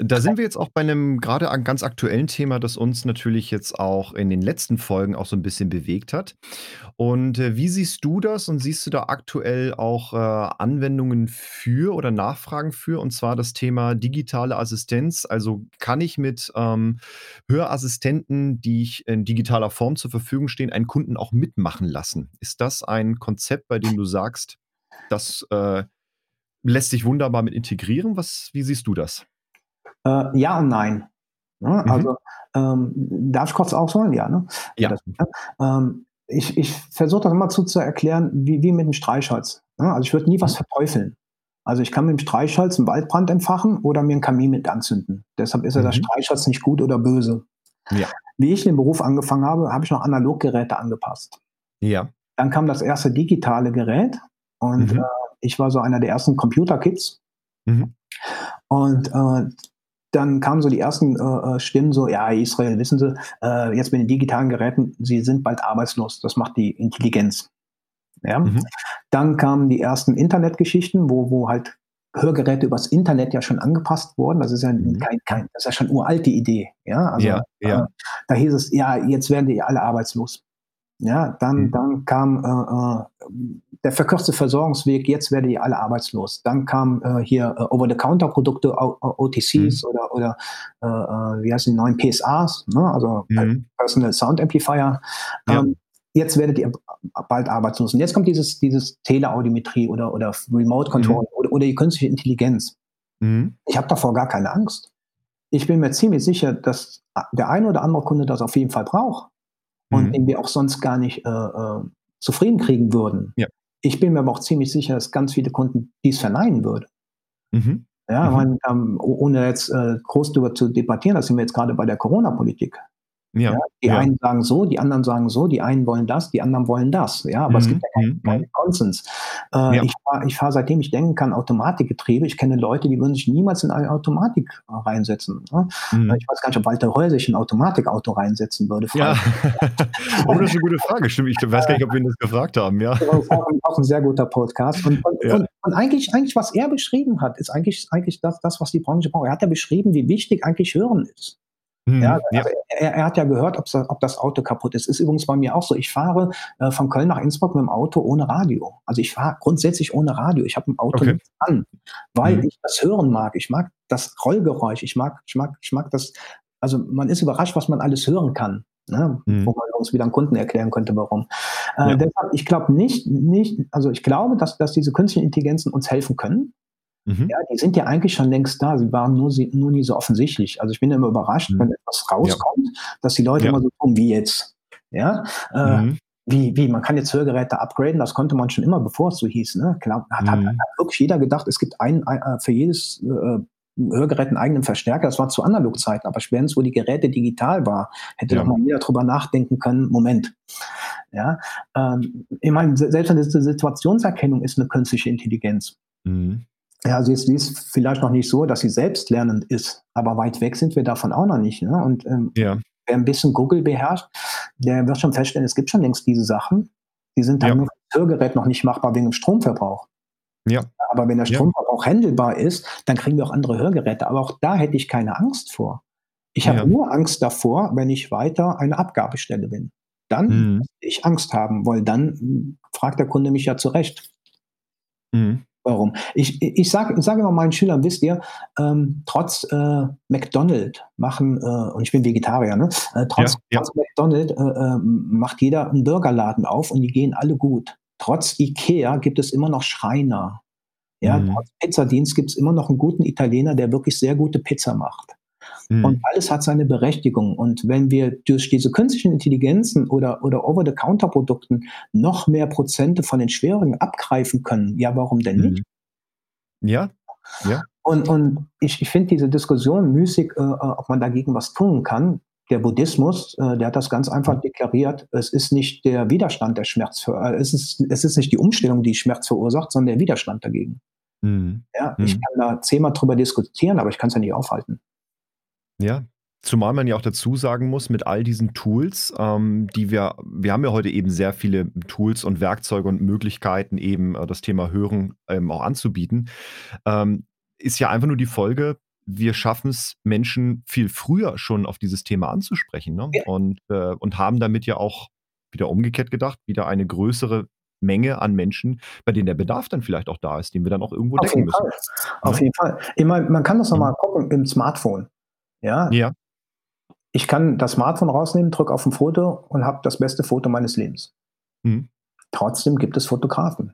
da 0.00 0.20
sind 0.20 0.36
wir 0.36 0.44
jetzt 0.44 0.56
auch 0.56 0.68
bei 0.68 0.80
einem 0.80 1.20
gerade 1.20 1.46
ganz 1.64 1.82
aktuellen 1.82 2.28
Thema, 2.28 2.60
das 2.60 2.76
uns 2.76 3.04
natürlich 3.04 3.50
jetzt 3.50 3.78
auch 3.78 4.14
in 4.14 4.30
den 4.30 4.40
letzten 4.40 4.78
Folgen 4.78 5.16
auch 5.16 5.26
so 5.26 5.34
ein 5.34 5.42
bisschen 5.42 5.68
bewegt 5.68 6.12
hat. 6.12 6.36
Und 6.96 7.38
äh, 7.38 7.56
wie 7.56 7.68
siehst 7.68 8.04
du 8.04 8.20
das 8.20 8.48
und 8.48 8.60
siehst 8.60 8.86
du 8.86 8.90
da 8.90 9.04
aktuell 9.04 9.74
auch 9.74 10.12
äh, 10.12 10.16
Anwendungen 10.58 11.26
für 11.26 11.94
oder 11.94 12.12
Nachfragen 12.12 12.70
für? 12.70 13.00
Und 13.00 13.10
zwar 13.10 13.34
das 13.34 13.54
Thema 13.54 13.96
digitale 13.96 14.56
Assistenz. 14.56 15.26
Also 15.28 15.66
kann 15.80 16.00
ich 16.00 16.16
mit 16.16 16.52
ähm, 16.54 17.00
Hörassistenten, 17.50 18.60
die 18.60 18.82
ich 18.82 19.06
in 19.08 19.24
digitaler 19.24 19.70
Form 19.70 19.96
zur 19.96 20.12
Verfügung 20.12 20.46
stehen, 20.46 20.70
einen 20.70 20.86
Kunden 20.86 21.16
auch 21.16 21.32
mitmachen 21.32 21.88
lassen? 21.88 22.30
Ist 22.38 22.60
das 22.60 22.84
ein 22.84 23.16
Konzept, 23.16 23.66
bei 23.66 23.80
dem 23.80 23.96
du 23.96 24.04
sagst, 24.04 24.58
das 25.10 25.44
äh, 25.50 25.82
lässt 26.62 26.90
sich 26.90 27.04
wunderbar 27.04 27.42
mit 27.42 27.54
integrieren? 27.54 28.16
Was, 28.16 28.50
wie 28.52 28.62
siehst 28.62 28.86
du 28.86 28.94
das? 28.94 29.26
Äh, 30.08 30.38
ja 30.38 30.58
und 30.58 30.68
nein. 30.68 31.08
Ne? 31.60 31.82
Mhm. 31.84 31.90
Also 31.90 32.16
ähm, 32.54 32.92
darf 33.32 33.50
ich 33.50 33.54
kurz 33.54 33.72
ausholen? 33.72 34.12
Ja. 34.12 34.28
Ne? 34.28 34.46
ja. 34.78 34.88
Das, 34.90 35.00
ähm, 35.60 36.06
ich 36.26 36.56
ich 36.56 36.72
versuche 36.90 37.22
das 37.22 37.32
immer 37.32 37.48
zu, 37.48 37.64
zu 37.64 37.80
erklären, 37.80 38.30
wie, 38.34 38.62
wie 38.62 38.72
mit 38.72 38.86
dem 38.86 38.92
Streichholz. 38.92 39.62
Ne? 39.78 39.92
Also 39.92 40.06
ich 40.06 40.12
würde 40.12 40.28
nie 40.28 40.40
was 40.40 40.52
mhm. 40.54 40.64
verteufeln. 40.64 41.16
Also 41.64 41.82
ich 41.82 41.92
kann 41.92 42.06
mit 42.06 42.18
dem 42.18 42.22
Streichholz 42.22 42.78
einen 42.78 42.86
Waldbrand 42.86 43.28
entfachen 43.30 43.78
oder 43.82 44.02
mir 44.02 44.14
einen 44.14 44.22
Kamin 44.22 44.50
mit 44.50 44.68
anzünden. 44.68 45.24
Deshalb 45.38 45.64
ist 45.64 45.74
ja 45.74 45.82
mhm. 45.82 45.86
das 45.86 45.96
Streichholz 45.96 46.46
nicht 46.46 46.62
gut 46.62 46.80
oder 46.80 46.98
böse. 46.98 47.44
Ja. 47.90 48.08
Wie 48.38 48.52
ich 48.52 48.64
den 48.64 48.76
Beruf 48.76 49.02
angefangen 49.02 49.44
habe, 49.44 49.72
habe 49.72 49.84
ich 49.84 49.90
noch 49.90 50.00
Analoggeräte 50.00 50.78
angepasst. 50.78 51.40
Ja. 51.80 52.08
Dann 52.36 52.50
kam 52.50 52.66
das 52.66 52.82
erste 52.82 53.10
digitale 53.10 53.72
Gerät 53.72 54.18
und 54.60 54.92
mhm. 54.92 55.00
äh, 55.00 55.04
ich 55.40 55.58
war 55.58 55.70
so 55.70 55.80
einer 55.80 56.00
der 56.00 56.10
ersten 56.10 56.36
Computer-Kids. 56.36 57.20
Mhm. 57.66 57.94
Und 58.68 59.08
äh, 59.08 59.48
dann 60.10 60.40
kamen 60.40 60.62
so 60.62 60.68
die 60.68 60.80
ersten 60.80 61.16
äh, 61.16 61.56
äh, 61.56 61.60
Stimmen 61.60 61.92
so, 61.92 62.08
ja, 62.08 62.30
Israel, 62.30 62.78
wissen 62.78 62.98
Sie, 62.98 63.14
äh, 63.42 63.76
jetzt 63.76 63.92
mit 63.92 64.00
den 64.00 64.08
digitalen 64.08 64.48
Geräten, 64.48 64.96
Sie 64.98 65.20
sind 65.20 65.42
bald 65.42 65.62
arbeitslos. 65.62 66.20
Das 66.20 66.36
macht 66.36 66.56
die 66.56 66.70
Intelligenz. 66.70 67.50
Ja? 68.22 68.38
Mhm. 68.38 68.64
Dann 69.10 69.36
kamen 69.36 69.68
die 69.68 69.80
ersten 69.80 70.16
Internetgeschichten, 70.16 71.10
wo, 71.10 71.30
wo 71.30 71.48
halt 71.48 71.78
Hörgeräte 72.16 72.66
übers 72.66 72.86
Internet 72.86 73.34
ja 73.34 73.42
schon 73.42 73.58
angepasst 73.58 74.16
wurden. 74.16 74.40
Das 74.40 74.50
ist 74.50 74.62
ja 74.62 74.72
mhm. 74.72 74.98
kein, 74.98 75.18
kein, 75.26 75.48
das 75.52 75.62
ist 75.62 75.64
ja 75.66 75.72
schon 75.72 75.90
uralt 75.90 76.24
die 76.24 76.36
Idee. 76.36 76.70
Ja, 76.84 77.10
also, 77.10 77.26
ja, 77.26 77.42
ja. 77.60 77.84
Äh, 77.84 77.86
da 78.28 78.34
hieß 78.34 78.54
es, 78.54 78.72
ja, 78.72 78.96
jetzt 78.96 79.30
werden 79.30 79.46
die 79.46 79.62
alle 79.62 79.82
arbeitslos. 79.82 80.42
Ja, 81.00 81.36
dann, 81.38 81.56
mhm. 81.56 81.70
dann 81.70 82.04
kam 82.04 82.44
äh, 82.44 82.48
äh, 82.48 83.28
der 83.84 83.92
verkürzte 83.92 84.32
Versorgungsweg, 84.32 85.06
jetzt 85.06 85.30
werden 85.30 85.48
die 85.48 85.58
alle 85.58 85.78
arbeitslos. 85.78 86.42
Dann 86.42 86.66
kam 86.66 87.02
äh, 87.04 87.24
hier 87.24 87.54
äh, 87.56 87.62
Over-the-Counter-Produkte, 87.62 88.74
OTCs 88.76 89.54
mhm. 89.54 89.88
oder, 89.88 90.12
oder 90.12 90.36
äh, 90.82 90.86
äh, 90.86 91.42
wie 91.44 91.52
heißen 91.52 91.72
die 91.72 91.76
neuen 91.76 91.96
PSAs, 91.96 92.64
ne? 92.66 92.92
also 92.92 93.24
mhm. 93.28 93.66
Personal 93.76 94.12
Sound 94.12 94.40
Amplifier. 94.40 95.00
Ja. 95.48 95.60
Ähm, 95.60 95.76
jetzt 96.14 96.36
werdet 96.36 96.58
ihr 96.58 96.72
bald 97.28 97.48
arbeitslos. 97.48 97.94
Und 97.94 98.00
jetzt 98.00 98.12
kommt 98.12 98.26
dieses, 98.26 98.58
dieses 98.58 99.00
Teleaudiometrie 99.02 99.88
oder, 99.88 100.12
oder 100.12 100.32
Remote 100.52 100.90
Control 100.90 101.22
mhm. 101.22 101.36
oder, 101.36 101.52
oder 101.52 101.66
die 101.66 101.76
künstliche 101.76 102.10
Intelligenz. 102.10 102.76
Mhm. 103.20 103.54
Ich 103.66 103.76
habe 103.76 103.86
davor 103.86 104.14
gar 104.14 104.26
keine 104.26 104.52
Angst. 104.52 104.90
Ich 105.50 105.68
bin 105.68 105.78
mir 105.78 105.92
ziemlich 105.92 106.24
sicher, 106.24 106.52
dass 106.52 107.04
der 107.32 107.48
eine 107.48 107.68
oder 107.68 107.82
andere 107.82 108.02
Kunde 108.02 108.26
das 108.26 108.42
auf 108.42 108.56
jeden 108.56 108.70
Fall 108.70 108.84
braucht 108.84 109.30
und 109.90 110.08
mhm. 110.08 110.12
den 110.12 110.26
wir 110.26 110.38
auch 110.38 110.48
sonst 110.48 110.80
gar 110.80 110.98
nicht 110.98 111.24
äh, 111.24 111.30
äh, 111.30 111.80
zufrieden 112.20 112.58
kriegen 112.58 112.92
würden. 112.92 113.32
Ja. 113.36 113.46
Ich 113.80 114.00
bin 114.00 114.12
mir 114.12 114.20
aber 114.20 114.32
auch 114.32 114.40
ziemlich 114.40 114.72
sicher, 114.72 114.94
dass 114.94 115.10
ganz 115.10 115.34
viele 115.34 115.50
Kunden 115.50 115.92
dies 116.04 116.18
verneinen 116.18 116.64
würden. 116.64 116.86
Mhm. 117.52 117.86
Ja, 118.10 118.30
mhm. 118.30 118.36
Man, 118.36 118.58
ähm, 118.68 118.98
ohne 119.00 119.46
jetzt 119.46 119.68
äh, 119.70 119.96
groß 120.02 120.32
darüber 120.32 120.54
zu 120.54 120.68
debattieren, 120.68 121.16
das 121.16 121.26
sind 121.26 121.36
wir 121.36 121.42
jetzt 121.42 121.54
gerade 121.54 121.74
bei 121.74 121.86
der 121.86 121.96
Corona-Politik. 121.96 122.76
Ja, 123.34 123.52
ja, 123.52 123.58
die 123.82 123.86
ja. 123.88 123.98
einen 123.98 124.16
sagen 124.20 124.42
so, 124.42 124.64
die 124.64 124.78
anderen 124.78 125.04
sagen 125.04 125.28
so, 125.28 125.48
die 125.48 125.60
einen 125.60 125.86
wollen 125.86 126.06
das, 126.06 126.30
die 126.30 126.40
anderen 126.40 126.66
wollen 126.66 126.90
das. 126.90 127.24
Ja, 127.24 127.44
aber 127.44 127.52
mhm. 127.52 127.56
es 127.56 127.68
gibt 127.68 127.82
ja 127.82 127.88
keinen, 128.00 128.22
keinen 128.22 128.40
mhm. 128.40 128.52
Konsens. 128.52 129.04
Äh. 129.54 129.84
Ich 129.84 129.92
fahre, 130.02 130.30
fahr, 130.30 130.52
seitdem 130.52 130.80
ich 130.80 130.90
denken 130.90 131.14
kann, 131.14 131.34
Automatikgetriebe. 131.34 132.26
Ich 132.26 132.38
kenne 132.38 132.56
Leute, 132.56 132.88
die 132.88 132.98
würden 132.98 133.14
sich 133.14 133.28
niemals 133.28 133.62
in 133.64 133.70
eine 133.70 133.90
Automatik 133.90 134.62
reinsetzen. 134.68 135.44
Ne? 135.52 135.68
Mhm. 135.92 136.14
Ich 136.18 136.26
weiß 136.26 136.40
gar 136.40 136.48
nicht, 136.48 136.56
ob 136.56 136.64
Walter 136.64 136.88
Röll 136.88 137.10
sich 137.10 137.28
ein 137.28 137.34
Automatikauto 137.34 138.12
reinsetzen 138.12 138.68
würde. 138.70 138.86
Ja, 138.94 139.12
oh, 140.26 140.34
das 140.34 140.42
ist 140.42 140.50
eine 140.52 140.60
gute 140.60 140.78
Frage. 140.78 141.10
Stimmt, 141.10 141.28
ich 141.28 141.36
weiß 141.44 141.66
gar 141.66 141.74
nicht, 141.74 141.84
ob 141.84 141.92
wir 141.92 142.00
ihn 142.00 142.06
das 142.06 142.16
gefragt 142.16 142.56
haben. 142.56 142.80
Ja. 142.80 142.94
Das 142.94 143.02
ist 143.02 143.30
auch 143.30 143.78
ein 143.78 143.84
sehr 143.84 144.00
guter 144.00 144.26
Podcast. 144.26 144.86
Und, 144.86 145.04
und, 145.04 145.22
und, 145.24 145.46
und, 145.62 145.72
eigentlich, 145.74 146.14
eigentlich, 146.14 146.34
was 146.34 146.54
er 146.54 146.68
beschrieben 146.68 147.20
hat, 147.20 147.38
ist 147.38 147.50
eigentlich, 147.50 147.88
eigentlich 147.90 148.20
das, 148.20 148.40
das, 148.40 148.60
was 148.60 148.70
die 148.70 148.80
Branche 148.80 149.10
braucht. 149.10 149.26
Er 149.26 149.32
hat 149.32 149.42
ja 149.42 149.48
beschrieben, 149.48 149.92
wie 149.92 150.08
wichtig 150.08 150.44
eigentlich 150.44 150.74
Hören 150.74 151.06
ist. 151.14 151.38
Mhm, 151.88 152.02
ja, 152.02 152.20
also 152.32 152.50
Er, 152.68 152.94
er, 152.94 153.04
hat 153.04 153.16
ja 153.16 153.24
gehört, 153.24 153.56
ob 153.56 154.00
das 154.00 154.18
Auto 154.18 154.42
kaputt 154.42 154.74
ist. 154.74 154.88
Ist 154.88 155.00
übrigens 155.00 155.26
bei 155.26 155.36
mir 155.36 155.54
auch 155.54 155.62
so. 155.62 155.74
Ich 155.74 155.90
fahre 155.90 156.30
äh, 156.58 156.70
von 156.70 156.88
Köln 156.88 157.08
nach 157.08 157.18
Innsbruck 157.18 157.54
mit 157.54 157.62
dem 157.62 157.68
Auto 157.68 158.00
ohne 158.00 158.28
Radio. 158.28 158.74
Also 158.86 159.00
ich 159.00 159.12
fahre 159.12 159.36
grundsätzlich 159.40 159.94
ohne 159.94 160.16
Radio. 160.16 160.44
Ich 160.44 160.56
habe 160.56 160.70
ein 160.70 160.78
Auto 160.78 161.02
okay. 161.02 161.14
nicht 161.14 161.30
an, 161.38 161.64
weil 162.14 162.36
mhm. 162.36 162.44
ich 162.44 162.58
das 162.62 162.82
hören 162.82 163.10
mag. 163.10 163.34
Ich 163.36 163.50
mag 163.50 163.70
das 163.88 164.14
Rollgeräusch. 164.24 164.82
Ich 164.82 164.96
mag, 164.96 165.20
ich 165.26 165.34
mag, 165.34 165.56
ich 165.60 165.72
mag 165.72 165.90
das. 165.90 166.12
Also 166.60 166.78
man 166.78 167.08
ist 167.08 167.22
überrascht, 167.22 167.56
was 167.56 167.68
man 167.68 167.80
alles 167.80 168.06
hören 168.06 168.34
kann. 168.34 168.64
Ne? 168.88 169.20
Mhm. 169.26 169.46
Wo 169.46 169.52
man 169.52 169.68
uns 169.78 169.92
wieder 169.92 170.04
einen 170.04 170.12
Kunden 170.12 170.36
erklären 170.36 170.70
könnte, 170.70 170.94
warum. 170.96 171.26
Äh, 171.76 171.90
ja. 171.90 171.96
Deshalb, 171.96 172.32
ich 172.32 172.44
glaube 172.44 172.72
nicht, 172.72 173.06
nicht, 173.06 173.60
also 173.70 173.90
ich 173.90 174.02
glaube, 174.02 174.36
dass, 174.36 174.58
dass 174.58 174.72
diese 174.72 174.92
künstlichen 174.92 175.26
Intelligenzen 175.26 175.72
uns 175.72 175.90
helfen 175.90 176.16
können. 176.16 176.52
Mhm. 177.08 177.28
Ja, 177.30 177.38
die 177.50 177.56
sind 177.56 177.74
ja 177.74 177.84
eigentlich 177.84 178.12
schon 178.12 178.28
längst 178.28 178.62
da. 178.62 178.76
Sie 178.76 178.92
waren 178.92 179.14
nur, 179.14 179.32
nur 179.52 179.70
nie 179.70 179.82
so 179.82 179.96
offensichtlich. 179.96 180.60
Also 180.60 180.72
ich 180.72 180.80
bin 180.80 180.90
immer 180.90 181.08
überrascht, 181.08 181.50
mhm. 181.50 181.60
wenn 181.60 181.72
etwas 181.72 182.04
rauskommt, 182.12 182.66
ja. 182.66 182.82
dass 183.00 183.14
die 183.14 183.22
Leute 183.22 183.46
ja. 183.46 183.50
immer 183.50 183.62
so 183.62 183.70
tun 183.80 183.96
wie 183.96 184.10
jetzt. 184.10 184.54
Ja. 184.90 185.24
Äh, 185.54 185.82
mhm. 185.82 185.98
Wie, 186.26 186.54
wie, 186.54 186.68
man 186.68 186.82
kann 186.82 186.98
jetzt 186.98 187.14
Hörgeräte 187.14 187.58
upgraden, 187.58 187.98
das 187.98 188.12
konnte 188.12 188.36
man 188.36 188.50
schon 188.50 188.62
immer, 188.62 188.80
bevor 188.80 189.08
es 189.08 189.16
so 189.16 189.26
hieß. 189.26 189.54
Ne? 189.54 189.78
Klar, 189.80 190.06
hat, 190.10 190.28
hat, 190.28 190.40
mhm. 190.40 190.48
hat 190.48 190.68
wirklich 190.78 190.98
jeder 190.98 191.18
gedacht, 191.18 191.48
es 191.48 191.58
gibt 191.58 191.80
ein, 191.80 192.06
ein 192.06 192.20
äh, 192.20 192.38
für 192.40 192.52
jedes 192.52 193.02
äh, 193.02 193.38
Hörgerät 193.78 194.28
einen 194.28 194.36
eigenen 194.36 194.62
Verstärker. 194.62 195.06
Das 195.06 195.18
war 195.18 195.30
zu 195.30 195.42
Analogzeiten. 195.42 196.06
Aber 196.06 196.20
spätestens, 196.20 196.56
wo 196.56 196.62
die 196.62 196.72
Geräte 196.72 197.08
digital 197.08 197.64
war, 197.64 197.90
hätte 198.18 198.34
ja. 198.34 198.42
doch 198.42 198.48
mal 198.48 198.58
jeder 198.60 198.80
drüber 198.80 199.04
nachdenken 199.04 199.58
können, 199.58 199.88
Moment. 199.88 200.34
Ja, 201.12 201.38
ähm, 201.74 202.26
ich 202.40 202.50
meine, 202.50 202.76
selbst 202.76 203.10
eine 203.10 203.24
Situationserkennung 203.24 204.42
ist 204.42 204.58
eine 204.58 204.68
künstliche 204.68 205.08
Intelligenz. 205.08 205.78
Mhm. 206.04 206.44
Ja, 206.84 207.02
sie 207.02 207.12
ist, 207.12 207.26
sie 207.26 207.34
ist 207.34 207.58
vielleicht 207.72 208.02
noch 208.02 208.10
nicht 208.10 208.28
so, 208.28 208.46
dass 208.46 208.60
sie 208.60 208.68
selbstlernend 208.68 209.44
ist, 209.44 209.82
aber 209.94 210.16
weit 210.16 210.40
weg 210.40 210.56
sind 210.56 210.76
wir 210.76 210.84
davon 210.84 211.12
auch 211.12 211.26
noch 211.26 211.38
nicht. 211.38 211.62
Ne? 211.62 211.82
Und 211.84 212.06
ähm, 212.06 212.30
ja. 212.36 212.58
wer 212.86 212.96
ein 212.96 213.04
bisschen 213.04 213.32
Google 213.32 213.62
beherrscht, 213.62 214.06
der 214.58 214.86
wird 214.86 214.98
schon 214.98 215.12
feststellen, 215.12 215.44
es 215.44 215.54
gibt 215.54 215.70
schon 215.70 215.82
längst 215.82 216.06
diese 216.06 216.24
Sachen. 216.24 216.70
Die 217.16 217.24
sind 217.24 217.42
dann 217.42 217.48
ja. 217.48 217.54
nur 217.56 217.66
für 217.66 217.72
das 217.90 218.00
Hörgerät 218.00 218.36
noch 218.36 218.46
nicht 218.46 218.62
machbar 218.62 218.94
wegen 218.94 219.06
dem 219.06 219.12
Stromverbrauch. 219.12 219.88
Ja. 220.48 220.62
Aber 220.90 221.08
wenn 221.08 221.18
der 221.18 221.26
Stromverbrauch 221.26 221.84
ja. 221.84 221.90
handelbar 221.90 222.36
ist, 222.36 222.64
dann 222.86 222.96
kriegen 222.96 223.16
wir 223.16 223.24
auch 223.24 223.32
andere 223.32 223.58
Hörgeräte. 223.58 224.06
Aber 224.06 224.20
auch 224.20 224.38
da 224.40 224.54
hätte 224.54 224.76
ich 224.76 224.88
keine 224.88 225.18
Angst 225.18 225.52
vor. 225.52 225.82
Ich 226.32 226.48
habe 226.48 226.58
ja. 226.58 226.66
nur 226.66 226.92
Angst 226.92 227.20
davor, 227.22 227.72
wenn 227.74 227.90
ich 227.90 228.12
weiter 228.12 228.60
eine 228.60 228.78
Abgabestelle 228.78 229.48
bin. 229.48 229.72
Dann 230.08 230.28
mhm. 230.28 230.62
ich 230.80 231.04
Angst 231.04 231.32
haben, 231.34 231.66
weil 231.66 231.82
dann 231.82 232.56
fragt 232.72 233.00
der 233.00 233.08
Kunde 233.08 233.30
mich 233.30 233.44
ja 233.46 233.56
zurecht. 233.56 234.10
Mhm. 235.12 235.44
Warum? 235.68 235.94
Ich, 236.14 236.40
ich 236.40 236.70
sage 236.70 237.00
sag 237.02 237.18
immer 237.18 237.30
meinen 237.30 237.52
Schülern, 237.52 237.84
wisst 237.84 238.02
ihr, 238.02 238.22
ähm, 238.58 239.02
trotz 239.04 239.44
äh, 239.52 239.82
McDonald's 240.08 240.80
machen, 240.96 241.36
äh, 241.42 241.72
und 241.74 241.82
ich 241.82 241.92
bin 241.92 242.06
Vegetarier, 242.06 242.56
ne? 242.56 242.70
Äh, 242.94 243.04
trotz, 243.06 243.34
ja, 243.34 243.38
ja. 243.50 243.60
trotz 243.60 243.74
McDonald's 243.74 244.32
äh, 244.32 244.42
äh, 244.42 244.78
macht 244.82 245.42
jeder 245.42 245.68
einen 245.70 245.84
Burgerladen 245.84 246.46
auf 246.46 246.70
und 246.70 246.80
die 246.80 246.88
gehen 246.88 247.12
alle 247.12 247.36
gut. 247.36 247.76
Trotz 247.98 248.40
Ikea 248.40 248.96
gibt 248.96 249.18
es 249.18 249.30
immer 249.30 249.50
noch 249.50 249.62
Schreiner. 249.62 250.40
Ja, 251.02 251.18
mhm. 251.18 251.34
trotz 251.34 251.50
Pizzadienst 251.60 252.16
gibt 252.16 252.30
es 252.30 252.38
immer 252.38 252.54
noch 252.54 252.70
einen 252.70 252.78
guten 252.78 253.04
Italiener, 253.04 253.54
der 253.54 253.70
wirklich 253.70 253.98
sehr 253.98 254.14
gute 254.14 254.38
Pizza 254.38 254.74
macht. 254.74 255.17
Mhm. 255.68 255.84
Und 255.84 256.00
alles 256.04 256.30
hat 256.30 256.42
seine 256.42 256.64
Berechtigung. 256.64 257.36
Und 257.36 257.66
wenn 257.66 257.90
wir 257.90 258.16
durch 258.24 258.48
diese 258.48 258.70
künstlichen 258.70 259.12
Intelligenzen 259.12 259.88
oder, 259.88 260.24
oder 260.24 260.46
Over-the-Counter-Produkten 260.46 261.68
noch 261.92 262.26
mehr 262.26 262.46
Prozente 262.46 263.02
von 263.02 263.18
den 263.18 263.28
schwierigen 263.28 263.80
abgreifen 263.80 264.42
können, 264.42 264.78
ja, 264.78 264.96
warum 264.96 265.20
denn 265.20 265.36
nicht? 265.40 265.64
Mhm. 266.60 266.68
Ja, 266.68 266.90
ja. 267.44 267.62
Und, 267.82 268.08
und 268.08 268.48
ich, 268.60 268.82
ich 268.82 268.90
finde 268.90 269.08
diese 269.08 269.28
Diskussion 269.28 269.92
müßig, 269.92 270.32
äh, 270.36 270.40
ob 270.40 270.88
man 270.88 271.00
dagegen 271.00 271.34
was 271.34 271.54
tun 271.54 271.82
kann. 271.82 272.20
Der 272.50 272.58
Buddhismus, 272.58 273.36
äh, 273.38 273.56
der 273.56 273.68
hat 273.68 273.76
das 273.76 273.90
ganz 273.90 274.08
einfach 274.08 274.36
mhm. 274.36 274.40
deklariert. 274.42 275.06
Es 275.10 275.32
ist 275.32 275.52
nicht 275.52 275.84
der 275.84 276.10
Widerstand, 276.10 276.58
der 276.58 276.64
Schmerz 276.64 277.00
für, 277.00 277.14
äh, 277.14 277.36
es 277.36 277.54
ist, 277.54 277.84
es 277.88 278.04
ist 278.04 278.16
nicht 278.16 278.32
die 278.32 278.38
Umstellung, 278.38 278.82
die 278.82 278.94
Schmerz 278.94 279.28
verursacht, 279.28 279.72
sondern 279.72 279.94
der 279.94 280.00
Widerstand 280.00 280.44
dagegen. 280.44 280.80
Mhm. 281.22 281.64
Ja, 281.74 281.96
ich 281.98 282.16
mhm. 282.16 282.20
kann 282.20 282.38
da 282.38 282.60
zehnmal 282.60 282.92
drüber 282.92 283.16
diskutieren, 283.16 283.78
aber 283.78 283.90
ich 283.90 283.98
kann 283.98 284.08
es 284.08 284.14
ja 284.14 284.20
nicht 284.20 284.32
aufhalten. 284.32 284.80
Ja, 285.80 286.04
zumal 286.42 286.72
man 286.72 286.86
ja 286.86 286.96
auch 286.96 287.02
dazu 287.02 287.36
sagen 287.36 287.68
muss, 287.68 287.90
mit 287.90 288.06
all 288.06 288.24
diesen 288.24 288.54
Tools, 288.54 289.12
ähm, 289.18 289.68
die 289.74 289.90
wir 289.90 290.14
wir 290.24 290.52
haben 290.52 290.64
ja 290.64 290.72
heute 290.72 290.88
eben 290.90 291.10
sehr 291.10 291.32
viele 291.32 291.72
Tools 291.86 292.24
und 292.24 292.40
Werkzeuge 292.40 292.88
und 292.88 293.00
Möglichkeiten, 293.00 293.78
eben, 293.78 294.14
äh, 294.14 294.26
das 294.26 294.40
Thema 294.40 294.70
Hören, 294.70 295.14
ähm, 295.28 295.50
auch 295.50 295.62
anzubieten. 295.62 296.28
Ähm, 296.84 297.26
ist 297.58 297.78
ja 297.78 297.90
einfach 297.90 298.06
nur 298.06 298.16
die 298.16 298.26
Folge, 298.26 298.78
wir 299.06 299.34
schaffen 299.34 299.70
es, 299.70 299.94
Menschen 300.04 300.62
viel 300.66 300.88
früher 300.88 301.38
schon 301.38 301.66
auf 301.66 301.78
dieses 301.78 302.04
Thema 302.04 302.28
anzusprechen, 302.30 302.94
ne? 302.94 303.10
Ja. 303.12 303.22
Und, 303.26 303.60
äh, 303.68 303.94
und 303.94 304.18
haben 304.18 304.38
damit 304.38 304.66
ja 304.66 304.76
auch 304.76 305.08
wieder 305.50 305.68
umgekehrt 305.68 306.10
gedacht, 306.10 306.38
wieder 306.46 306.66
eine 306.66 306.86
größere 306.86 307.48
Menge 307.80 308.20
an 308.20 308.34
Menschen, 308.34 308.80
bei 309.04 309.12
denen 309.12 309.26
der 309.26 309.34
Bedarf 309.34 309.68
dann 309.68 309.82
vielleicht 309.82 310.08
auch 310.08 310.18
da 310.18 310.38
ist, 310.38 310.54
den 310.54 310.64
wir 310.64 310.70
dann 310.70 310.82
auch 310.82 310.92
irgendwo 310.92 311.16
Auf 311.16 311.26
decken 311.26 311.38
jeden 311.38 311.46
müssen. 311.46 311.70
Fall. 311.70 312.18
Auf 312.22 312.36
ne? 312.36 312.42
jeden 312.42 312.54
Fall. 312.54 312.78
Ich 312.96 313.04
meine, 313.04 313.30
man 313.30 313.42
kann 313.42 313.58
das 313.58 313.70
noch 313.70 313.78
mal 313.78 313.94
gucken 313.94 314.30
im 314.30 314.46
Smartphone. 314.46 315.08
Ja. 315.62 315.90
Ja. 315.90 316.12
Ich 317.12 317.26
kann 317.26 317.58
das 317.58 317.72
Smartphone 317.72 318.10
rausnehmen, 318.10 318.50
drücke 318.50 318.72
auf 318.72 318.84
ein 318.86 318.92
Foto 318.92 319.44
und 319.48 319.64
habe 319.64 319.80
das 319.82 319.98
beste 319.98 320.22
Foto 320.22 320.48
meines 320.48 320.76
Lebens. 320.76 321.14
Mhm. 321.62 321.88
Trotzdem 322.30 322.76
gibt 322.76 322.96
es 322.96 323.06
Fotografen. 323.06 323.72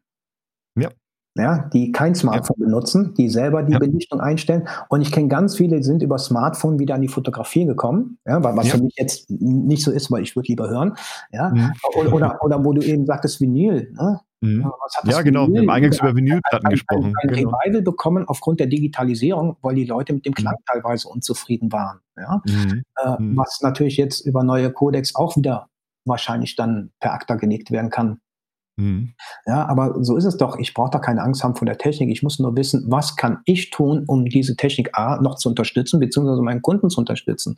Ja. 0.78 0.90
Ja, 1.36 1.68
die 1.72 1.90
kein 1.90 2.14
Smartphone 2.14 2.58
ja. 2.60 2.66
benutzen, 2.66 3.12
die 3.14 3.28
selber 3.28 3.64
die 3.64 3.72
ja. 3.72 3.80
Belichtung 3.80 4.20
einstellen. 4.20 4.68
Und 4.88 5.00
ich 5.00 5.10
kenne 5.10 5.26
ganz 5.26 5.56
viele, 5.56 5.78
die 5.78 5.82
sind 5.82 6.00
über 6.00 6.16
Smartphone 6.16 6.78
wieder 6.78 6.94
an 6.94 7.02
die 7.02 7.08
Fotografie 7.08 7.66
gekommen, 7.66 8.18
ja, 8.24 8.42
was 8.44 8.68
ja. 8.68 8.76
für 8.76 8.82
mich 8.82 8.94
jetzt 8.96 9.28
nicht 9.30 9.82
so 9.82 9.90
ist, 9.90 10.12
weil 10.12 10.22
ich 10.22 10.36
würde 10.36 10.46
lieber 10.46 10.68
hören. 10.70 10.94
Ja, 11.32 11.50
mhm. 11.50 11.72
oder, 12.12 12.40
oder 12.40 12.64
wo 12.64 12.72
du 12.72 12.82
eben 12.82 13.04
sagtest, 13.04 13.40
Vinyl. 13.40 13.92
Ne? 13.94 14.20
Mhm. 14.44 14.70
Ja, 15.04 15.22
genau. 15.22 15.48
Wir 15.48 15.60
haben 15.60 15.70
eingangs 15.70 15.98
über 15.98 16.14
Vinylplatten 16.14 16.70
gesprochen. 16.70 17.14
Ein, 17.22 17.28
ein, 17.28 17.34
ein 17.34 17.44
genau. 17.44 17.58
Revival 17.58 17.82
bekommen 17.82 18.28
aufgrund 18.28 18.60
der 18.60 18.66
Digitalisierung, 18.66 19.56
weil 19.62 19.74
die 19.74 19.84
Leute 19.84 20.12
mit 20.12 20.26
dem 20.26 20.34
Klang 20.34 20.54
mhm. 20.54 20.64
teilweise 20.66 21.08
unzufrieden 21.08 21.72
waren. 21.72 22.00
Ja? 22.16 22.42
Mhm. 22.46 22.82
Äh, 23.02 23.22
mhm. 23.22 23.36
was 23.36 23.60
natürlich 23.62 23.96
jetzt 23.96 24.20
über 24.20 24.44
neue 24.44 24.70
Codecs 24.70 25.14
auch 25.14 25.36
wieder 25.36 25.68
wahrscheinlich 26.04 26.56
dann 26.56 26.90
per 27.00 27.12
Akta 27.14 27.36
gelegt 27.36 27.70
werden 27.70 27.90
kann. 27.90 28.20
Mhm. 28.76 29.14
Ja, 29.46 29.66
aber 29.66 30.02
so 30.02 30.16
ist 30.16 30.24
es 30.24 30.36
doch. 30.36 30.58
Ich 30.58 30.74
brauche 30.74 30.90
da 30.90 30.98
keine 30.98 31.22
Angst 31.22 31.44
haben 31.44 31.54
vor 31.54 31.66
der 31.66 31.78
Technik. 31.78 32.10
Ich 32.10 32.22
muss 32.22 32.38
nur 32.40 32.56
wissen, 32.56 32.84
was 32.88 33.16
kann 33.16 33.38
ich 33.46 33.70
tun, 33.70 34.04
um 34.06 34.24
diese 34.24 34.56
Technik 34.56 34.90
A 34.98 35.20
noch 35.20 35.36
zu 35.36 35.48
unterstützen, 35.48 36.00
beziehungsweise 36.00 36.42
meinen 36.42 36.60
Kunden 36.60 36.90
zu 36.90 36.98
unterstützen. 36.98 37.56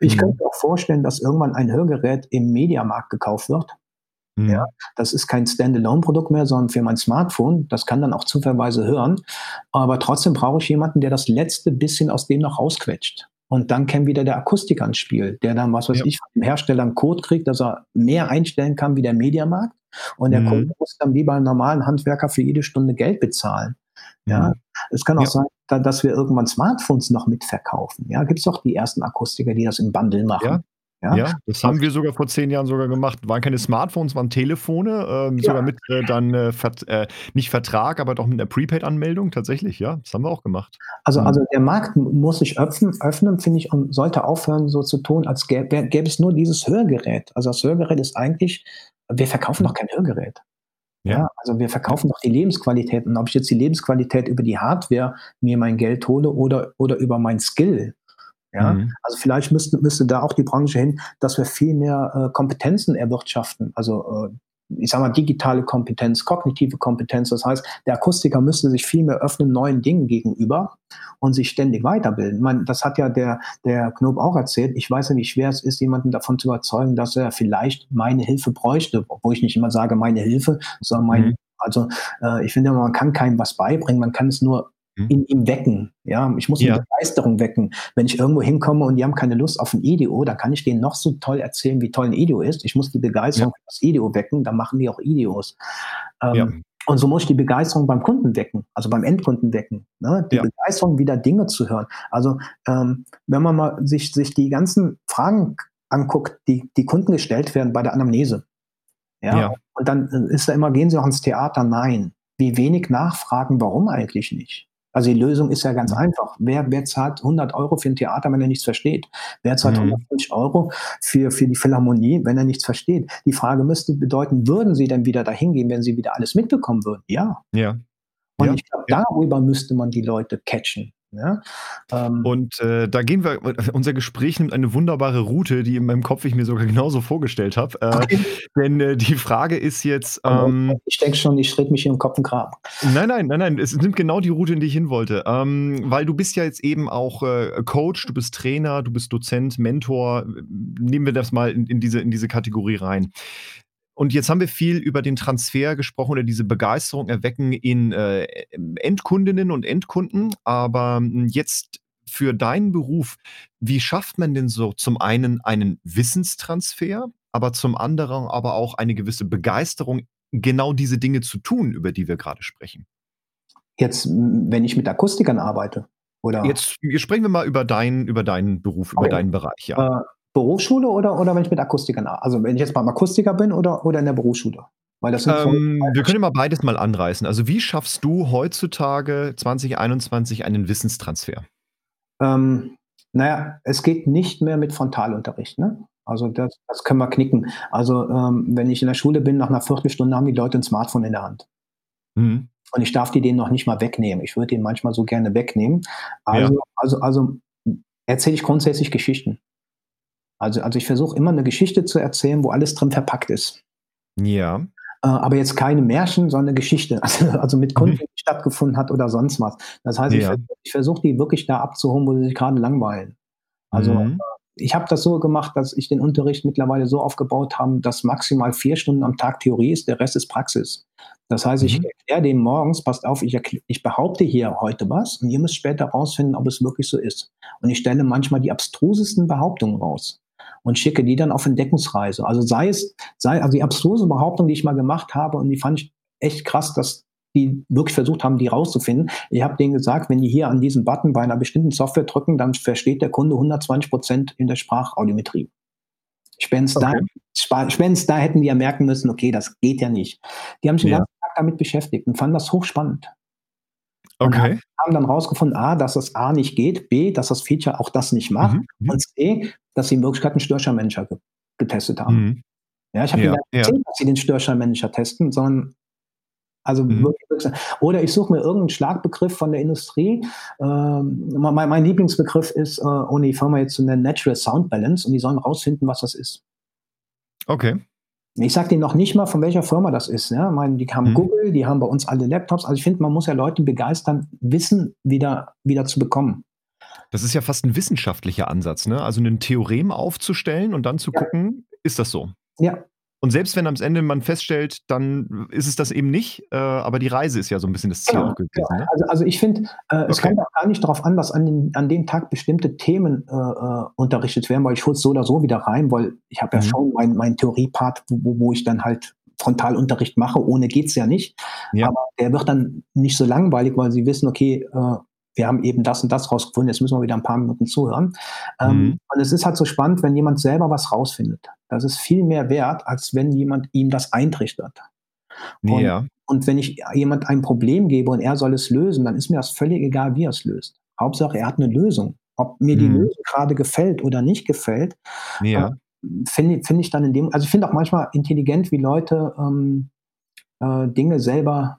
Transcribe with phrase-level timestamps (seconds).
[0.00, 0.20] Ich mhm.
[0.20, 3.72] könnte mir auch vorstellen, dass irgendwann ein Hörgerät im Mediamarkt gekauft wird
[4.36, 4.50] Mhm.
[4.50, 4.66] Ja,
[4.96, 7.68] das ist kein Standalone-Produkt mehr, sondern für mein Smartphone.
[7.68, 9.16] Das kann dann auch zufälligerweise hören.
[9.72, 13.28] Aber trotzdem brauche ich jemanden, der das letzte bisschen aus dem noch rausquetscht.
[13.48, 16.06] Und dann käme wieder der Akustik ans Spiel, der dann, was weiß ja.
[16.06, 19.74] ich, vom Hersteller einen Code kriegt, dass er mehr einstellen kann wie der Mediamarkt.
[20.16, 20.48] Und der mhm.
[20.48, 23.76] Kunde muss dann wie beim normalen Handwerker für jede Stunde Geld bezahlen.
[24.24, 24.54] Ja, mhm.
[24.90, 25.44] es kann auch ja.
[25.68, 28.06] sein, dass wir irgendwann Smartphones noch mitverkaufen.
[28.08, 30.48] Ja, gibt es auch die ersten Akustiker, die das im Bundle machen.
[30.48, 30.62] Ja.
[31.02, 33.18] Ja, ja das haben wir sogar vor zehn Jahren sogar gemacht.
[33.26, 35.44] Waren keine Smartphones, waren Telefone, ähm, ja.
[35.44, 39.80] sogar mit äh, dann äh, Vert, äh, nicht Vertrag, aber doch mit einer Prepaid-Anmeldung tatsächlich.
[39.80, 40.78] Ja, das haben wir auch gemacht.
[41.04, 41.26] Also, mhm.
[41.26, 45.26] also der Markt muss sich öffnen, öffnen finde ich, und sollte aufhören, so zu tun,
[45.26, 47.32] als gäbe, gäbe es nur dieses Hörgerät.
[47.34, 48.64] Also das Hörgerät ist eigentlich,
[49.12, 50.40] wir verkaufen doch kein Hörgerät.
[51.04, 51.18] Ja.
[51.18, 51.28] ja.
[51.36, 53.06] also wir verkaufen doch die Lebensqualität.
[53.06, 56.96] Und ob ich jetzt die Lebensqualität über die Hardware mir mein Geld hole oder, oder
[56.96, 57.94] über mein Skill,
[58.52, 58.92] Ja, mhm.
[59.02, 62.94] also vielleicht müsste, müsste da auch die Branche hin, dass wir viel mehr äh, Kompetenzen
[62.94, 63.72] erwirtschaften.
[63.74, 64.36] Also äh,
[64.78, 67.30] ich sage mal, digitale Kompetenz, kognitive Kompetenz.
[67.30, 70.74] Das heißt, der Akustiker müsste sich viel mehr öffnen neuen Dingen gegenüber
[71.18, 72.40] und sich ständig weiterbilden.
[72.40, 74.72] Meine, das hat ja der, der Knob auch erzählt.
[74.76, 78.22] Ich weiß ja, wie schwer es ist, jemanden davon zu überzeugen, dass er vielleicht meine
[78.22, 81.34] Hilfe bräuchte, obwohl ich nicht immer sage, meine Hilfe, sondern meine mhm.
[81.64, 81.88] Also
[82.20, 84.72] äh, ich finde, man kann keinem was beibringen, man kann es nur?
[84.94, 85.92] In ihm wecken.
[86.04, 86.74] Ja, ich muss ja.
[86.74, 87.72] eine Begeisterung wecken.
[87.94, 90.64] Wenn ich irgendwo hinkomme und die haben keine Lust auf ein IDEO, dann kann ich
[90.64, 92.64] denen noch so toll erzählen, wie toll ein IDEO ist.
[92.64, 93.58] Ich muss die Begeisterung ja.
[93.58, 95.56] für das IDEO wecken, dann machen die auch IDEOs.
[96.22, 96.48] Ähm, ja.
[96.86, 99.86] Und so muss ich die Begeisterung beim Kunden wecken, also beim Endkunden wecken.
[100.00, 100.26] Ne?
[100.30, 100.42] Die ja.
[100.42, 101.86] Begeisterung, wieder Dinge zu hören.
[102.10, 105.56] Also ähm, wenn man mal sich, sich die ganzen Fragen
[105.88, 108.46] anguckt, die, die Kunden gestellt werden bei der Anamnese.
[109.22, 109.38] Ja?
[109.38, 109.54] ja.
[109.74, 111.62] Und dann ist da immer, gehen Sie auch ins Theater?
[111.62, 112.12] Nein.
[112.36, 114.68] Wie wenig nachfragen, warum eigentlich nicht?
[114.92, 115.98] Also die Lösung ist ja ganz mhm.
[115.98, 116.36] einfach.
[116.38, 119.08] Wer, wer zahlt 100 Euro für ein Theater, wenn er nichts versteht?
[119.42, 119.92] Wer zahlt mhm.
[119.92, 120.70] 150 Euro
[121.00, 123.10] für, für die Philharmonie, wenn er nichts versteht?
[123.24, 126.84] Die Frage müsste bedeuten, würden Sie denn wieder dahin gehen, wenn Sie wieder alles mitbekommen
[126.84, 127.02] würden?
[127.08, 127.42] Ja.
[127.54, 127.78] Ja.
[128.38, 128.54] Und ja.
[128.54, 130.92] ich glaube, darüber müsste man die Leute catchen.
[131.12, 131.42] Ja?
[131.90, 133.38] Ähm, und äh, da gehen wir,
[133.74, 137.56] unser Gespräch nimmt eine wunderbare Route, die in meinem Kopf ich mir sogar genauso vorgestellt
[137.56, 137.78] habe.
[137.82, 138.18] Äh, okay.
[138.56, 140.20] Denn äh, die Frage ist jetzt.
[140.24, 142.52] Ähm, ich denke schon, ich schritt mich hier im Kopf und Graben.
[142.94, 143.58] Nein, nein, nein, nein.
[143.58, 145.24] Es nimmt genau die Route, in die ich hin wollte.
[145.26, 149.12] Ähm, weil du bist ja jetzt eben auch äh, Coach, du bist Trainer, du bist
[149.12, 150.24] Dozent, Mentor.
[150.48, 153.12] Nehmen wir das mal in, in, diese, in diese Kategorie rein.
[153.94, 158.24] Und jetzt haben wir viel über den Transfer gesprochen oder diese Begeisterung erwecken in äh,
[158.76, 160.34] Endkundinnen und Endkunden.
[160.44, 163.16] Aber hm, jetzt für deinen Beruf,
[163.60, 168.94] wie schafft man denn so zum einen einen Wissenstransfer, aber zum anderen aber auch eine
[168.94, 172.86] gewisse Begeisterung, genau diese Dinge zu tun, über die wir gerade sprechen?
[173.78, 175.88] Jetzt, wenn ich mit Akustikern arbeite,
[176.22, 176.44] oder?
[176.44, 179.06] Jetzt sprechen wir mal über deinen, über deinen Beruf, okay.
[179.06, 180.04] über deinen Bereich, ja.
[180.34, 183.84] Berufsschule oder, oder wenn ich mit Akustikern, also wenn ich jetzt beim Akustiker bin oder,
[183.84, 184.64] oder in der Berufsschule?
[185.00, 187.26] Weil das ähm, wir können mal beides mal anreißen.
[187.26, 191.42] Also wie schaffst du heutzutage 2021 einen Wissenstransfer?
[192.22, 192.76] Ähm,
[193.12, 195.58] naja, es geht nicht mehr mit Frontalunterricht.
[195.58, 195.84] Ne?
[196.04, 197.50] Also das, das können wir knicken.
[197.72, 200.62] Also ähm, wenn ich in der Schule bin, nach einer Viertelstunde haben die Leute ein
[200.62, 201.48] Smartphone in der Hand.
[202.14, 202.48] Mhm.
[202.70, 204.24] Und ich darf die denen noch nicht mal wegnehmen.
[204.24, 205.82] Ich würde den manchmal so gerne wegnehmen.
[206.24, 206.60] Also, ja.
[206.76, 207.36] also, also
[208.06, 209.40] erzähle ich grundsätzlich Geschichten.
[210.42, 213.62] Also, also ich versuche immer eine Geschichte zu erzählen, wo alles drin verpackt ist.
[214.20, 214.56] Ja.
[215.04, 218.00] Äh, aber jetzt keine Märchen, sondern eine Geschichte, also, also mit Kunden, mhm.
[218.00, 219.56] die stattgefunden hat oder sonst was.
[219.84, 220.34] Das heißt, ja.
[220.34, 223.16] ich, ich versuche die wirklich da abzuholen, wo sie sich gerade langweilen.
[223.70, 224.14] Also mhm.
[224.14, 224.18] Äh,
[224.56, 228.52] ich habe das so gemacht, dass ich den Unterricht mittlerweile so aufgebaut habe, dass maximal
[228.52, 230.88] vier Stunden am Tag Theorie ist, der Rest ist Praxis.
[231.28, 231.84] Das heißt, ich mhm.
[231.84, 233.38] erkläre dem morgens, passt auf, ich,
[233.68, 237.30] ich, behaupte hier heute was und ihr müsst später rausfinden, ob es wirklich so ist.
[237.60, 240.21] Und ich stelle manchmal die abstrusesten Behauptungen raus
[240.62, 242.26] und schicke die dann auf Entdeckungsreise.
[242.26, 245.58] Also sei es, sei, also die abstruse Behauptung, die ich mal gemacht habe und die
[245.58, 247.04] fand ich echt krass, dass
[247.34, 249.10] die wirklich versucht haben, die rauszufinden.
[249.30, 252.36] Ich habe denen gesagt, wenn die hier an diesen Button bei einer bestimmten Software drücken,
[252.36, 255.50] dann versteht der Kunde 120 Prozent in der Sprachaudiometrie.
[256.38, 257.00] Spätestens okay.
[257.48, 260.20] da, spätestens da hätten die ja merken müssen, okay, das geht ja nicht.
[260.62, 260.96] Die haben sich ja.
[260.96, 263.06] den ganzen Tag damit beschäftigt und fanden das hochspannend.
[264.26, 264.60] Okay.
[264.78, 268.12] Haben dann rausgefunden, A, dass das A nicht geht, B, dass das Feature auch das
[268.12, 268.66] nicht macht mhm.
[268.78, 268.90] mhm.
[268.90, 271.18] und C, dass sie in Wirklichkeit einen Störscheinmanager ge
[271.58, 272.24] getestet haben.
[272.24, 272.42] Mhm.
[272.94, 273.82] Ja, ich habe ja, nicht erzählt, ja.
[273.86, 275.74] dass sie den Störscheinmanager testen, sondern
[276.64, 277.02] also mhm.
[277.02, 280.24] wirklich, oder ich suche mir irgendeinen Schlagbegriff von der Industrie.
[280.60, 285.06] Ähm, mein, mein, Lieblingsbegriff ist, äh, ohne die Firma jetzt zu nennen, Natural Sound Balance
[285.06, 286.44] und die sollen rausfinden, was das ist.
[287.46, 287.80] Okay.
[288.34, 290.30] Ich sage denen noch nicht mal, von welcher Firma das ist.
[290.30, 290.48] Ja?
[290.48, 291.14] Ich meine, die haben mhm.
[291.14, 292.64] Google, die haben bei uns alle Laptops.
[292.64, 296.44] Also ich finde, man muss ja Leute begeistern, Wissen wieder, wieder zu bekommen.
[297.10, 299.02] Das ist ja fast ein wissenschaftlicher Ansatz, ne?
[299.02, 301.20] Also ein Theorem aufzustellen und dann zu ja.
[301.20, 302.30] gucken, ist das so?
[302.58, 302.84] Ja,
[303.24, 306.98] und selbst wenn am Ende man feststellt, dann ist es das eben nicht, äh, aber
[306.98, 308.50] die Reise ist ja so ein bisschen das Ziel genau, gewesen.
[308.68, 308.76] Ja.
[308.78, 308.86] Ne?
[308.90, 311.70] Also, also ich finde, äh, es kommt auch gar nicht darauf an, dass an, den,
[311.74, 315.22] an dem Tag bestimmte Themen äh, äh unterrichtet werden, weil ich hole es so oder
[315.22, 316.62] so wieder rein, weil ich habe mhm.
[316.62, 320.96] ja schon meinen mein Theoriepart, wo, wo ich dann halt Frontalunterricht mache, ohne geht es
[320.96, 321.40] ja nicht.
[321.72, 321.88] Ja.
[321.88, 324.96] Aber der wird dann nicht so langweilig, weil sie wissen, okay, äh,
[325.34, 328.14] wir haben eben das und das rausgefunden, jetzt müssen wir wieder ein paar Minuten zuhören.
[328.60, 328.98] Ähm, mhm.
[329.14, 331.46] Und es ist halt so spannend, wenn jemand selber was rausfindet.
[331.72, 334.78] Das ist viel mehr wert, als wenn jemand ihm das eintrichtert.
[335.62, 336.06] Und, ja.
[336.26, 339.38] und wenn ich jemand ein Problem gebe und er soll es lösen, dann ist mir
[339.38, 340.78] das völlig egal, wie er es löst.
[341.00, 342.16] Hauptsache, er hat eine Lösung.
[342.36, 342.96] Ob mir die mhm.
[342.96, 344.98] Lösung gerade gefällt oder nicht gefällt,
[345.42, 345.68] ja.
[345.68, 349.34] äh, finde find ich dann in dem, also ich finde auch manchmal intelligent, wie Leute
[349.38, 349.88] ähm,
[350.60, 351.78] äh, Dinge selber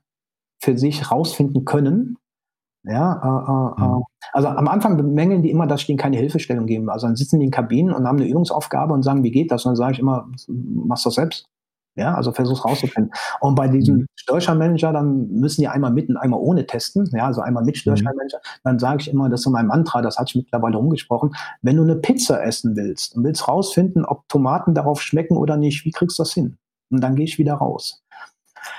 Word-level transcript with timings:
für 0.59 0.75
sich 0.75 1.11
rausfinden 1.11 1.65
können 1.65 2.17
Ja, 2.85 3.75
äh, 3.77 3.81
äh, 3.81 3.85
mhm. 3.85 4.03
also 4.33 4.47
am 4.49 4.67
Anfang 4.67 4.97
bemängeln 4.97 5.41
die 5.41 5.51
immer, 5.51 5.67
dass 5.67 5.81
ich 5.81 5.87
denen 5.87 5.97
keine 5.97 6.17
Hilfestellung 6.17 6.65
gebe. 6.65 6.91
Also 6.91 7.07
dann 7.07 7.15
sitzen 7.15 7.39
die 7.39 7.45
in 7.45 7.51
Kabinen 7.51 7.93
und 7.93 8.05
haben 8.05 8.17
eine 8.17 8.27
Übungsaufgabe 8.27 8.93
und 8.93 9.03
sagen, 9.03 9.23
wie 9.23 9.31
geht 9.31 9.51
das? 9.51 9.65
Und 9.65 9.71
dann 9.71 9.75
sage 9.77 9.93
ich 9.93 9.99
immer, 9.99 10.29
mach's 10.47 11.03
doch 11.03 11.11
selbst. 11.11 11.45
Ja, 11.95 12.15
also 12.15 12.31
versuch's 12.31 12.65
rauszufinden. 12.65 13.13
Und 13.39 13.53
bei 13.55 13.67
diesem 13.67 13.97
mhm. 13.97 14.05
Störscheinmanager, 14.15 14.91
dann 14.91 15.27
müssen 15.29 15.61
die 15.61 15.67
einmal 15.67 15.91
mit 15.91 16.09
und 16.09 16.17
einmal 16.17 16.39
ohne 16.39 16.65
testen. 16.65 17.07
Ja, 17.13 17.27
also 17.27 17.41
einmal 17.41 17.63
mit 17.63 17.77
Störscheinmanager. 17.77 18.37
Mhm. 18.37 18.59
Dann 18.63 18.79
sage 18.79 19.01
ich 19.01 19.11
immer, 19.11 19.29
das 19.29 19.41
ist 19.41 19.45
in 19.45 19.51
meinem 19.51 19.67
Mantra, 19.67 20.01
das 20.01 20.17
hatte 20.17 20.29
ich 20.29 20.35
mittlerweile 20.35 20.79
umgesprochen. 20.79 21.35
Wenn 21.61 21.77
du 21.77 21.83
eine 21.83 21.95
Pizza 21.95 22.43
essen 22.43 22.75
willst 22.75 23.15
und 23.15 23.23
willst 23.23 23.47
rausfinden, 23.47 24.05
ob 24.05 24.27
Tomaten 24.27 24.73
darauf 24.73 25.01
schmecken 25.01 25.37
oder 25.37 25.55
nicht, 25.55 25.85
wie 25.85 25.91
kriegst 25.91 26.17
du 26.17 26.23
das 26.23 26.33
hin? 26.33 26.57
Und 26.89 27.01
dann 27.01 27.15
gehe 27.15 27.25
ich 27.25 27.37
wieder 27.37 27.53
raus. 27.53 28.03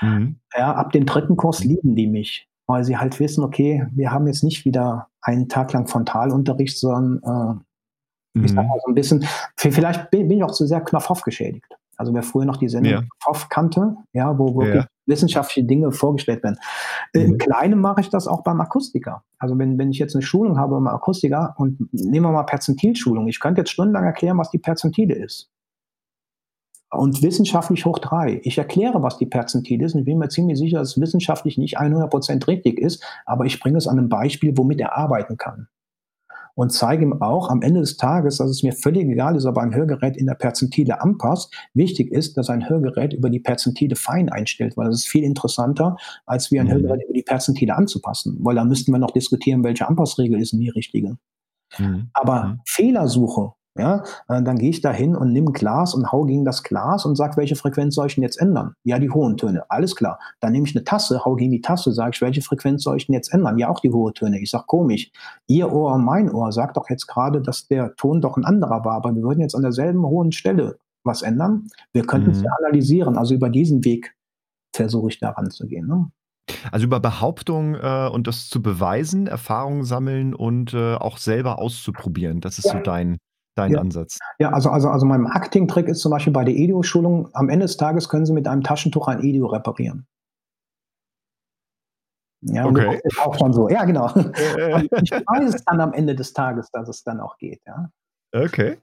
Mhm. 0.01 0.41
Ja, 0.57 0.75
ab 0.75 0.91
dem 0.91 1.07
dritten 1.07 1.37
Kurs 1.37 1.63
lieben 1.63 1.95
die 1.95 2.09
mich, 2.09 2.49
weil 2.67 2.85
sie 2.85 2.97
halt 2.97 3.21
wissen, 3.21 3.45
okay, 3.45 3.87
wir 3.93 4.11
haben 4.11 4.27
jetzt 4.27 4.45
nicht 4.45 4.65
wieder 4.65 5.09
einen 5.21 5.49
Tag 5.49 5.73
lang 5.73 5.87
Frontalunterricht, 5.87 6.79
sondern 6.79 7.65
äh, 8.37 8.41
ich 8.43 8.53
sag 8.53 8.63
mhm. 8.63 8.69
mal 8.69 8.79
so 8.85 8.91
ein 8.91 8.95
bisschen, 8.95 9.27
vielleicht 9.57 10.11
bin, 10.11 10.31
ich 10.31 10.43
auch 10.43 10.51
zu 10.51 10.67
sehr 10.67 10.81
Knopfhoff 10.81 11.23
geschädigt. 11.23 11.73
Also 11.97 12.13
wer 12.13 12.25
früher 12.25 12.45
noch 12.45 12.57
die 12.57 12.69
Sendung 12.69 12.93
ja. 12.93 13.03
Kopf 13.25 13.49
kannte, 13.49 13.97
ja, 14.13 14.37
wo 14.37 14.57
wirklich 14.57 14.83
ja. 14.83 14.89
wissenschaftliche 15.07 15.65
Dinge 15.65 15.93
vorgestellt 15.93 16.43
werden. 16.43 16.59
Mhm. 17.15 17.21
Im 17.21 17.39
Kleinen 17.39 17.81
mache 17.81 18.01
ich 18.01 18.09
das 18.09 18.27
auch 18.27 18.43
beim 18.43 18.61
Akustiker. 18.61 19.23
Also 19.39 19.57
wenn, 19.59 19.79
wenn 19.79 19.91
ich 19.91 19.99
jetzt 19.99 20.17
eine 20.17 20.23
Schulung 20.23 20.59
habe 20.59 20.75
beim 20.75 20.89
Akustiker 20.89 21.55
und 21.59 21.93
nehmen 21.93 22.27
wir 22.27 22.33
mal 22.33 22.43
Perzentilschulung, 22.43 23.29
ich 23.29 23.39
könnte 23.39 23.61
jetzt 23.61 23.71
stundenlang 23.71 24.05
erklären, 24.05 24.39
was 24.39 24.51
die 24.51 24.59
Perzentile 24.59 25.15
ist. 25.15 25.51
Und 26.97 27.23
wissenschaftlich 27.23 27.85
hoch 27.85 27.99
drei. 27.99 28.41
Ich 28.45 28.59
erkläre, 28.59 29.03
was 29.03 29.19
die 29.19 29.27
Perzentile 29.27 29.85
ist 29.85 29.95
und 29.95 30.01
ich 30.01 30.07
bin 30.07 30.19
mir 30.19 30.29
ziemlich 30.29 30.59
sicher, 30.59 30.79
dass 30.79 30.97
es 30.97 31.01
wissenschaftlich 31.01 31.59
nicht 31.59 31.79
100% 31.79 32.47
richtig 32.47 32.79
ist, 32.79 33.05
aber 33.27 33.45
ich 33.45 33.61
bringe 33.61 33.79
es 33.79 33.87
an 33.87 33.99
einem 33.99 34.09
Beispiel, 34.09 34.57
womit 34.57 34.81
er 34.81 34.97
arbeiten 34.97 35.37
kann 35.37 35.69
und 36.55 36.73
zeige 36.73 37.05
ihm 37.05 37.21
auch 37.21 37.51
am 37.51 37.63
Ende 37.63 37.81
des 37.81 37.97
Tages, 37.97 38.39
dass 38.39 38.51
es 38.51 38.63
mir 38.63 38.73
völlig 38.73 39.09
egal 39.09 39.37
ist, 39.37 39.45
ob 39.45 39.59
ein 39.59 39.75
Hörgerät 39.75 40.17
in 40.17 40.27
der 40.27 40.35
Perzentile 40.35 41.01
anpasst. 41.01 41.53
Wichtig 41.75 42.13
ist, 42.13 42.37
dass 42.37 42.49
ein 42.49 42.69
Hörgerät 42.69 43.13
über 43.13 43.31
die 43.31 43.41
Perzentile 43.41 43.97
fein 43.97 44.29
einstellt, 44.29 44.77
weil 44.77 44.87
das 44.87 45.01
ist 45.01 45.09
viel 45.09 45.25
interessanter, 45.25 45.97
als 46.27 46.51
wie 46.51 46.61
ein 46.61 46.67
mhm. 46.67 46.73
Hörgerät 46.73 47.05
über 47.05 47.15
die 47.15 47.23
Perzentile 47.23 47.75
anzupassen, 47.75 48.39
weil 48.41 48.55
da 48.55 48.65
müssten 48.65 48.93
wir 48.93 48.99
noch 48.99 49.11
diskutieren, 49.11 49.65
welche 49.65 49.87
Anpassregel 49.87 50.41
ist 50.41 50.53
denn 50.53 50.61
die 50.61 50.69
richtige. 50.69 51.17
Mhm. 51.79 52.11
Aber 52.13 52.45
mhm. 52.45 52.61
Fehlersuche 52.67 53.53
ja, 53.77 54.05
äh, 54.29 54.43
dann 54.43 54.57
gehe 54.59 54.71
ich 54.71 54.81
da 54.81 54.93
hin 54.93 55.17
und 55.17 55.33
nehme 55.33 55.51
ein 55.51 55.53
Glas 55.53 55.95
und 55.95 56.13
hau 56.13 56.25
gegen 56.25 56.45
das 56.45 56.63
Glas 56.63 57.05
und 57.07 57.17
sage, 57.17 57.37
welche 57.37 57.57
Frequenz 57.57 57.95
soll 57.95 58.07
ich 58.07 58.15
denn 58.15 58.23
jetzt 58.23 58.41
ändern? 58.41 58.75
Ja, 58.85 58.99
die 58.99 59.11
hohen 59.11 59.37
Töne. 59.37 59.65
Alles 59.69 59.97
klar. 59.97 60.19
Dann 60.41 60.53
nehme 60.53 60.67
ich 60.67 60.77
eine 60.77 60.85
Tasse, 60.85 61.25
hau 61.25 61.35
gegen 61.35 61.51
die 61.51 61.61
Tasse, 61.61 61.93
sage 61.93 62.13
ich, 62.15 62.21
welche 62.21 62.43
Frequenz 62.43 62.85
soll 62.85 62.97
ich 62.97 63.07
denn 63.07 63.15
jetzt 63.15 63.33
ändern? 63.33 63.59
Ja, 63.59 63.69
auch 63.69 63.81
die 63.81 63.91
hohen 63.91 64.15
Töne. 64.15 64.39
Ich 64.39 64.51
sage, 64.51 64.65
komisch. 64.67 65.11
Ihr 65.49 65.73
Ohr 65.73 65.95
und 65.95 66.05
mein 66.05 66.31
Ohr 66.31 66.53
sagt 66.53 66.77
doch 66.77 66.89
jetzt 66.89 67.07
gerade, 67.07 67.43
dass 67.43 67.67
der 67.67 67.97
Ton 67.97 68.21
doch 68.21 68.37
ein 68.37 68.45
anderer 68.45 68.85
war, 68.85 68.95
aber 68.95 69.15
wir 69.15 69.23
würden 69.23 69.41
jetzt 69.41 69.57
an 69.57 69.63
derselben 69.63 70.05
hohen 70.05 70.31
Stelle 70.31 70.79
was 71.03 71.23
ändern. 71.23 71.69
Wir 71.93 72.05
könnten 72.05 72.31
es 72.31 72.39
mhm. 72.39 72.45
ja 72.45 72.51
analysieren. 72.61 73.19
Also 73.19 73.35
über 73.35 73.51
diesen 73.51 73.85
Weg 73.85 74.15
versuche 74.75 75.09
ich 75.09 75.19
da 75.19 75.31
ranzugehen. 75.31 75.87
Ne? 75.87 76.11
Also 76.73 76.87
über 76.87 77.01
Behauptung 77.01 77.75
äh, 77.75 78.09
und 78.13 78.27
das 78.27 78.49
zu 78.49 78.63
beweisen, 78.63 79.27
Erfahrungen 79.27 79.85
sammeln 79.85 80.35
und 80.35 80.75
äh, 80.75 80.95
auch 80.95 81.19
selber 81.19 81.59
auszuprobieren. 81.59 82.41
Das 82.41 82.59
ist 82.59 82.67
ja. 82.67 82.73
so 82.73 82.79
dein, 82.79 83.19
dein 83.55 83.73
ja. 83.73 83.81
Ansatz? 83.81 84.19
Ja, 84.39 84.51
also, 84.51 84.71
also, 84.71 84.89
also 84.89 85.07
mein 85.07 85.23
Marketing-Trick 85.23 85.89
ist 85.89 86.01
zum 86.01 86.11
Beispiel 86.11 86.33
bei 86.33 86.45
der 86.45 86.55
EDU-Schulung, 86.55 87.29
am 87.33 87.49
Ende 87.49 87.67
des 87.67 87.77
Tages 87.77 88.09
können 88.09 88.27
Sie 88.27 88.33
mit 88.33 88.47
einem 88.47 88.63
Taschentuch 88.63 89.09
ein 89.09 89.23
EDU 89.23 89.47
reparieren. 89.47 90.07
Ja, 92.47 92.67
okay. 92.67 93.01
ist 93.03 93.19
auch 93.21 93.39
schon 93.39 93.53
so. 93.53 93.69
Ja, 93.71 93.85
genau. 93.85 94.09
ich 94.15 95.11
weiß 95.11 95.55
es 95.55 95.65
dann 95.65 95.81
am 95.81 95.93
Ende 95.93 96.15
des 96.15 96.33
Tages, 96.35 96.71
dass 96.71 96.89
es 96.89 97.03
dann 97.03 97.21
auch 97.21 97.39
geht. 97.39 97.63
Ja. 97.67 97.91
Okay. 98.35 98.79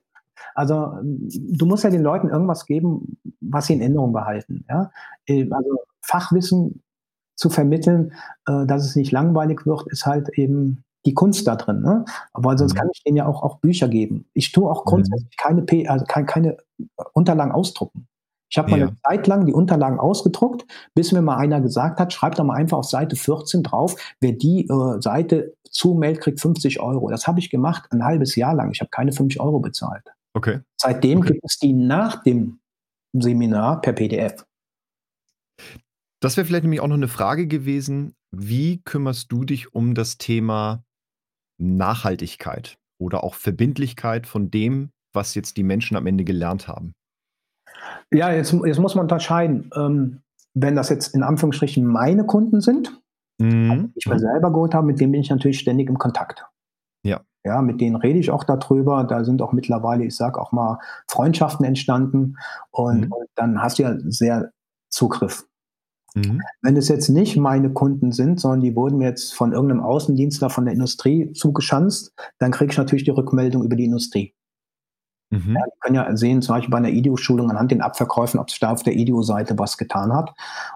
Also 0.54 0.98
du 1.02 1.66
musst 1.66 1.84
ja 1.84 1.90
den 1.90 2.02
Leuten 2.02 2.28
irgendwas 2.28 2.66
geben, 2.66 3.18
was 3.40 3.66
sie 3.66 3.74
in 3.74 3.80
Erinnerung 3.80 4.12
behalten. 4.12 4.64
Ja? 4.68 4.90
Äh, 5.26 5.48
also 5.50 5.84
Fachwissen 6.00 6.82
zu 7.36 7.50
vermitteln, 7.50 8.12
äh, 8.46 8.66
dass 8.66 8.84
es 8.84 8.96
nicht 8.96 9.12
langweilig 9.12 9.64
wird, 9.66 9.86
ist 9.88 10.06
halt 10.06 10.28
eben 10.30 10.84
die 11.06 11.14
Kunst 11.14 11.46
da 11.46 11.56
drin. 11.56 11.82
Ne? 11.82 12.04
Aber 12.32 12.56
sonst 12.56 12.74
mhm. 12.74 12.78
kann 12.78 12.88
ich 12.92 13.02
denen 13.02 13.16
ja 13.16 13.26
auch, 13.26 13.42
auch 13.42 13.58
Bücher 13.58 13.88
geben. 13.88 14.26
Ich 14.34 14.52
tue 14.52 14.70
auch 14.70 14.84
mhm. 14.84 14.88
grundsätzlich 14.90 15.36
keine, 15.36 15.62
P 15.62 15.88
also 15.88 16.04
keine, 16.04 16.26
keine 16.26 16.56
Unterlagen 17.12 17.52
ausdrucken. 17.52 18.08
Ich 18.52 18.58
habe 18.58 18.70
mal 18.70 18.80
ja. 18.80 18.86
eine 18.88 18.96
Zeit 19.02 19.26
lang 19.26 19.46
die 19.46 19.54
Unterlagen 19.54 19.98
ausgedruckt, 19.98 20.66
bis 20.94 21.10
mir 21.12 21.22
mal 21.22 21.38
einer 21.38 21.62
gesagt 21.62 21.98
hat, 21.98 22.12
schreibt 22.12 22.38
doch 22.38 22.44
mal 22.44 22.54
einfach 22.54 22.76
auf 22.78 22.84
Seite 22.84 23.16
14 23.16 23.62
drauf, 23.62 23.96
wer 24.20 24.32
die 24.32 24.68
äh, 24.68 25.00
Seite 25.00 25.54
zumeldet, 25.70 26.22
kriegt 26.22 26.40
50 26.40 26.78
Euro. 26.80 27.08
Das 27.08 27.26
habe 27.26 27.38
ich 27.40 27.48
gemacht 27.48 27.90
ein 27.92 28.04
halbes 28.04 28.36
Jahr 28.36 28.54
lang. 28.54 28.70
Ich 28.70 28.80
habe 28.80 28.90
keine 28.90 29.12
50 29.12 29.40
Euro 29.40 29.60
bezahlt. 29.60 30.04
Okay. 30.34 30.60
Seitdem 30.76 31.20
okay. 31.20 31.32
gibt 31.32 31.44
es 31.44 31.58
die 31.58 31.72
nach 31.72 32.22
dem 32.24 32.60
Seminar 33.14 33.80
per 33.80 33.94
PDF. 33.94 34.44
Das 36.20 36.36
wäre 36.36 36.44
vielleicht 36.44 36.64
nämlich 36.64 36.80
auch 36.80 36.88
noch 36.88 36.94
eine 36.94 37.08
Frage 37.08 37.46
gewesen. 37.46 38.14
Wie 38.30 38.82
kümmerst 38.82 39.32
du 39.32 39.44
dich 39.44 39.74
um 39.74 39.94
das 39.94 40.18
Thema 40.18 40.84
Nachhaltigkeit 41.62 42.76
oder 42.98 43.24
auch 43.24 43.34
Verbindlichkeit 43.34 44.26
von 44.26 44.50
dem, 44.50 44.90
was 45.12 45.34
jetzt 45.34 45.56
die 45.56 45.62
Menschen 45.62 45.96
am 45.96 46.06
Ende 46.06 46.24
gelernt 46.24 46.68
haben? 46.68 46.94
Ja, 48.10 48.32
jetzt, 48.32 48.52
jetzt 48.52 48.78
muss 48.78 48.94
man 48.94 49.04
unterscheiden. 49.04 49.70
Ähm, 49.74 50.20
wenn 50.54 50.76
das 50.76 50.88
jetzt 50.88 51.14
in 51.14 51.22
Anführungsstrichen 51.22 51.86
meine 51.86 52.24
Kunden 52.24 52.60
sind, 52.60 53.00
mhm. 53.38 53.92
die 53.94 53.98
ich 53.98 54.06
mir 54.06 54.18
selber 54.18 54.52
geholt 54.52 54.74
habe, 54.74 54.86
mit 54.86 55.00
denen 55.00 55.12
bin 55.12 55.22
ich 55.22 55.30
natürlich 55.30 55.58
ständig 55.58 55.88
im 55.88 55.98
Kontakt. 55.98 56.44
Ja. 57.04 57.22
Ja, 57.44 57.60
mit 57.60 57.80
denen 57.80 57.96
rede 57.96 58.18
ich 58.18 58.30
auch 58.30 58.44
darüber. 58.44 59.02
Da 59.04 59.24
sind 59.24 59.42
auch 59.42 59.52
mittlerweile, 59.52 60.04
ich 60.04 60.14
sage 60.14 60.40
auch 60.40 60.52
mal, 60.52 60.78
Freundschaften 61.08 61.66
entstanden. 61.66 62.36
Und, 62.70 63.06
mhm. 63.06 63.12
und 63.12 63.28
dann 63.34 63.60
hast 63.60 63.78
du 63.78 63.82
ja 63.82 63.96
sehr 63.98 64.52
Zugriff. 64.90 65.46
Mhm. 66.14 66.40
Wenn 66.60 66.76
es 66.76 66.88
jetzt 66.88 67.08
nicht 67.08 67.36
meine 67.36 67.72
Kunden 67.72 68.12
sind, 68.12 68.40
sondern 68.40 68.60
die 68.60 68.76
wurden 68.76 68.98
mir 68.98 69.08
jetzt 69.08 69.34
von 69.34 69.52
irgendeinem 69.52 69.82
Außendienstler 69.82 70.50
von 70.50 70.64
der 70.64 70.74
Industrie 70.74 71.32
zugeschanzt, 71.32 72.12
dann 72.38 72.52
kriege 72.52 72.72
ich 72.72 72.78
natürlich 72.78 73.04
die 73.04 73.10
Rückmeldung 73.10 73.64
über 73.64 73.76
die 73.76 73.84
Industrie. 73.84 74.34
Mhm. 75.32 75.54
Ja, 75.56 75.62
die 75.64 75.78
können 75.80 75.94
ja 75.94 76.16
sehen, 76.16 76.42
zum 76.42 76.54
Beispiel 76.54 76.70
bei 76.70 76.76
einer 76.76 76.90
IDEO-Schulung 76.90 77.50
anhand 77.50 77.70
den 77.70 77.80
Abverkäufen, 77.80 78.38
ob 78.38 78.50
sich 78.50 78.60
da 78.60 78.70
auf 78.70 78.82
der 78.82 78.94
IDEO-Seite 78.94 79.58
was 79.58 79.78
getan 79.78 80.12
hat. 80.12 80.30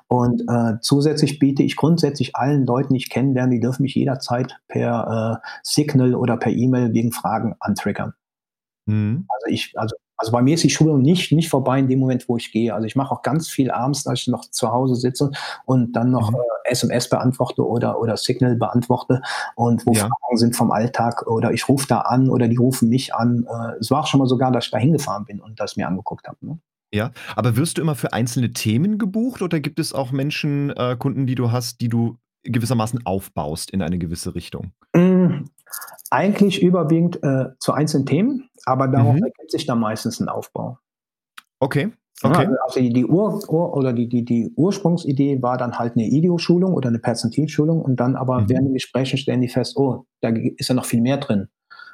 Und 0.08 0.42
äh, 0.48 0.80
zusätzlich 0.80 1.38
biete 1.38 1.62
ich 1.62 1.76
grundsätzlich 1.76 2.34
allen 2.34 2.64
Leuten, 2.64 2.94
die 2.94 3.00
ich 3.00 3.10
kennenlerne, 3.10 3.52
die 3.52 3.60
dürfen 3.60 3.82
mich 3.82 3.94
jederzeit 3.94 4.58
per 4.66 5.42
äh, 5.42 5.48
Signal 5.62 6.14
oder 6.14 6.38
per 6.38 6.52
E-Mail 6.52 6.94
wegen 6.94 7.12
Fragen 7.12 7.54
antriggern. 7.60 8.14
Mhm. 8.86 9.26
Also 9.28 9.46
ich, 9.52 9.72
also 9.76 9.94
also 10.16 10.32
bei 10.32 10.42
mir 10.42 10.54
ist 10.54 10.64
die 10.64 10.70
Schulung 10.70 11.02
nicht, 11.02 11.32
nicht 11.32 11.48
vorbei 11.48 11.78
in 11.78 11.88
dem 11.88 11.98
Moment, 11.98 12.28
wo 12.28 12.36
ich 12.36 12.50
gehe. 12.50 12.74
Also 12.74 12.86
ich 12.86 12.96
mache 12.96 13.12
auch 13.12 13.22
ganz 13.22 13.48
viel 13.48 13.70
abends, 13.70 14.06
als 14.06 14.20
ich 14.20 14.28
noch 14.28 14.50
zu 14.50 14.72
Hause 14.72 14.94
sitze 14.94 15.30
und 15.64 15.92
dann 15.92 16.10
noch 16.10 16.30
mhm. 16.30 16.36
äh, 16.36 16.70
SMS 16.70 17.08
beantworte 17.08 17.66
oder, 17.66 18.00
oder 18.00 18.16
Signal 18.16 18.56
beantworte 18.56 19.20
und 19.54 19.86
wo 19.86 19.92
ja. 19.92 20.00
Fragen 20.00 20.36
sind 20.36 20.56
vom 20.56 20.70
Alltag 20.70 21.26
oder 21.26 21.52
ich 21.52 21.68
rufe 21.68 21.86
da 21.86 22.00
an 22.00 22.30
oder 22.30 22.48
die 22.48 22.56
rufen 22.56 22.88
mich 22.88 23.14
an. 23.14 23.46
Äh, 23.48 23.78
es 23.80 23.90
war 23.90 24.00
auch 24.00 24.06
schon 24.06 24.18
mal 24.18 24.26
sogar, 24.26 24.50
dass 24.52 24.66
ich 24.66 24.70
da 24.70 24.78
hingefahren 24.78 25.24
bin 25.24 25.40
und 25.40 25.60
das 25.60 25.76
mir 25.76 25.86
angeguckt 25.86 26.26
habe. 26.26 26.38
Ne? 26.40 26.58
Ja, 26.94 27.10
aber 27.34 27.56
wirst 27.56 27.76
du 27.76 27.82
immer 27.82 27.94
für 27.94 28.12
einzelne 28.12 28.52
Themen 28.52 28.98
gebucht 28.98 29.42
oder 29.42 29.60
gibt 29.60 29.78
es 29.78 29.92
auch 29.92 30.12
Menschen, 30.12 30.70
äh, 30.70 30.96
Kunden, 30.98 31.26
die 31.26 31.34
du 31.34 31.52
hast, 31.52 31.80
die 31.80 31.88
du 31.88 32.16
gewissermaßen 32.42 33.04
aufbaust 33.04 33.70
in 33.70 33.82
eine 33.82 33.98
gewisse 33.98 34.34
Richtung? 34.34 34.72
Eigentlich 36.10 36.62
überwiegend 36.62 37.22
äh, 37.22 37.46
zu 37.58 37.72
einzelnen 37.72 38.06
Themen, 38.06 38.48
aber 38.64 38.88
darauf 38.88 39.16
mhm. 39.16 39.24
ergibt 39.24 39.50
sich 39.50 39.66
dann 39.66 39.80
meistens 39.80 40.20
ein 40.20 40.28
Aufbau. 40.28 40.78
Okay. 41.58 41.92
Okay. 42.22 42.44
Ja, 42.44 42.56
also 42.64 42.80
die, 42.80 43.04
Ur, 43.04 43.42
Ur, 43.48 43.76
oder 43.76 43.92
die, 43.92 44.08
die, 44.08 44.24
die 44.24 44.50
Ursprungsidee 44.56 45.42
war 45.42 45.58
dann 45.58 45.78
halt 45.78 45.96
eine 45.96 46.06
IDEO-Schulung 46.06 46.72
oder 46.72 46.88
eine 46.88 46.98
Perzentilschulung 46.98 47.82
und 47.82 47.96
dann 47.96 48.16
aber 48.16 48.40
mhm. 48.40 48.48
während 48.48 48.68
den 48.68 48.74
Gesprächen 48.74 49.18
stellen 49.18 49.42
die 49.42 49.48
fest, 49.48 49.76
oh, 49.76 50.06
da 50.22 50.30
ist 50.30 50.68
ja 50.68 50.74
noch 50.74 50.86
viel 50.86 51.02
mehr 51.02 51.18
drin. 51.18 51.48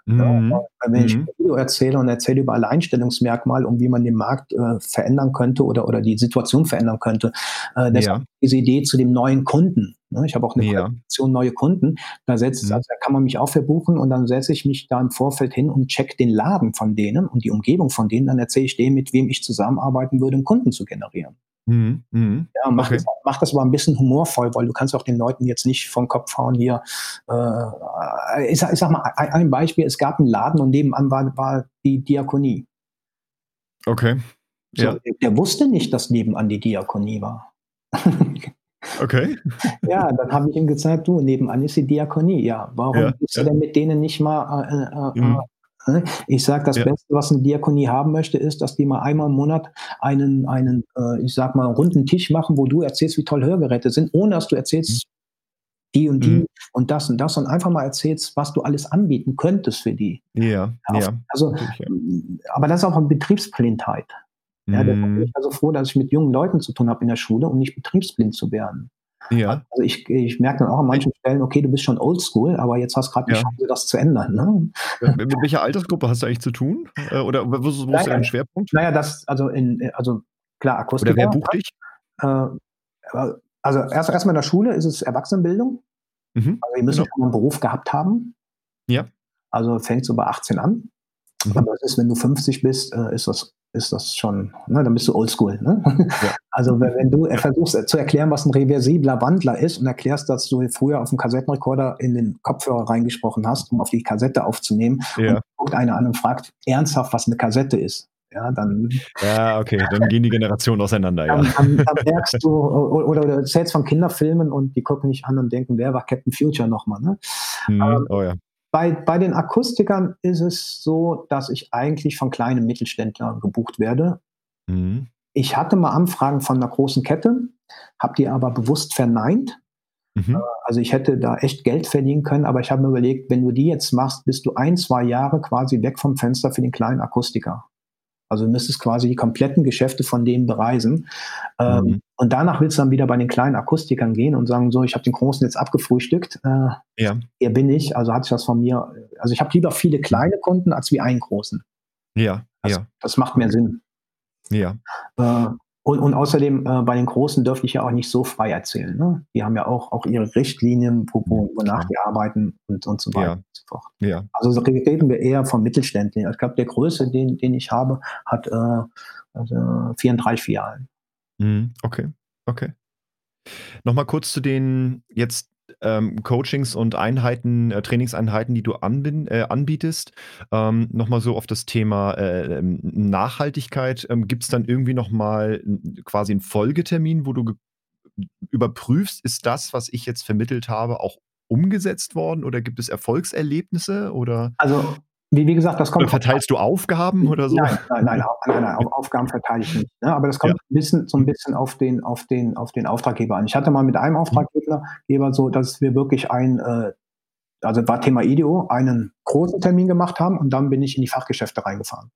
Mhm. 0.05 0.51
Ja, 0.51 0.61
wenn 0.87 1.05
ich 1.05 1.17
mhm. 1.17 1.23
ein 1.23 1.29
Video 1.39 1.55
erzähle 1.55 1.99
und 1.99 2.09
erzähle 2.09 2.41
über 2.41 2.55
Alleinstellungsmerkmale 2.55 3.67
und 3.67 3.79
wie 3.81 3.89
man 3.89 4.03
den 4.03 4.15
Markt 4.15 4.53
äh, 4.53 4.81
verändern 4.81 5.33
könnte 5.33 5.65
oder, 5.65 5.87
oder 5.87 6.01
die 6.01 6.19
Situation 6.19 6.67
verändern 6.67 6.99
könnte, 6.99 7.33
äh, 7.77 7.93
das 7.93 8.07
ja. 8.07 8.17
ist 8.17 8.27
diese 8.43 8.57
Idee 8.57 8.83
zu 8.83 8.97
dem 8.97 9.13
neuen 9.13 9.45
Kunden. 9.45 9.95
Ne? 10.11 10.25
Ich 10.27 10.35
habe 10.35 10.47
auch 10.47 10.57
eine 10.57 10.65
ja. 10.65 10.91
neue 11.25 11.53
Kunden. 11.53 11.97
Da 12.27 12.37
setzt, 12.37 12.67
mhm. 12.67 12.73
also 12.73 12.87
da 12.89 12.97
kann 13.01 13.13
man 13.13 13.23
mich 13.23 13.39
auch 13.39 13.49
verbuchen 13.49 13.97
und 13.97 14.11
dann 14.11 14.27
setze 14.27 14.53
ich 14.53 14.65
mich 14.65 14.89
da 14.89 15.01
im 15.01 15.11
Vorfeld 15.11 15.55
hin 15.55 15.71
und 15.71 15.89
check 15.89 16.17
den 16.17 16.31
Laden 16.31 16.75
von 16.75 16.97
denen 16.97 17.27
und 17.27 17.45
die 17.45 17.51
Umgebung 17.51 17.91
von 17.91 18.09
denen. 18.09 18.27
Dann 18.27 18.39
erzähle 18.39 18.67
ich 18.67 18.77
denen, 18.77 18.95
mit 18.95 19.13
wem 19.13 19.29
ich 19.29 19.43
zusammenarbeiten 19.43 20.21
würde, 20.21 20.35
einen 20.35 20.45
Kunden 20.45 20.73
zu 20.73 20.85
generieren. 20.85 21.37
Mhm, 21.67 22.03
mh. 22.11 22.47
Ja, 22.65 22.71
mach, 22.71 22.87
okay. 22.87 22.97
das, 22.97 23.05
mach 23.25 23.39
das 23.39 23.53
aber 23.55 23.63
ein 23.63 23.71
bisschen 23.71 23.99
humorvoll, 23.99 24.53
weil 24.55 24.67
du 24.67 24.73
kannst 24.73 24.95
auch 24.95 25.03
den 25.03 25.17
Leuten 25.17 25.45
jetzt 25.45 25.65
nicht 25.65 25.89
vom 25.91 26.09
Kopf 26.09 26.37
hauen 26.37 26.55
hier. 26.55 26.83
Äh, 27.31 28.53
ich, 28.53 28.59
sag, 28.59 28.73
ich, 28.73 28.79
sag, 28.79 28.91
mal 28.91 29.03
ein, 29.17 29.29
ein, 29.31 29.51
Beispiel, 29.51 29.87
es 29.87 29.99
gab 29.99 30.19
einen 30.19 30.29
Laden 30.29 30.61
und 30.61 30.71
nebenan 30.71 31.11
war, 31.11 31.37
war 31.37 31.67
die 31.85 32.03
Diakonie. 32.03 32.67
Okay. 33.87 34.21
So, 34.77 34.85
ja. 34.85 34.97
der, 35.21 35.37
wusste 35.37 35.69
nicht, 35.69 35.93
dass 35.93 36.11
nebenan 36.11 36.49
die 36.49 36.61
Diakonie 36.61 37.21
war. 37.21 37.53
Okay. 39.01 39.39
Ja, 39.87 40.11
dann 40.11 40.33
habe 40.33 40.51
ich 40.51 40.57
ihm 40.57 40.67
gesagt, 40.67 41.07
du, 41.07 41.21
nebenan 41.21 41.63
ist 41.63 41.77
die 41.77 41.87
Diakonie. 41.87 42.45
Ja, 42.45 42.73
warum 42.75 42.97
Ja, 42.97 43.11
gehst 43.13 43.37
ja. 43.37 43.45
du 43.45 43.51
denn 43.51 43.61
mit 43.61 43.77
denen 43.77 44.01
nicht 44.01 44.19
mal 44.19 44.65
äh, 44.65 45.21
äh, 45.21 45.25
Mhm. 45.25 45.41
Äh, 45.87 46.03
ich 46.27 46.45
sage, 46.45 46.65
das 46.65 46.77
Ja. 46.77 46.85
Beste, 46.85 47.07
was 47.15 47.31
eine 47.33 47.43
Diakonie 47.43 47.89
haben 47.89 48.13
möchte, 48.13 48.39
ist, 48.39 48.61
dass 48.63 48.77
die 48.77 48.87
mal 48.87 49.01
einmal 49.01 49.29
im 49.29 49.35
Monat 49.37 49.71
einen, 50.01 50.47
einen 50.49 50.85
äh, 50.97 51.23
ich 51.23 51.35
sag 51.35 51.55
mal, 51.55 51.67
runden 51.67 52.07
Tisch 52.07 52.31
machen, 52.31 52.57
wo 52.57 52.67
du 52.67 52.83
erzählst, 52.83 53.17
wie 53.19 53.25
toll 53.25 53.45
Hörgeräte 53.45 53.91
sind, 53.91 54.11
ohne 54.13 54.35
dass 54.37 54.49
du 54.49 54.57
erzählst, 54.57 55.05
die 55.95 56.09
und 56.09 56.25
die 56.25 56.31
Mhm. 56.31 56.47
und 56.73 56.91
das 56.91 57.11
und 57.11 57.19
das 57.19 57.37
und 57.37 57.47
einfach 57.47 57.71
mal 57.71 57.83
erzählst, 57.85 58.35
was 58.37 58.53
du 58.55 58.63
alles 58.63 58.91
anbieten 58.91 59.37
könntest 59.37 59.83
für 59.83 59.93
die. 59.93 60.23
Ja, 60.35 60.73
ja. 60.95 61.13
Also, 61.29 61.55
ja. 61.55 61.87
aber 62.55 62.67
das 62.69 62.81
ist 62.81 62.85
auch 62.85 62.97
eine 62.97 63.07
Betriebsblindheit. 63.09 64.07
Ja, 64.71 64.83
bin 64.85 65.01
Mhm. 65.17 65.23
ich 65.23 65.31
also 65.35 65.51
froh, 65.51 65.73
dass 65.73 65.89
ich 65.91 65.97
mit 65.97 66.13
jungen 66.13 66.33
Leuten 66.33 66.61
zu 66.61 66.73
tun 66.73 66.89
habe 66.89 67.03
in 67.03 67.09
der 67.09 67.17
Schule, 67.17 67.49
um 67.49 67.59
nicht 67.59 67.75
betriebsblind 67.75 68.35
zu 68.35 68.51
werden. 68.53 68.91
Ja, 69.31 69.63
Also 69.71 69.83
ich, 69.83 70.09
ich 70.11 70.41
merke 70.41 70.61
dann 70.61 70.69
auch 70.69 70.81
an 70.81 70.87
manchen 70.87 71.13
Stellen, 71.21 71.41
okay, 71.43 71.63
du 71.63 71.69
bist 71.71 71.85
schon 71.85 71.99
oldschool, 71.99 72.57
aber 72.57 72.77
jetzt 72.77 72.97
hast 72.97 73.13
gerade 73.13 73.27
die 73.27 73.33
Ja. 73.37 73.41
Chance, 73.43 73.67
das 73.69 73.87
zu 73.87 73.97
ändern. 73.97 74.35
Ne? 74.35 75.15
Mit 75.17 75.33
welcher 75.41 75.63
Altersgruppe 75.63 76.09
hast 76.09 76.23
du 76.23 76.27
eigentlich 76.27 76.41
zu 76.41 76.51
tun? 76.51 76.89
Äh, 77.11 77.19
Oder 77.21 77.47
wo, 77.51 77.69
ist 77.69 77.87
Naja. 77.87 78.05
dein 78.11 78.25
Schwerpunkt? 78.25 78.73
Naja, 78.73 78.91
das, 78.93 79.27
also 79.29 79.49
in, 79.49 79.91
also 79.95 80.23
klar, 80.61 80.75
Oder 80.77 80.83
Akustiker. 80.83 81.17
wer 81.17 81.29
bucht 81.29 81.53
dich? 81.55 81.71
Äh, 82.21 82.27
also 83.63 83.81
erst 83.91 84.11
erstmal 84.11 84.33
in 84.35 84.37
der 84.37 84.43
Schule 84.43 84.75
ist 84.75 84.85
es 84.85 85.03
Erwachsenenbildung. 85.03 85.83
Mhm. 86.35 86.59
Also 86.61 86.77
ihr 86.77 86.83
müsst 86.85 86.99
Genau. 86.99 87.11
einen 87.25 87.31
Beruf 87.31 87.61
gehabt 87.61 87.93
haben. 87.93 88.35
Ja. 88.89 89.07
Also 89.51 89.79
fängt 89.79 90.05
so 90.05 90.15
bei 90.15 90.25
18 90.27 90.59
an. 90.59 90.91
Mhm. 91.47 91.57
Aber 91.57 91.73
das 91.73 91.83
ist, 91.83 91.99
wenn 91.99 92.09
du 92.09 92.15
50 92.15 92.63
bist, 92.63 92.95
äh, 92.95 93.15
ist 93.15 93.29
das, 93.29 93.53
ist 93.73 93.93
das 93.93 94.15
schon, 94.15 94.53
ne, 94.67 94.83
dann 94.83 94.95
bist 94.95 95.09
du 95.09 95.15
oldschool. 95.15 95.59
Ne? 95.61 95.83
Ja. 95.85 96.35
Also 96.55 96.79
wenn, 96.79 96.95
wenn 96.97 97.11
du 97.11 97.25
versuchst 97.39 97.75
äh, 97.75 97.87
zu 97.87 97.97
erklären, 97.97 98.31
was 98.31 98.45
ein 98.45 98.51
reversibler 98.51 99.23
Wandler 99.23 99.59
ist 99.59 99.79
und 99.79 99.87
erklärst, 99.87 100.29
dass 100.29 100.51
du 100.51 100.63
früher 100.69 101.01
auf 101.01 101.09
dem 101.09 101.17
Kassettenrekorder 101.17 101.97
in 101.99 102.15
den 102.15 102.39
Kopfhörer 102.43 102.91
reingesprochen 102.91 103.47
hast, 103.47 103.73
um 103.73 103.81
auf 103.81 103.89
die 103.89 104.03
Kassette 104.03 104.45
aufzunehmen, 104.45 105.01
Ja. 105.17 105.37
und 105.37 105.41
guckt 105.57 105.75
einer 105.75 105.97
an 105.97 106.05
und 106.05 106.17
fragt 106.19 106.51
ernsthaft, 106.67 107.15
was 107.15 107.27
eine 107.27 107.39
Kassette 107.39 107.81
ist. 107.81 108.11
Ja, 108.35 108.51
dann, 108.51 108.89
ja, 109.23 109.61
okay, 109.61 109.83
dann 109.91 110.09
gehen 110.09 110.23
die 110.23 110.31
Generationen 110.31 110.81
auseinander, 110.81 111.27
ja. 111.27 111.37
dann, 111.37 111.53
dann, 111.57 111.77
dann 111.79 112.05
merkst 112.05 112.37
du, 112.43 112.51
oder, 112.51 113.09
oder 113.09 113.21
du 113.23 113.29
erzählst 113.29 113.73
von 113.73 113.85
Kinderfilmen 113.85 114.51
und 114.51 114.75
die 114.75 114.83
gucken 114.83 115.09
nicht 115.11 115.25
an 115.25 115.39
und 115.39 115.53
denken, 115.53 115.77
wer 115.77 115.93
war 115.93 116.05
Captain 116.07 116.33
Future 116.33 116.69
nochmal. 116.69 117.01
Ne? 117.01 117.19
Mhm. 117.69 118.07
Oh 118.09 118.23
ja. 118.23 118.35
Bei, 118.73 118.91
bei 118.91 119.19
den 119.19 119.35
Akustikern 119.35 120.17
ist 120.23 120.41
es 120.41 120.83
so, 120.83 121.27
dass 121.29 121.51
ich 121.51 121.73
eigentlich 121.73 122.17
von 122.17 122.31
kleinen 122.31 122.65
Mittelständlern 122.65 123.41
gebucht 123.41 123.79
werde. 123.79 124.21
Mhm. 124.67 125.09
Ich 125.35 125.57
hatte 125.57 125.77
mal 125.77 125.91
Anfragen 125.91 126.41
von 126.41 126.57
einer 126.57 126.69
großen 126.69 127.03
Kette, 127.03 127.49
habe 127.99 128.15
die 128.17 128.29
aber 128.29 128.51
bewusst 128.51 128.95
verneint. 128.95 129.61
Mhm. 130.15 130.41
Also 130.65 130.81
ich 130.81 130.93
hätte 130.93 131.19
da 131.19 131.37
echt 131.37 131.65
Geld 131.65 131.87
verdienen 131.87 132.23
können, 132.23 132.45
aber 132.45 132.61
ich 132.61 132.71
habe 132.71 132.83
mir 132.83 132.89
überlegt, 132.89 133.31
wenn 133.31 133.45
du 133.45 133.51
die 133.51 133.67
jetzt 133.67 133.93
machst, 133.93 134.25
bist 134.25 134.47
du 134.47 134.55
ein, 134.55 134.77
zwei 134.77 135.03
Jahre 135.03 135.41
quasi 135.41 135.83
weg 135.83 135.99
vom 135.99 136.17
Fenster 136.17 136.53
für 136.53 136.63
den 136.63 136.73
kleinen 136.73 137.01
Akustiker. 137.01 137.65
Also 138.33 138.47
du 138.47 138.51
müsstest 138.51 138.81
quasi 138.81 139.09
die 139.09 139.15
kompletten 139.15 139.63
Geschäfte 139.63 140.03
von 140.03 140.25
denen 140.25 140.47
bereisen. 140.47 141.07
Ähm, 141.61 141.85
Mhm. 141.85 142.01
Und 142.17 142.33
danach 142.33 142.61
willst 142.61 142.79
du 142.79 142.83
dann 142.83 142.91
wieder 142.91 143.07
bei 143.07 143.17
den 143.17 143.29
kleinen 143.29 143.57
Akustikern 143.57 144.15
gehen 144.15 144.35
und 144.35 144.47
sagen, 144.47 144.71
so, 144.71 144.83
ich 144.85 144.95
habe 144.95 145.03
den 145.05 145.13
Großen 145.13 145.45
jetzt 145.47 145.57
abgefrühstückt. 145.57 146.41
Äh, 146.45 146.69
Ja. 146.99 147.19
hier 147.39 147.53
bin 147.53 147.69
ich, 147.71 147.97
also 147.97 148.13
hat 148.13 148.25
sich 148.25 148.31
das 148.31 148.45
von 148.45 148.61
mir, 148.61 148.93
also 149.19 149.33
ich 149.33 149.41
habe 149.41 149.51
lieber 149.53 149.71
viele 149.71 150.01
kleine 150.01 150.39
Kunden 150.39 150.73
als 150.73 150.91
wie 150.93 151.01
einen 151.01 151.21
großen. 151.21 151.63
Ja, 152.17 152.45
Das, 152.63 152.73
ja, 152.73 152.87
das 153.01 153.17
macht 153.17 153.37
mehr 153.37 153.51
Sinn. 153.51 153.81
ja. 154.51 154.77
Äh, 155.19 155.47
und, 155.85 155.99
und 155.99 156.15
außerdem 156.15 156.67
äh, 156.67 156.83
bei 156.83 156.95
den 156.95 157.07
Großen 157.07 157.43
dürfte 157.45 157.67
ich 157.67 157.73
ja 157.73 157.83
auch 157.83 157.91
nicht 157.91 158.09
so 158.09 158.23
frei 158.23 158.51
erzählen. 158.51 158.97
Ne? 158.97 159.25
Die 159.35 159.43
haben 159.43 159.57
ja 159.57 159.67
auch, 159.67 159.91
auch 159.91 160.07
ihre 160.07 160.33
Richtlinien, 160.35 161.07
wo, 161.13 161.25
wo, 161.27 161.51
wonach 161.57 161.85
die 161.87 161.99
arbeiten 161.99 162.59
und, 162.67 162.87
und 162.87 163.01
so 163.01 163.13
weiter 163.15 163.27
Ja. 163.27 163.33
und 163.33 163.45
so 163.53 163.63
fort. 163.69 163.85
Ja. 163.99 164.25
Also 164.33 164.53
so 164.53 164.61
reden 164.61 165.09
wir 165.09 165.19
eher 165.19 165.45
von 165.45 165.63
Mittelständlern. 165.63 166.31
Ich 166.31 166.39
glaube, 166.39 166.55
der 166.55 166.67
größte, 166.67 167.11
den, 167.11 167.37
den 167.39 167.55
ich 167.55 167.73
habe, 167.73 168.01
hat 168.27 168.47
äh, 168.47 168.83
also 169.33 169.95
34 169.99 170.43
Filialen. 170.43 170.89
Mhm. 171.39 171.75
Okay, 171.83 172.09
okay. 172.47 172.73
Nochmal 173.83 174.07
kurz 174.07 174.33
zu 174.33 174.41
den 174.41 175.03
jetzt 175.09 175.52
ähm, 175.81 176.23
Coachings 176.23 176.75
und 176.75 176.95
Einheiten, 176.95 177.71
äh, 177.71 177.83
Trainingseinheiten, 177.83 178.55
die 178.55 178.63
du 178.63 178.75
anbin 178.75 179.27
äh, 179.29 179.47
anbietest. 179.49 180.13
Ähm, 180.51 180.89
nochmal 180.93 181.21
so 181.21 181.37
auf 181.37 181.47
das 181.47 181.67
Thema 181.67 182.13
äh, 182.15 182.59
ähm, 182.59 182.81
Nachhaltigkeit. 182.83 184.07
Ähm, 184.11 184.29
Gibt 184.29 184.45
es 184.45 184.49
dann 184.49 184.65
irgendwie 184.65 184.95
nochmal 184.95 185.63
quasi 186.05 186.33
einen 186.33 186.41
Folgetermin, 186.41 187.27
wo 187.27 187.33
du 187.33 187.53
überprüfst, 188.51 189.25
ist 189.25 189.47
das, 189.47 189.73
was 189.73 189.89
ich 189.91 190.07
jetzt 190.07 190.23
vermittelt 190.23 190.69
habe, 190.69 191.01
auch 191.01 191.17
umgesetzt 191.49 192.15
worden 192.15 192.45
oder 192.45 192.61
gibt 192.61 192.79
es 192.79 192.89
Erfolgserlebnisse 192.89 194.13
oder, 194.13 194.53
Also, 194.59 194.97
wie, 195.35 195.47
wie 195.47 195.55
gesagt, 195.55 195.81
das 195.81 195.91
kommt. 195.91 196.09
verteilst 196.11 196.51
du 196.51 196.59
Aufgaben 196.59 197.27
oder 197.27 197.49
so? 197.49 197.57
Nein, 197.57 197.79
nein, 197.89 198.05
nein, 198.05 198.23
nein, 198.47 198.63
nein, 198.63 198.77
auf- 198.77 198.93
Aufgaben 198.93 199.29
verteile 199.29 199.63
ich 199.63 199.75
nicht. 199.75 199.91
Ne? 200.03 200.15
Aber 200.15 200.27
das 200.27 200.39
kommt 200.39 200.53
ein 200.55 200.59
bisschen, 200.75 201.09
so 201.09 201.17
ein 201.19 201.27
bisschen 201.27 201.55
auf 201.55 201.77
den, 201.77 202.05
auf, 202.05 202.27
den, 202.27 202.57
auf 202.57 202.71
den 202.73 202.87
Auftraggeber 202.87 203.37
an. 203.37 203.47
Ich 203.47 203.57
hatte 203.57 203.71
mal 203.71 203.83
mit 203.83 203.97
einem 203.97 204.17
Auftraggeber 204.17 204.83
Geber 205.09 205.33
so, 205.33 205.49
dass 205.49 205.81
wir 205.81 205.95
wirklich 205.95 206.31
ein, 206.31 206.59
äh, 206.61 206.93
also 207.63 207.87
war 207.89 208.01
Thema 208.01 208.23
IDEO, 208.23 208.67
einen 208.69 209.13
großen 209.25 209.61
Termin 209.61 209.89
gemacht 209.89 210.21
haben 210.21 210.39
und 210.39 210.51
dann 210.51 210.69
bin 210.71 210.83
ich 210.83 210.97
in 210.97 211.01
die 211.03 211.09
Fachgeschäfte 211.09 211.65
reingefahren. 211.65 212.11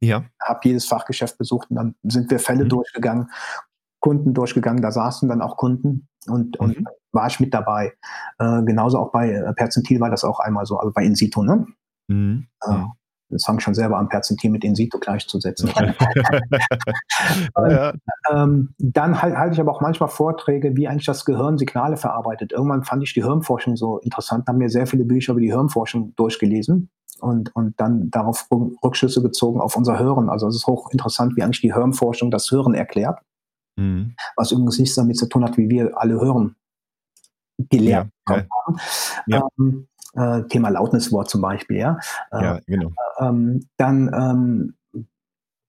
Ja. 0.00 0.24
Habe 0.42 0.60
jedes 0.64 0.84
Fachgeschäft 0.86 1.38
besucht 1.38 1.70
und 1.70 1.76
dann 1.76 1.94
sind 2.02 2.30
wir 2.30 2.38
Fälle 2.38 2.64
Mhm. 2.64 2.68
durchgegangen, 2.68 3.30
Kunden 4.00 4.34
durchgegangen, 4.34 4.82
da 4.82 4.90
saßen 4.92 5.28
dann 5.28 5.40
auch 5.42 5.56
Kunden 5.56 6.06
und, 6.28 6.56
und 6.60 6.78
Mhm. 6.80 6.86
war 7.12 7.26
ich 7.28 7.40
mit 7.40 7.52
dabei. 7.54 7.94
Äh, 8.38 8.62
genauso 8.64 8.98
auch 8.98 9.10
bei 9.10 9.30
äh, 9.32 9.52
Perzentil 9.54 10.00
war 10.00 10.10
das 10.10 10.22
auch 10.22 10.38
einmal 10.40 10.66
so, 10.66 10.76
also 10.76 10.92
bei 10.92 11.02
Insitu, 11.04 11.42
ne? 11.42 11.66
Mhm. 12.08 12.46
Äh, 12.62 12.84
Jetzt 13.30 13.44
fange 13.44 13.58
ich 13.58 13.64
schon 13.64 13.74
selber 13.74 13.98
an, 13.98 14.08
Perzentil 14.08 14.50
mit 14.50 14.64
Insitu 14.64 14.98
gleichzusetzen. 14.98 15.70
ja, 17.68 17.92
Ähm, 18.30 18.74
dann 18.78 19.20
halt, 19.20 19.36
halte 19.36 19.52
ich 19.54 19.60
aber 19.60 19.70
auch 19.72 19.82
manchmal 19.82 20.08
Vorträge, 20.08 20.74
wie 20.76 20.88
eigentlich 20.88 21.04
das 21.04 21.26
Gehirn 21.26 21.58
Signale 21.58 21.98
verarbeitet. 21.98 22.52
Irgendwann 22.52 22.84
fand 22.84 23.02
ich 23.02 23.12
die 23.12 23.22
Hirnforschung 23.22 23.76
so 23.76 23.98
interessant, 23.98 24.48
habe 24.48 24.56
mir 24.56 24.70
sehr 24.70 24.86
viele 24.86 25.04
Bücher 25.04 25.32
über 25.32 25.40
die 25.42 25.52
Hirnforschung 25.52 26.14
durchgelesen 26.16 26.88
und, 27.20 27.54
und 27.54 27.78
dann 27.78 28.10
darauf 28.10 28.46
Rück- 28.50 28.76
Rückschlüsse 28.82 29.22
gezogen 29.22 29.60
auf 29.60 29.76
unser 29.76 29.98
Hören. 29.98 30.30
Also 30.30 30.48
es 30.48 30.56
ist 30.56 30.66
hochinteressant, 30.66 31.36
wie 31.36 31.42
eigentlich 31.42 31.60
die 31.60 31.74
Hirnforschung 31.74 32.30
das 32.30 32.50
Hören 32.50 32.72
erklärt, 32.74 33.18
Mhm. 33.76 34.14
was 34.36 34.50
übrigens 34.52 34.78
nichts 34.78 34.96
damit 34.96 35.18
zu 35.18 35.28
tun 35.28 35.44
hat, 35.44 35.56
wie 35.58 35.68
wir 35.68 35.96
alle 36.00 36.14
hören 36.20 36.56
gelernt 37.70 38.10
Ja, 38.28 38.34
haben. 38.66 38.78
Ja. 39.26 39.42
Ähm, 39.58 39.86
äh, 40.18 40.42
Thema 40.48 40.68
Lautniswort 40.70 41.30
zum 41.30 41.40
Beispiel, 41.40 41.78
ja. 41.78 41.98
Äh, 42.32 42.42
ja, 42.42 42.58
genau. 42.66 42.90
ähm, 43.20 43.66
dann, 43.76 44.10
ähm, 44.14 44.74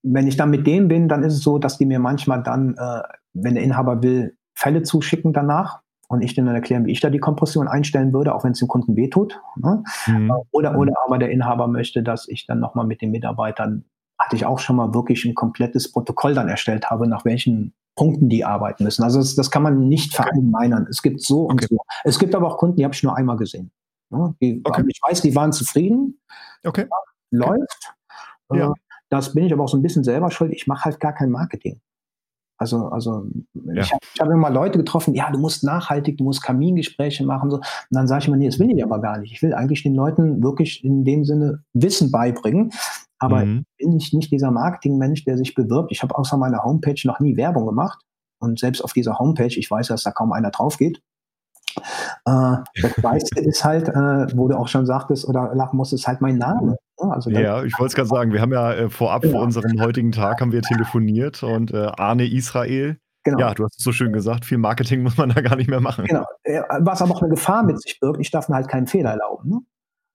wenn 0.04 0.28
ich 0.28 0.38
dann 0.38 0.50
mit 0.50 0.66
denen 0.66 0.88
bin, 0.88 1.08
dann 1.08 1.24
ist 1.24 1.34
es 1.34 1.42
so, 1.42 1.60
dass 1.60 1.78
die 1.78 1.86
mir 1.86 2.00
manchmal 2.00 2.42
dann, 2.44 2.76
äh, 2.78 3.02
wenn 3.34 3.56
der 3.56 3.64
Inhaber 3.64 4.02
will, 4.02 4.36
Fälle 4.56 4.84
zuschicken 4.84 5.34
danach 5.34 5.82
und 6.08 6.22
ich 6.22 6.34
denen 6.34 6.48
dann 6.48 6.56
erklären, 6.56 6.86
wie 6.86 6.92
ich 6.92 7.02
da 7.02 7.10
die 7.10 7.20
Kompression 7.20 7.68
einstellen 7.68 8.12
würde, 8.14 8.34
auch 8.34 8.44
wenn 8.44 8.54
es 8.54 8.60
dem 8.60 8.68
Kunden 8.68 8.96
wehtut. 8.96 9.40
Ne? 9.58 9.84
Mhm. 10.08 10.32
Oder, 10.52 10.72
Mhm. 10.74 10.78
oder 10.80 10.94
aber 11.06 11.18
der 11.18 11.30
Inhaber 11.32 11.68
möchte, 11.68 12.02
dass 12.04 12.28
ich 12.28 12.46
dann 12.48 12.60
nochmal 12.60 12.86
mit 12.86 13.02
den 13.02 13.12
Mitarbeitern, 13.12 13.86
hatte 14.18 14.36
ich 14.36 14.46
auch 14.46 14.60
schon 14.60 14.76
mal 14.76 14.94
wirklich 14.94 15.24
ein 15.26 15.36
komplettes 15.36 15.92
Protokoll 15.92 16.34
dann 16.34 16.50
erstellt 16.50 16.90
habe, 16.90 17.08
nach 17.08 17.24
welchen 17.26 17.74
Punkten 17.96 18.30
die 18.30 18.44
arbeiten 18.46 18.84
müssen. 18.86 19.04
Also 19.04 19.20
das, 19.20 19.36
das 19.36 19.52
kann 19.52 19.64
man 19.64 19.88
nicht 19.88 20.14
verallgemeinern. 20.16 20.88
Es 20.90 21.02
gibt 21.02 21.22
so 21.22 21.44
und 21.44 21.64
Okay. 21.64 21.68
so. 21.70 21.78
Es 22.04 22.18
gibt 22.20 22.34
aber 22.36 22.48
auch 22.48 22.58
Kunden, 22.58 22.78
die 22.78 22.84
habe 22.86 22.94
ich 22.94 23.04
nur 23.04 23.16
einmal 23.16 23.38
gesehen. 23.38 23.72
Ne? 24.10 24.36
Die, 24.42 24.62
Okay. 24.64 24.84
Ich 24.88 25.00
weiß, 25.02 25.22
die 25.22 25.36
waren 25.36 25.52
zufrieden, 25.52 26.20
Okay. 26.64 26.88
läuft. 27.32 27.94
Ja. 28.54 28.72
Äh, 28.72 28.74
das 29.10 29.34
bin 29.34 29.46
ich 29.46 29.54
aber 29.54 29.64
auch 29.64 29.70
so 29.70 29.78
ein 29.78 29.82
bisschen 29.82 30.04
selber 30.04 30.30
schuld. 30.32 30.52
Ich 30.54 30.68
mache 30.68 30.86
halt 30.86 31.00
gar 31.00 31.14
kein 31.14 31.30
Marketing. 31.32 31.80
Also, 32.58 32.88
also 32.90 33.26
Ja. 33.54 33.82
ich 33.84 33.92
habe 33.94 34.02
hab 34.20 34.30
immer 34.30 34.50
Leute 34.50 34.78
getroffen, 34.78 35.14
ja, 35.14 35.32
du 35.32 35.40
musst 35.40 35.64
nachhaltig, 35.64 36.18
du 36.18 36.24
musst 36.26 36.44
Kamingespräche 36.44 37.26
machen. 37.26 37.50
So. 37.50 37.58
Und 37.58 37.64
dann 37.92 38.08
sage 38.08 38.24
ich 38.24 38.28
mir, 38.30 38.38
nee, 38.38 38.48
das 38.48 38.60
will 38.60 38.70
ich 38.70 38.84
aber 38.84 39.00
gar 39.00 39.18
nicht. 39.18 39.32
Ich 39.32 39.42
will 39.42 39.54
eigentlich 39.54 39.84
den 39.84 39.96
Leuten 39.96 40.44
wirklich 40.44 40.84
in 40.84 41.06
dem 41.06 41.24
Sinne 41.24 41.64
Wissen 41.74 42.12
beibringen. 42.12 42.72
Aber 43.18 43.46
Mhm. 43.46 43.66
bin 43.78 43.96
ich 43.98 44.12
nicht 44.14 44.32
dieser 44.32 44.52
Marketingmensch, 44.52 45.24
der 45.26 45.38
sich 45.38 45.54
bewirbt. 45.56 45.92
Ich 45.92 46.04
habe 46.04 46.18
außer 46.18 46.38
meiner 46.38 46.64
Homepage 46.64 47.00
noch 47.06 47.20
nie 47.20 47.38
Werbung 47.38 47.66
gemacht. 47.66 48.02
Und 48.42 48.60
selbst 48.60 48.82
auf 48.84 48.94
dieser 48.94 49.20
Homepage, 49.20 49.58
ich 49.58 49.70
weiß, 49.72 49.88
dass 49.88 50.04
da 50.04 50.12
kaum 50.12 50.32
einer 50.34 50.52
drauf 50.52 50.78
geht. 50.78 51.02
Äh, 52.26 52.56
das 52.82 52.98
meiste 53.02 53.40
ist 53.40 53.64
halt, 53.64 53.90
äh, 53.90 54.28
wo 54.38 54.48
du 54.48 54.56
auch 54.58 54.68
schon 54.68 54.86
sagtest 54.86 55.28
oder 55.28 55.54
lachen 55.56 55.78
musst, 55.78 55.94
ist 55.94 56.08
halt 56.08 56.22
mein 56.22 56.38
Name. 56.38 56.78
Also 56.98 57.30
Ja, 57.30 57.64
ich 57.64 57.74
wollte 57.80 57.92
es 57.92 57.96
gerade 57.96 58.10
sagen, 58.10 58.34
wir 58.34 58.42
haben 58.42 58.52
ja 58.52 58.74
äh, 58.74 58.90
vorab 58.90 59.24
vor 59.24 59.32
Genau. 59.32 59.44
unserem 59.44 59.80
heutigen 59.82 60.12
Tag 60.12 60.42
haben 60.42 60.52
wir 60.52 60.62
telefoniert 60.62 61.44
und 61.44 61.72
äh, 61.74 61.88
Arne 61.98 62.26
Israel, 62.26 62.98
genau. 63.24 63.40
ja, 63.40 63.54
du 63.54 63.64
hast 63.64 63.78
es 63.80 63.84
so 63.84 63.92
schön 63.92 64.12
gesagt, 64.12 64.44
viel 64.46 64.58
Marketing 64.58 65.02
muss 65.04 65.18
man 65.18 65.30
da 65.30 65.42
gar 65.42 65.56
nicht 65.56 65.70
mehr 65.70 65.80
machen. 65.82 66.06
Genau. 66.06 66.26
Was 66.80 67.02
aber 67.02 67.12
auch 67.16 67.22
eine 67.22 67.30
Gefahr 67.30 67.64
mit 67.64 67.82
sich 67.82 68.00
birgt, 68.00 68.20
ich 68.20 68.32
darf 68.32 68.50
mir 68.50 68.56
halt 68.56 68.68
keinen 68.68 68.88
Fehler 68.88 69.12
erlauben. 69.12 69.50
Ne? 69.50 69.60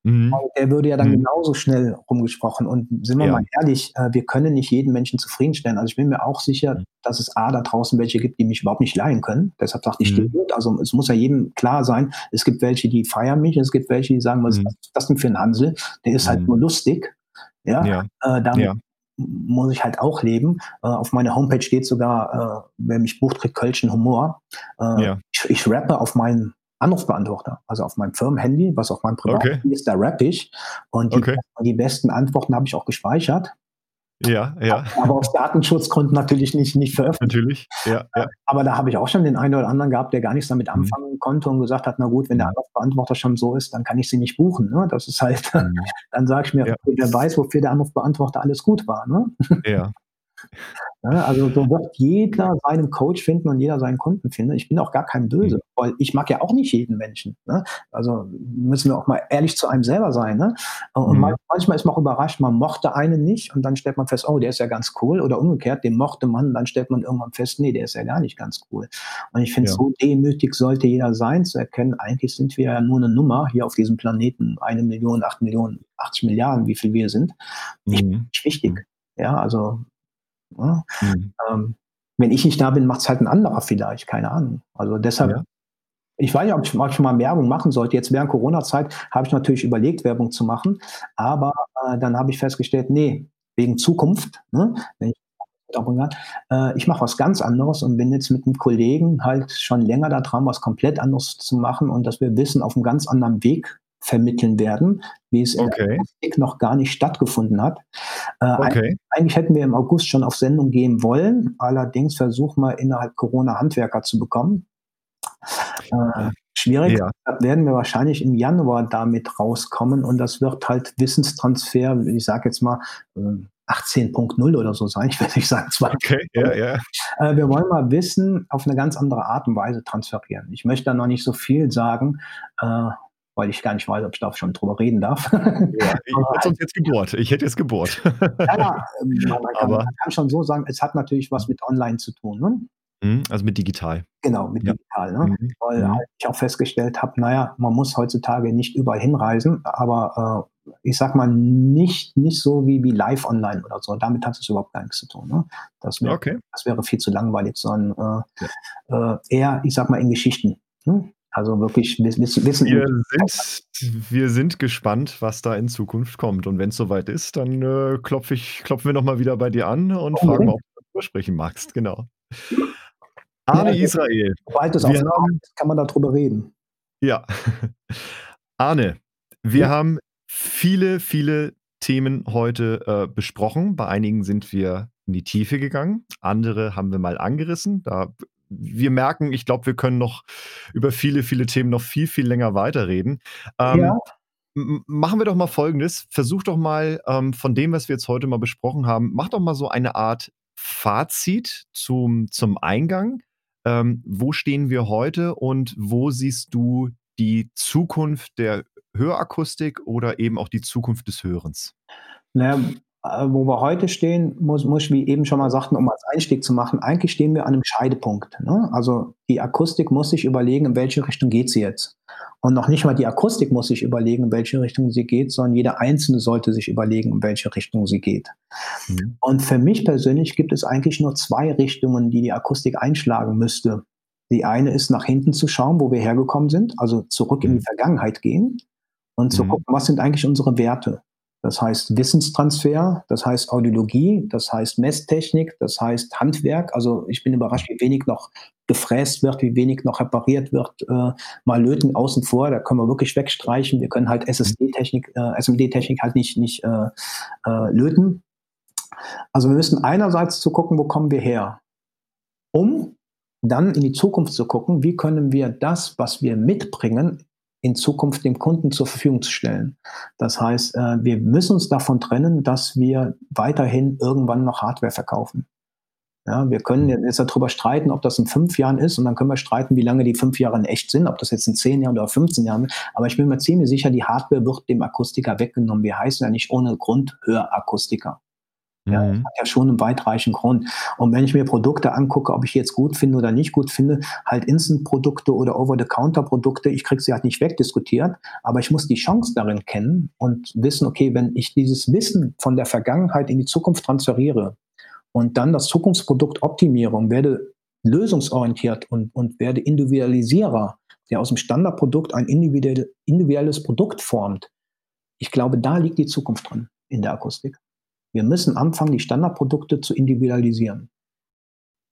Mhm. 0.05 0.35
Der 0.57 0.71
würde 0.71 0.91
ja 0.91 0.99
dann 0.99 1.09
mhm. 1.09 1.17
genauso 1.17 1.55
schnell 1.55 1.97
rumgesprochen. 2.11 2.67
Und 2.67 2.89
sind 3.07 3.19
wir 3.19 3.27
ja. 3.27 3.33
mal 3.33 3.45
ehrlich, 3.59 3.93
äh, 3.97 4.11
wir 4.13 4.25
können 4.27 4.53
nicht 4.53 4.71
jeden 4.71 4.93
Menschen 4.93 5.19
zufriedenstellen. 5.19 5.79
Also 5.79 5.93
ich 5.93 5.97
bin 5.97 6.09
mir 6.09 6.25
auch 6.25 6.41
sicher, 6.41 6.75
mhm. 6.75 6.85
dass 7.03 7.21
es 7.21 7.35
A, 7.37 7.51
da 7.51 7.63
draußen 7.63 7.99
welche 7.99 8.19
gibt, 8.19 8.39
die 8.39 8.45
mich 8.45 8.61
überhaupt 8.63 8.83
nicht 8.83 8.97
leihen 8.97 9.23
können. 9.23 9.55
Deshalb 9.59 9.83
sagt 9.83 9.97
ich, 10.01 10.17
mhm. 10.17 10.31
gut. 10.31 10.53
Also 10.53 10.79
es 10.81 10.93
muss 10.93 11.09
ja 11.09 11.15
jedem 11.15 11.53
klar 11.55 11.85
sein, 11.85 12.13
es 12.33 12.45
gibt 12.45 12.61
welche, 12.61 12.91
die 12.91 13.05
feiern 13.05 13.41
mich, 13.41 13.57
es 13.57 13.73
gibt 13.73 13.89
welche, 13.89 14.13
die 14.13 14.21
sagen, 14.21 14.45
was 14.45 14.59
mhm. 14.59 14.67
ist 14.67 14.91
das 14.93 15.07
denn 15.07 15.17
für 15.17 15.29
ein 15.29 15.39
Hansel? 15.39 15.75
Der 16.05 16.15
ist 16.15 16.29
halt 16.29 16.41
mhm. 16.41 16.47
nur 16.47 16.59
lustig. 16.59 17.15
Ja, 17.65 17.85
ja. 17.87 18.01
Äh, 18.21 18.43
damit 18.43 18.61
ja. 18.63 18.75
muss 19.17 19.73
ich 19.73 19.83
halt 19.85 19.99
auch 20.01 20.23
leben. 20.23 20.59
Äh, 20.83 20.89
auf 20.89 21.15
meiner 21.15 21.35
Homepage 21.35 21.63
steht 21.63 21.87
sogar, 21.87 22.67
äh, 22.67 22.69
wer 22.77 22.99
mich 22.99 23.21
bucht, 23.21 23.39
kriegt 23.39 23.55
Kölschen 23.55 23.91
Humor. 23.91 24.43
Äh, 24.79 25.17
ich, 25.33 25.49
ich 25.49 25.67
rappe 25.67 25.99
auf 25.99 26.15
meinen 26.15 26.53
Anrufbeantworter. 26.85 27.61
Also 27.66 27.85
auf 27.85 27.97
meinem 27.97 28.14
Firmenhandy, 28.14 28.72
was 28.76 28.91
auf 28.91 29.03
meinem 29.03 29.16
Privathandy 29.16 29.59
okay. 29.59 29.72
ist, 29.72 29.89
da 29.89 29.95
rapp 29.97 30.20
ich. 30.22 30.53
Und 30.91 31.12
die, 31.12 31.18
okay. 31.18 31.37
die 31.61 31.74
besten 31.74 32.11
Antworten 32.11 32.55
habe 32.55 32.66
ich 32.66 32.74
auch 32.74 32.85
gespeichert. 32.85 33.53
Ja, 34.24 34.55
ja. 34.61 34.85
Aber 35.03 35.14
aus 35.14 35.32
Datenschutzgründen 35.32 36.14
natürlich 36.14 36.55
nicht, 36.55 36.76
nicht 36.76 36.95
veröffentlicht. 36.95 37.35
Natürlich, 37.35 37.68
ja, 37.85 38.05
ja. 38.14 38.26
Aber 38.47 38.64
da 38.64 38.76
habe 38.76 38.89
ich 38.89 38.97
auch 38.97 39.09
schon 39.09 39.24
den 39.24 39.37
einen 39.37 39.55
oder 39.55 39.68
anderen 39.68 39.91
gehabt, 39.91 40.12
der 40.12 40.20
gar 40.20 40.35
nichts 40.35 40.49
damit 40.49 40.68
mhm. 40.68 40.82
anfangen 40.82 41.12
mhm. 41.12 41.18
konnte 41.18 41.51
und 41.51 41.61
gesagt 41.61 41.87
hat, 41.87 41.99
na 41.99 42.07
gut, 42.07 42.28
wenn 42.30 42.39
der 42.39 42.47
mhm. 42.47 42.55
Anrufbeantworter 42.57 43.14
schon 43.16 43.37
so 43.37 43.57
ist, 43.57 43.74
dann 43.74 43.85
kann 43.85 43.99
ich 43.99 44.09
sie 44.09 44.16
nicht 44.16 44.37
buchen. 44.37 44.70
Ne? 44.70 44.87
Das 44.89 45.09
ist 45.09 45.20
halt, 45.20 45.53
mhm. 45.53 45.74
dann 46.12 46.26
sage 46.26 46.49
ich 46.49 46.55
mir, 46.55 46.66
ja. 46.66 46.74
wer 46.85 47.12
weiß, 47.12 47.37
wofür 47.39 47.61
der 47.61 47.72
Anrufbeantworter 47.72 48.41
alles 48.41 48.62
gut 48.62 48.87
war. 48.87 49.07
Ne? 49.09 49.26
Ja, 49.66 49.93
also 51.11 51.51
so 51.51 51.69
wird 51.69 51.97
jeder 51.97 52.55
seinen 52.67 52.91
Coach 52.91 53.23
finden 53.23 53.49
und 53.49 53.61
jeder 53.61 53.79
seinen 53.79 53.99
Kunden 53.99 54.31
finden. 54.31 54.53
Ich 54.53 54.69
bin 54.69 54.79
auch 54.79 54.91
gar 54.91 55.05
kein 55.05 55.29
Böse, 55.29 55.57
mhm. 55.57 55.61
weil 55.77 55.93
ich 55.99 56.15
mag 56.15 56.31
ja 56.31 56.41
auch 56.41 56.53
nicht 56.53 56.73
jeden 56.73 56.97
Menschen. 56.97 57.37
Ne? 57.45 57.63
Also 57.93 58.27
müssen 58.31 58.91
wir 58.91 58.97
auch 58.97 59.07
mal 59.07 59.21
ehrlich 59.29 59.57
zu 59.57 59.69
einem 59.69 59.85
selber 59.85 60.13
sein. 60.13 60.39
Ne? 60.39 60.55
Und 60.95 61.19
mhm. 61.19 61.35
manchmal 61.49 61.77
ist 61.77 61.85
man 61.85 61.95
auch 61.95 61.99
überrascht, 61.99 62.41
man 62.41 62.55
mochte 62.55 62.95
einen 62.97 63.23
nicht 63.23 63.55
und 63.55 63.63
dann 63.63 63.77
stellt 63.77 63.99
man 63.99 64.09
fest, 64.09 64.27
oh, 64.27 64.39
der 64.39 64.51
ist 64.51 64.59
ja 64.59 64.67
ganz 64.67 64.95
cool. 65.03 65.21
Oder 65.21 65.39
umgekehrt, 65.39 65.85
den 65.85 65.97
mochte 65.97 66.27
man, 66.27 66.55
dann 66.55 66.67
stellt 66.67 66.91
man 66.91 67.03
irgendwann 67.03 67.33
fest, 67.33 67.61
nee, 67.61 67.73
der 67.73 67.85
ist 67.85 67.95
ja 67.95 68.05
gar 68.05 68.21
nicht 68.21 68.39
ganz 68.39 68.63
cool. 68.73 68.89
Und 69.33 69.43
ich 69.43 69.53
finde, 69.53 69.71
ja. 69.71 69.77
so 69.77 69.93
demütig 70.01 70.55
sollte 70.55 70.87
jeder 70.87 71.15
sein, 71.15 71.45
zu 71.45 71.59
erkennen, 71.59 71.95
eigentlich 71.99 72.35
sind 72.35 72.57
wir 72.57 72.65
ja 72.65 72.81
nur 72.81 72.97
eine 72.97 73.09
Nummer 73.09 73.49
hier 73.53 73.67
auf 73.67 73.75
diesem 73.75 73.99
Planeten. 73.99 74.57
Eine 74.61 74.83
Million, 74.83 75.23
acht 75.23 75.43
Millionen, 75.43 75.85
80 75.99 76.25
Milliarden, 76.25 76.67
wie 76.67 76.75
viel 76.75 76.93
wir 76.93 77.09
sind. 77.09 77.33
Nicht, 77.85 78.05
mhm. 78.05 78.29
nicht 78.33 78.45
wichtig. 78.45 78.87
Ja, 79.17 79.37
also 79.37 79.81
Ne? 80.59 80.85
Mhm. 81.01 81.33
Ähm, 81.51 81.75
wenn 82.19 82.31
ich 82.31 82.45
nicht 82.45 82.61
da 82.61 82.71
bin, 82.71 82.87
macht 82.87 83.01
es 83.01 83.09
halt 83.09 83.21
ein 83.21 83.27
anderer 83.27 83.61
vielleicht, 83.61 84.07
keine 84.07 84.31
Ahnung. 84.31 84.63
Also 84.75 84.99
deshalb, 84.99 85.33
ja. 85.33 85.43
ich 86.17 86.33
weiß 86.33 86.45
nicht, 86.45 86.55
ob 86.55 86.65
ich, 86.65 86.79
ob 86.79 86.91
ich 86.91 86.99
mal 86.99 87.19
Werbung 87.19 87.49
machen 87.49 87.73
sollte. 87.73 87.97
Jetzt 87.97 88.13
während 88.13 88.31
Corona-Zeit 88.31 88.95
habe 89.11 89.27
ich 89.27 89.33
natürlich 89.33 89.65
überlegt, 89.65 90.05
Werbung 90.05 90.31
zu 90.31 90.45
machen, 90.45 90.81
aber 91.17 91.53
äh, 91.87 91.99
dann 91.99 92.17
habe 92.17 92.31
ich 92.31 92.39
festgestellt, 92.39 92.91
nee, 92.91 93.27
wegen 93.57 93.79
Zukunft, 93.79 94.41
ne, 94.53 94.75
wenn 94.99 95.11
ich 95.11 95.17
äh, 96.51 96.77
ich 96.77 96.87
mache 96.87 97.01
was 97.01 97.17
ganz 97.17 97.41
anderes 97.41 97.83
und 97.83 97.97
bin 97.97 98.13
jetzt 98.13 98.31
mit 98.31 98.47
einem 98.47 98.55
Kollegen 98.55 99.25
halt 99.25 99.51
schon 99.51 99.81
länger 99.81 100.09
da 100.09 100.21
dran, 100.21 100.47
was 100.47 100.61
komplett 100.61 101.01
anderes 101.01 101.37
zu 101.39 101.57
machen 101.57 101.91
und 101.91 102.07
dass 102.07 102.21
wir 102.21 102.37
Wissen 102.37 102.63
auf 102.63 102.77
einem 102.77 102.85
ganz 102.85 103.09
anderen 103.09 103.43
Weg 103.43 103.81
vermitteln 104.05 104.59
werden, 104.59 105.03
wie 105.31 105.43
es 105.43 105.55
in 105.55 105.67
okay. 105.67 105.87
der 105.87 105.95
Akustik 105.95 106.39
noch 106.39 106.59
gar 106.59 106.77
nicht 106.77 106.93
stattgefunden 106.93 107.63
hat. 107.63 107.79
Äh, 108.41 108.53
okay. 108.59 108.97
Eigentlich 109.09 109.37
hätten 109.37 109.55
wir 109.55 109.65
im 109.65 109.75
August 109.75 110.09
schon 110.09 110.23
auf 110.23 110.37
Sendung 110.37 110.71
gehen 110.71 111.03
wollen, 111.03 111.55
allerdings 111.59 112.17
versuchen 112.17 112.61
wir 112.61 112.79
innerhalb 112.79 113.17
Corona 113.17 113.59
Handwerker 113.59 114.03
zu 114.03 114.19
bekommen. 114.19 114.67
Äh, 115.91 116.31
schwierig. 116.53 116.99
Ja. 116.99 117.11
Werden 117.41 117.65
wir 117.65 117.73
wahrscheinlich 117.73 118.23
im 118.23 118.35
Januar 118.35 118.87
damit 118.87 119.41
rauskommen 119.41 120.05
und 120.05 120.19
das 120.19 120.43
wird 120.43 120.69
halt 120.69 120.93
Wissenstransfer, 120.99 121.99
ich 122.07 122.25
sage 122.27 122.51
jetzt 122.51 122.61
mal, 122.61 122.81
18.0 123.67 124.53
äh, 124.53 124.57
oder 124.57 124.75
so 124.75 124.87
sein, 124.87 125.09
ich 125.11 125.19
will 125.19 125.29
nicht 125.35 125.49
sagen 125.49 125.71
2. 125.71 125.93
Okay, 125.93 126.27
ja, 126.35 126.55
ja. 126.55 126.75
Äh, 127.19 127.37
wir 127.37 127.49
wollen 127.49 127.69
mal 127.69 127.91
Wissen 127.91 128.45
auf 128.51 128.67
eine 128.67 128.77
ganz 128.77 128.99
andere 128.99 129.25
Art 129.25 129.49
und 129.49 129.57
Weise 129.57 129.83
transferieren. 129.83 130.49
Ich 130.53 130.67
möchte 130.67 130.85
da 130.85 130.93
noch 130.93 131.07
nicht 131.07 131.25
so 131.25 131.33
viel 131.33 131.73
sagen, 131.73 132.21
weil 133.35 133.51
ich 133.51 133.62
gar 133.62 133.74
nicht 133.74 133.89
weiß, 133.89 134.05
ob 134.05 134.14
ich 134.14 134.20
da 134.20 134.32
schon 134.32 134.53
drüber 134.53 134.78
reden 134.78 135.01
darf. 135.01 135.32
Ja, 135.32 135.95
ich 136.05 136.14
hätte 136.35 136.49
uns 136.49 136.59
jetzt 136.61 136.74
gebohrt. 136.74 137.14
Ich 137.14 137.30
hätte 137.30 137.45
es 137.45 137.57
gebohrt. 137.57 138.01
ja, 138.05 138.85
ähm, 139.01 139.14
man, 139.28 139.43
man, 139.43 139.55
kann, 139.55 139.70
man, 139.70 139.87
kann, 140.03 140.11
schon 140.11 140.28
so 140.28 140.43
sagen, 140.43 140.64
es 140.68 140.80
hat 140.80 140.95
natürlich 140.95 141.30
was 141.30 141.49
mit 141.49 141.61
Online 141.62 141.97
zu 141.97 142.12
tun. 142.12 142.41
Ne? 142.41 142.61
Mhm, 143.05 143.22
also 143.30 143.45
mit 143.45 143.59
digital. 143.59 144.05
Genau, 144.22 144.49
mit 144.49 144.64
ja. 144.64 144.72
digital. 144.72 145.12
Ne? 145.12 145.37
Mhm. 145.39 145.51
Weil 145.61 145.85
mhm. 145.85 145.95
Halt 145.95 146.09
ich 146.18 146.26
auch 146.26 146.37
festgestellt 146.37 147.03
habe, 147.03 147.20
naja, 147.20 147.55
man 147.59 147.74
muss 147.74 147.97
heutzutage 147.97 148.53
nicht 148.53 148.76
überall 148.76 149.01
hinreisen, 149.01 149.61
aber 149.64 150.49
äh, 150.66 150.70
ich 150.82 150.97
sag 150.97 151.14
mal, 151.14 151.28
nicht, 151.28 152.16
nicht 152.16 152.41
so 152.41 152.66
wie, 152.66 152.82
wie 152.82 152.93
live 152.93 153.26
online 153.26 153.62
oder 153.64 153.78
so. 153.80 153.97
Damit 153.97 154.24
hat 154.24 154.39
es 154.39 154.49
überhaupt 154.49 154.72
gar 154.72 154.82
nichts 154.82 154.99
zu 154.99 155.07
tun. 155.07 155.28
Ne? 155.28 155.45
Das, 155.80 156.01
wär, 156.01 156.12
okay. 156.12 156.39
das 156.53 156.64
wäre 156.64 156.82
viel 156.82 156.99
zu 156.99 157.11
langweilig, 157.11 157.57
sondern 157.57 158.24
äh, 158.39 158.45
ja. 158.91 159.14
äh, 159.14 159.18
eher, 159.28 159.61
ich 159.64 159.74
sag 159.74 159.91
mal, 159.91 160.01
in 160.01 160.11
Geschichten. 160.11 160.57
Ne? 160.87 161.12
Also 161.35 161.59
wirklich 161.59 161.99
wissen. 161.99 162.47
Wir 162.47 162.53
sind, 162.53 164.11
wir 164.11 164.28
sind 164.30 164.61
gespannt, 164.61 165.16
was 165.20 165.43
da 165.43 165.57
in 165.57 165.66
Zukunft 165.66 166.16
kommt. 166.16 166.47
Und 166.47 166.59
wenn 166.59 166.68
es 166.68 166.76
soweit 166.76 167.09
ist, 167.09 167.37
dann 167.37 167.61
äh, 167.61 167.99
klopfe 168.01 168.35
ich, 168.35 168.62
klopfen 168.62 168.91
wir 168.91 168.93
nochmal 168.93 169.18
wieder 169.18 169.37
bei 169.37 169.51
dir 169.51 169.66
an 169.66 169.91
und 169.91 170.14
okay. 170.14 170.26
fragen, 170.26 170.49
ob 170.49 170.61
du 170.61 170.82
darüber 170.82 171.03
sprechen 171.03 171.35
magst. 171.35 171.74
Genau. 171.74 172.07
Arne 173.47 173.76
ja, 173.76 173.82
Israel. 173.82 174.32
Sobald 174.47 174.76
es 174.76 174.85
auf 174.85 174.95
haben, 174.95 175.41
kann 175.57 175.66
man 175.66 175.76
darüber 175.76 176.12
reden. 176.12 176.55
Ja. 177.03 177.26
Arne, 178.57 178.99
wir 179.43 179.62
ja. 179.62 179.68
haben 179.68 179.99
viele, 180.28 181.01
viele 181.01 181.55
Themen 181.80 182.26
heute 182.28 182.80
äh, 182.87 183.12
besprochen. 183.12 183.74
Bei 183.74 183.89
einigen 183.89 184.22
sind 184.22 184.53
wir 184.53 184.89
in 185.07 185.14
die 185.14 185.24
Tiefe 185.24 185.59
gegangen, 185.59 186.07
andere 186.20 186.76
haben 186.76 186.93
wir 186.93 187.01
mal 187.01 187.18
angerissen. 187.18 187.82
Da 187.82 188.14
wir 188.59 188.91
merken, 188.91 189.33
ich 189.33 189.45
glaube, 189.45 189.67
wir 189.67 189.75
können 189.75 189.99
noch 189.99 190.25
über 190.73 190.93
viele, 190.93 191.23
viele 191.23 191.47
Themen 191.47 191.71
noch 191.71 191.81
viel, 191.81 192.07
viel 192.07 192.27
länger 192.27 192.55
weiterreden. 192.55 193.21
Ähm, 193.59 193.81
ja. 193.81 193.99
Machen 194.55 195.19
wir 195.19 195.25
doch 195.25 195.35
mal 195.35 195.49
Folgendes. 195.49 196.07
Versuch 196.11 196.45
doch 196.45 196.57
mal 196.57 197.01
ähm, 197.07 197.33
von 197.33 197.55
dem, 197.55 197.73
was 197.73 197.89
wir 197.89 197.95
jetzt 197.95 198.07
heute 198.09 198.27
mal 198.27 198.39
besprochen 198.39 198.87
haben, 198.87 199.11
mach 199.13 199.29
doch 199.29 199.41
mal 199.41 199.55
so 199.55 199.69
eine 199.69 199.97
Art 199.97 200.33
Fazit 200.55 201.65
zum, 201.73 202.31
zum 202.31 202.57
Eingang. 202.59 203.21
Ähm, 203.67 204.03
wo 204.07 204.33
stehen 204.33 204.71
wir 204.71 204.89
heute 204.89 205.35
und 205.35 205.75
wo 205.79 206.11
siehst 206.11 206.55
du 206.55 206.91
die 207.19 207.51
Zukunft 207.55 208.39
der 208.39 208.65
Hörakustik 208.97 209.81
oder 209.87 210.19
eben 210.19 210.39
auch 210.39 210.49
die 210.49 210.61
Zukunft 210.61 211.09
des 211.09 211.25
Hörens? 211.25 211.75
Naja, 212.35 212.61
wo 213.05 213.45
wir 213.45 213.61
heute 213.61 213.87
stehen, 213.87 214.35
muss, 214.41 214.65
muss 214.65 214.85
ich, 214.85 214.91
wie 214.91 215.07
eben 215.07 215.27
schon 215.27 215.39
mal 215.39 215.51
sagten, 215.51 215.77
um 215.77 215.87
als 215.91 216.03
Einstieg 216.15 216.43
zu 216.43 216.55
machen, 216.55 216.79
eigentlich 216.79 217.13
stehen 217.13 217.35
wir 217.35 217.47
an 217.47 217.53
einem 217.53 217.63
Scheidepunkt. 217.63 218.41
Ne? 218.41 218.71
Also 218.73 219.15
die 219.29 219.43
Akustik 219.43 219.91
muss 219.91 220.09
sich 220.09 220.25
überlegen, 220.25 220.65
in 220.65 220.77
welche 220.77 221.07
Richtung 221.07 221.29
geht 221.29 221.51
sie 221.51 221.61
jetzt. 221.61 221.99
Und 222.41 222.55
noch 222.55 222.67
nicht 222.67 222.87
mal 222.87 222.95
die 222.95 223.07
Akustik 223.07 223.53
muss 223.53 223.69
sich 223.69 223.83
überlegen, 223.83 224.25
in 224.25 224.33
welche 224.33 224.61
Richtung 224.61 224.91
sie 224.91 225.05
geht, 225.07 225.33
sondern 225.33 225.55
jeder 225.55 225.81
Einzelne 225.83 226.19
sollte 226.19 226.55
sich 226.55 226.69
überlegen, 226.69 227.13
in 227.13 227.23
welche 227.23 227.55
Richtung 227.55 227.87
sie 227.87 228.01
geht. 228.01 228.31
Mhm. 228.89 229.19
Und 229.21 229.43
für 229.43 229.59
mich 229.59 229.85
persönlich 229.85 230.35
gibt 230.35 230.53
es 230.53 230.65
eigentlich 230.65 230.99
nur 230.99 231.15
zwei 231.15 231.53
Richtungen, 231.53 232.11
die 232.11 232.23
die 232.23 232.33
Akustik 232.33 232.81
einschlagen 232.81 233.37
müsste. 233.37 233.83
Die 234.33 234.47
eine 234.47 234.73
ist, 234.73 234.91
nach 234.91 235.05
hinten 235.05 235.35
zu 235.35 235.47
schauen, 235.47 235.79
wo 235.79 235.93
wir 235.93 236.01
hergekommen 236.01 236.49
sind, 236.49 236.73
also 236.79 237.03
zurück 237.03 237.45
in 237.45 237.51
die 237.51 237.59
mhm. 237.59 237.65
Vergangenheit 237.65 238.23
gehen 238.23 238.57
und 239.15 239.33
zu 239.33 239.45
mhm. 239.45 239.49
gucken, 239.49 239.67
was 239.69 239.85
sind 239.85 240.01
eigentlich 240.01 240.27
unsere 240.27 240.57
Werte. 240.57 241.03
Das 241.45 241.61
heißt 241.61 241.99
Wissenstransfer, 241.99 243.05
das 243.07 243.27
heißt 243.27 243.53
Audiologie, 243.53 244.27
das 244.31 244.51
heißt 244.51 244.79
Messtechnik, 244.79 245.55
das 245.61 245.79
heißt 245.79 246.19
Handwerk. 246.19 246.75
Also 246.75 247.05
ich 247.09 247.23
bin 247.23 247.35
überrascht, 247.35 247.69
wie 247.69 247.79
wenig 247.85 248.07
noch 248.07 248.31
gefräst 248.66 249.23
wird, 249.23 249.43
wie 249.43 249.55
wenig 249.55 249.85
noch 249.85 250.01
repariert 250.01 250.55
wird. 250.55 250.73
Äh, 250.89 251.12
mal 251.45 251.62
löten 251.62 251.95
außen 251.95 252.23
vor, 252.23 252.51
da 252.51 252.61
können 252.61 252.81
wir 252.81 252.89
wirklich 252.89 253.15
wegstreichen. 253.15 253.83
Wir 253.83 253.91
können 253.91 254.09
halt 254.09 254.27
SSD-Technik, 254.27 255.12
äh, 255.15 255.39
SMD-Technik 255.39 256.01
halt 256.01 256.15
nicht, 256.15 256.39
nicht 256.39 256.65
äh, 256.65 256.87
äh, 257.47 257.71
löten. 257.73 258.23
Also 259.35 259.51
wir 259.51 259.57
müssen 259.57 259.85
einerseits 259.85 260.41
zu 260.41 260.51
gucken, 260.51 260.79
wo 260.79 260.85
kommen 260.85 261.11
wir 261.11 261.21
her, 261.21 261.61
um 262.55 262.97
dann 263.43 263.75
in 263.75 263.83
die 263.83 263.93
Zukunft 263.93 264.33
zu 264.33 264.47
gucken, 264.47 264.83
wie 264.83 264.97
können 264.97 265.31
wir 265.31 265.51
das, 265.51 265.99
was 265.99 266.23
wir 266.23 266.37
mitbringen, 266.39 267.27
in 267.65 267.74
Zukunft 267.74 268.24
dem 268.24 268.39
Kunden 268.39 268.70
zur 268.70 268.86
Verfügung 268.86 269.23
zu 269.23 269.31
stellen. 269.31 269.78
Das 270.19 270.39
heißt, 270.39 270.74
äh, 270.74 271.03
wir 271.03 271.16
müssen 271.16 271.55
uns 271.55 271.70
davon 271.70 271.99
trennen, 271.99 272.43
dass 272.43 272.77
wir 272.77 273.16
weiterhin 273.31 273.97
irgendwann 274.03 274.45
noch 274.45 274.61
Hardware 274.61 274.93
verkaufen. 274.93 275.47
Ja, 276.27 276.49
wir 276.51 276.61
können 276.61 276.89
jetzt 276.89 277.19
darüber 277.19 277.49
streiten, 277.49 277.91
ob 277.91 278.03
das 278.03 278.19
in 278.19 278.27
fünf 278.27 278.59
Jahren 278.59 278.78
ist 278.78 278.99
und 278.99 279.07
dann 279.07 279.15
können 279.15 279.31
wir 279.31 279.39
streiten, 279.39 279.77
wie 279.77 279.82
lange 279.82 280.05
die 280.05 280.15
fünf 280.15 280.39
Jahre 280.39 280.59
in 280.59 280.66
echt 280.66 280.91
sind, 280.91 281.07
ob 281.07 281.16
das 281.19 281.31
jetzt 281.31 281.47
in 281.47 281.55
zehn 281.55 281.81
Jahren 281.81 281.99
oder 281.99 282.07
15 282.07 282.45
Jahren 282.45 282.66
ist. 282.66 282.74
Aber 282.93 283.07
ich 283.07 283.16
bin 283.16 283.28
mir 283.28 283.39
ziemlich 283.39 283.69
sicher, 283.69 283.91
die 283.91 284.05
Hardware 284.05 284.45
wird 284.45 284.69
dem 284.69 284.82
Akustiker 284.82 285.39
weggenommen. 285.39 285.82
Wir 285.82 285.99
heißen 285.99 286.24
ja 286.24 286.31
nicht 286.31 286.51
ohne 286.51 286.77
Grund 286.77 287.19
Hörakustiker. 287.24 288.20
Ja, 288.86 289.06
das 289.06 289.16
mhm. 289.16 289.24
hat 289.24 289.32
ja 289.39 289.47
schon 289.47 289.69
einen 289.69 289.81
weitreichenden 289.81 290.39
Grund. 290.39 290.69
Und 290.98 291.12
wenn 291.12 291.24
ich 291.24 291.32
mir 291.32 291.44
Produkte 291.44 291.93
angucke, 291.93 292.35
ob 292.35 292.44
ich 292.44 292.52
jetzt 292.52 292.74
gut 292.74 292.97
finde 292.97 293.16
oder 293.16 293.32
nicht 293.32 293.52
gut 293.52 293.70
finde, 293.70 294.01
halt 294.27 294.44
Instant-Produkte 294.44 295.35
oder 295.35 295.59
Over-the-Counter-Produkte, 295.59 296.69
ich 296.69 296.85
kriege 296.85 297.01
sie 297.01 297.12
halt 297.12 297.24
nicht 297.24 297.40
wegdiskutiert, 297.40 298.16
aber 298.43 298.61
ich 298.61 298.70
muss 298.70 298.86
die 298.86 298.97
Chance 298.97 299.32
darin 299.35 299.65
kennen 299.65 300.11
und 300.19 300.52
wissen, 300.55 300.86
okay, 300.86 301.15
wenn 301.15 301.32
ich 301.35 301.55
dieses 301.55 301.90
Wissen 301.93 302.35
von 302.39 302.56
der 302.56 302.66
Vergangenheit 302.66 303.31
in 303.31 303.39
die 303.39 303.47
Zukunft 303.47 303.85
transferiere 303.86 304.56
und 305.12 305.39
dann 305.39 305.55
das 305.55 305.66
Zukunftsprodukt 305.66 306.43
optimiere 306.43 306.94
und 306.94 307.09
werde 307.09 307.55
lösungsorientiert 307.85 308.90
und, 308.90 309.15
und 309.15 309.40
werde 309.40 309.61
Individualisierer, 309.61 310.77
der 311.11 311.20
aus 311.20 311.28
dem 311.28 311.36
Standardprodukt 311.39 312.15
ein 312.15 312.27
individuelles 312.27 313.62
Produkt 313.62 314.02
formt, 314.02 314.51
ich 315.19 315.31
glaube, 315.31 315.56
da 315.56 315.78
liegt 315.78 315.97
die 315.97 316.06
Zukunft 316.06 316.51
drin 316.51 316.69
in 316.89 317.01
der 317.01 317.12
Akustik. 317.12 317.56
Wir 318.15 318.23
müssen 318.23 318.57
anfangen, 318.57 318.93
die 318.93 319.01
Standardprodukte 319.01 319.81
zu 319.81 319.93
individualisieren. 319.93 320.89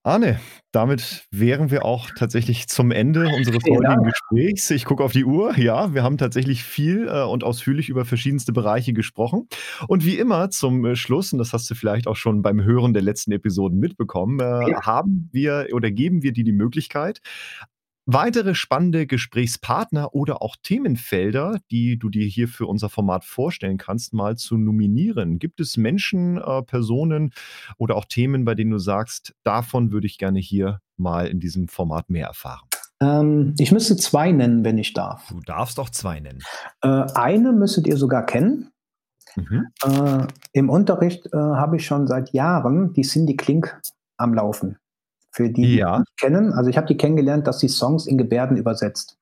Arne, 0.05 0.39
damit 0.73 1.27
wären 1.31 1.71
wir 1.71 1.85
auch 1.85 2.09
tatsächlich 2.11 2.67
zum 2.67 2.91
Ende 2.91 3.27
unseres 3.37 3.63
heutigen 3.63 4.03
Gesprächs. 4.03 4.69
Ich 4.69 4.83
gucke 4.83 5.01
auf 5.01 5.13
die 5.13 5.23
Uhr. 5.23 5.57
Ja, 5.57 5.93
wir 5.93 6.03
haben 6.03 6.17
tatsächlich 6.17 6.63
viel 6.63 7.07
äh, 7.07 7.23
und 7.23 7.45
ausführlich 7.45 7.87
über 7.87 8.03
verschiedenste 8.03 8.51
Bereiche 8.51 8.91
gesprochen. 8.91 9.47
Und 9.87 10.05
wie 10.05 10.17
immer 10.17 10.49
zum 10.49 10.83
äh, 10.85 10.97
Schluss, 10.97 11.31
und 11.31 11.39
das 11.39 11.53
hast 11.53 11.69
du 11.69 11.75
vielleicht 11.75 12.07
auch 12.07 12.17
schon 12.17 12.41
beim 12.41 12.61
Hören 12.63 12.93
der 12.93 13.01
letzten 13.01 13.31
Episoden 13.31 13.79
mitbekommen, 13.79 14.41
äh, 14.41 14.71
ja. 14.71 14.81
haben 14.85 15.29
wir 15.31 15.67
oder 15.71 15.89
geben 15.89 16.21
wir 16.21 16.33
dir 16.33 16.43
die 16.43 16.51
Möglichkeit, 16.51 17.21
Weitere 18.05 18.53
spannende 18.53 19.07
Gesprächspartner 19.07 20.13
oder 20.13 20.41
auch 20.41 20.57
Themenfelder, 20.61 21.59
die 21.71 21.97
du 21.97 22.09
dir 22.09 22.25
hier 22.25 22.49
für 22.49 22.67
unser 22.67 22.89
Format 22.89 23.23
vorstellen 23.23 23.77
kannst, 23.77 24.13
mal 24.13 24.35
zu 24.35 24.57
nominieren. 24.57 25.39
Gibt 25.39 25.61
es 25.61 25.77
Menschen, 25.77 26.37
äh, 26.37 26.63
Personen 26.63 27.31
oder 27.77 27.95
auch 27.95 28.03
Themen, 28.03 28.43
bei 28.43 28.55
denen 28.55 28.71
du 28.71 28.77
sagst, 28.77 29.33
davon 29.43 29.93
würde 29.93 30.07
ich 30.07 30.17
gerne 30.17 30.39
hier 30.39 30.81
mal 30.97 31.27
in 31.27 31.39
diesem 31.39 31.69
Format 31.69 32.09
mehr 32.09 32.27
erfahren? 32.27 32.67
Ähm, 33.01 33.55
ich 33.57 33.71
müsste 33.71 33.95
zwei 33.95 34.33
nennen, 34.33 34.65
wenn 34.65 34.77
ich 34.77 34.93
darf. 34.93 35.29
Du 35.29 35.39
darfst 35.39 35.79
auch 35.79 35.89
zwei 35.89 36.19
nennen. 36.19 36.39
Äh, 36.81 36.87
eine 36.87 37.53
müsstet 37.53 37.87
ihr 37.87 37.95
sogar 37.95 38.25
kennen. 38.25 38.69
Mhm. 39.35 39.67
Äh, 39.83 40.27
Im 40.51 40.69
Unterricht 40.69 41.27
äh, 41.27 41.37
habe 41.37 41.77
ich 41.77 41.85
schon 41.85 42.07
seit 42.07 42.33
Jahren 42.33 42.91
die 42.93 43.03
Cindy 43.03 43.35
Klink 43.35 43.79
am 44.17 44.33
Laufen. 44.33 44.77
Für 45.33 45.49
die, 45.49 45.77
ja. 45.77 45.95
die 45.95 45.99
mich 45.99 46.15
kennen, 46.19 46.53
also 46.53 46.69
ich 46.69 46.77
habe 46.77 46.87
die 46.87 46.97
kennengelernt, 46.97 47.47
dass 47.47 47.59
sie 47.59 47.67
Songs 47.67 48.05
in 48.05 48.17
Gebärden 48.17 48.55
übersetzt. 48.55 49.17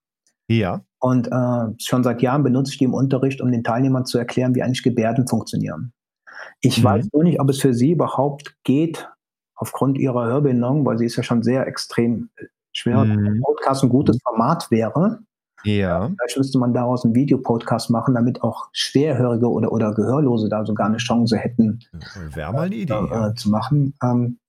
Ja. 0.47 0.81
Und 0.99 1.27
äh, 1.27 1.73
schon 1.79 2.03
seit 2.03 2.21
Jahren 2.21 2.43
benutze 2.43 2.73
ich 2.73 2.77
die 2.77 2.83
im 2.83 2.93
Unterricht, 2.93 3.41
um 3.41 3.51
den 3.51 3.63
Teilnehmern 3.63 4.05
zu 4.05 4.17
erklären, 4.17 4.53
wie 4.53 4.61
eigentlich 4.61 4.83
Gebärden 4.83 5.27
funktionieren. 5.27 5.93
Ich 6.59 6.79
mhm. 6.79 6.83
weiß 6.83 7.07
nur 7.13 7.23
nicht, 7.23 7.39
ob 7.39 7.49
es 7.49 7.59
für 7.59 7.73
sie 7.73 7.91
überhaupt 7.91 8.55
geht, 8.63 9.09
aufgrund 9.55 9.97
ihrer 9.97 10.25
Hörbehinderung, 10.25 10.85
weil 10.85 10.97
sie 10.97 11.05
ist 11.05 11.15
ja 11.15 11.23
schon 11.23 11.43
sehr 11.43 11.67
extrem 11.67 12.29
äh, 12.35 12.45
schwer. 12.73 13.05
Mhm. 13.05 13.41
Podcast 13.41 13.83
ein 13.83 13.89
gutes 13.89 14.19
Format 14.23 14.69
wäre. 14.69 15.19
Ja. 15.63 16.09
Vielleicht 16.17 16.37
müsste 16.37 16.57
man 16.57 16.73
daraus 16.73 17.05
einen 17.05 17.15
Videopodcast 17.15 17.89
machen, 17.91 18.15
damit 18.15 18.41
auch 18.41 18.69
Schwerhörige 18.73 19.47
oder, 19.47 19.71
oder 19.71 19.93
Gehörlose 19.93 20.49
da 20.49 20.65
sogar 20.65 20.87
eine 20.87 20.97
Chance 20.97 21.37
hätten, 21.37 21.79
Wäre 22.33 22.51
mal 22.51 22.63
eine 22.63 22.75
Idee. 22.75 22.93
Äh, 22.93 23.35
zu 23.35 23.49
machen. 23.49 23.93
Ähm, 24.03 24.39
äh, 24.39 24.40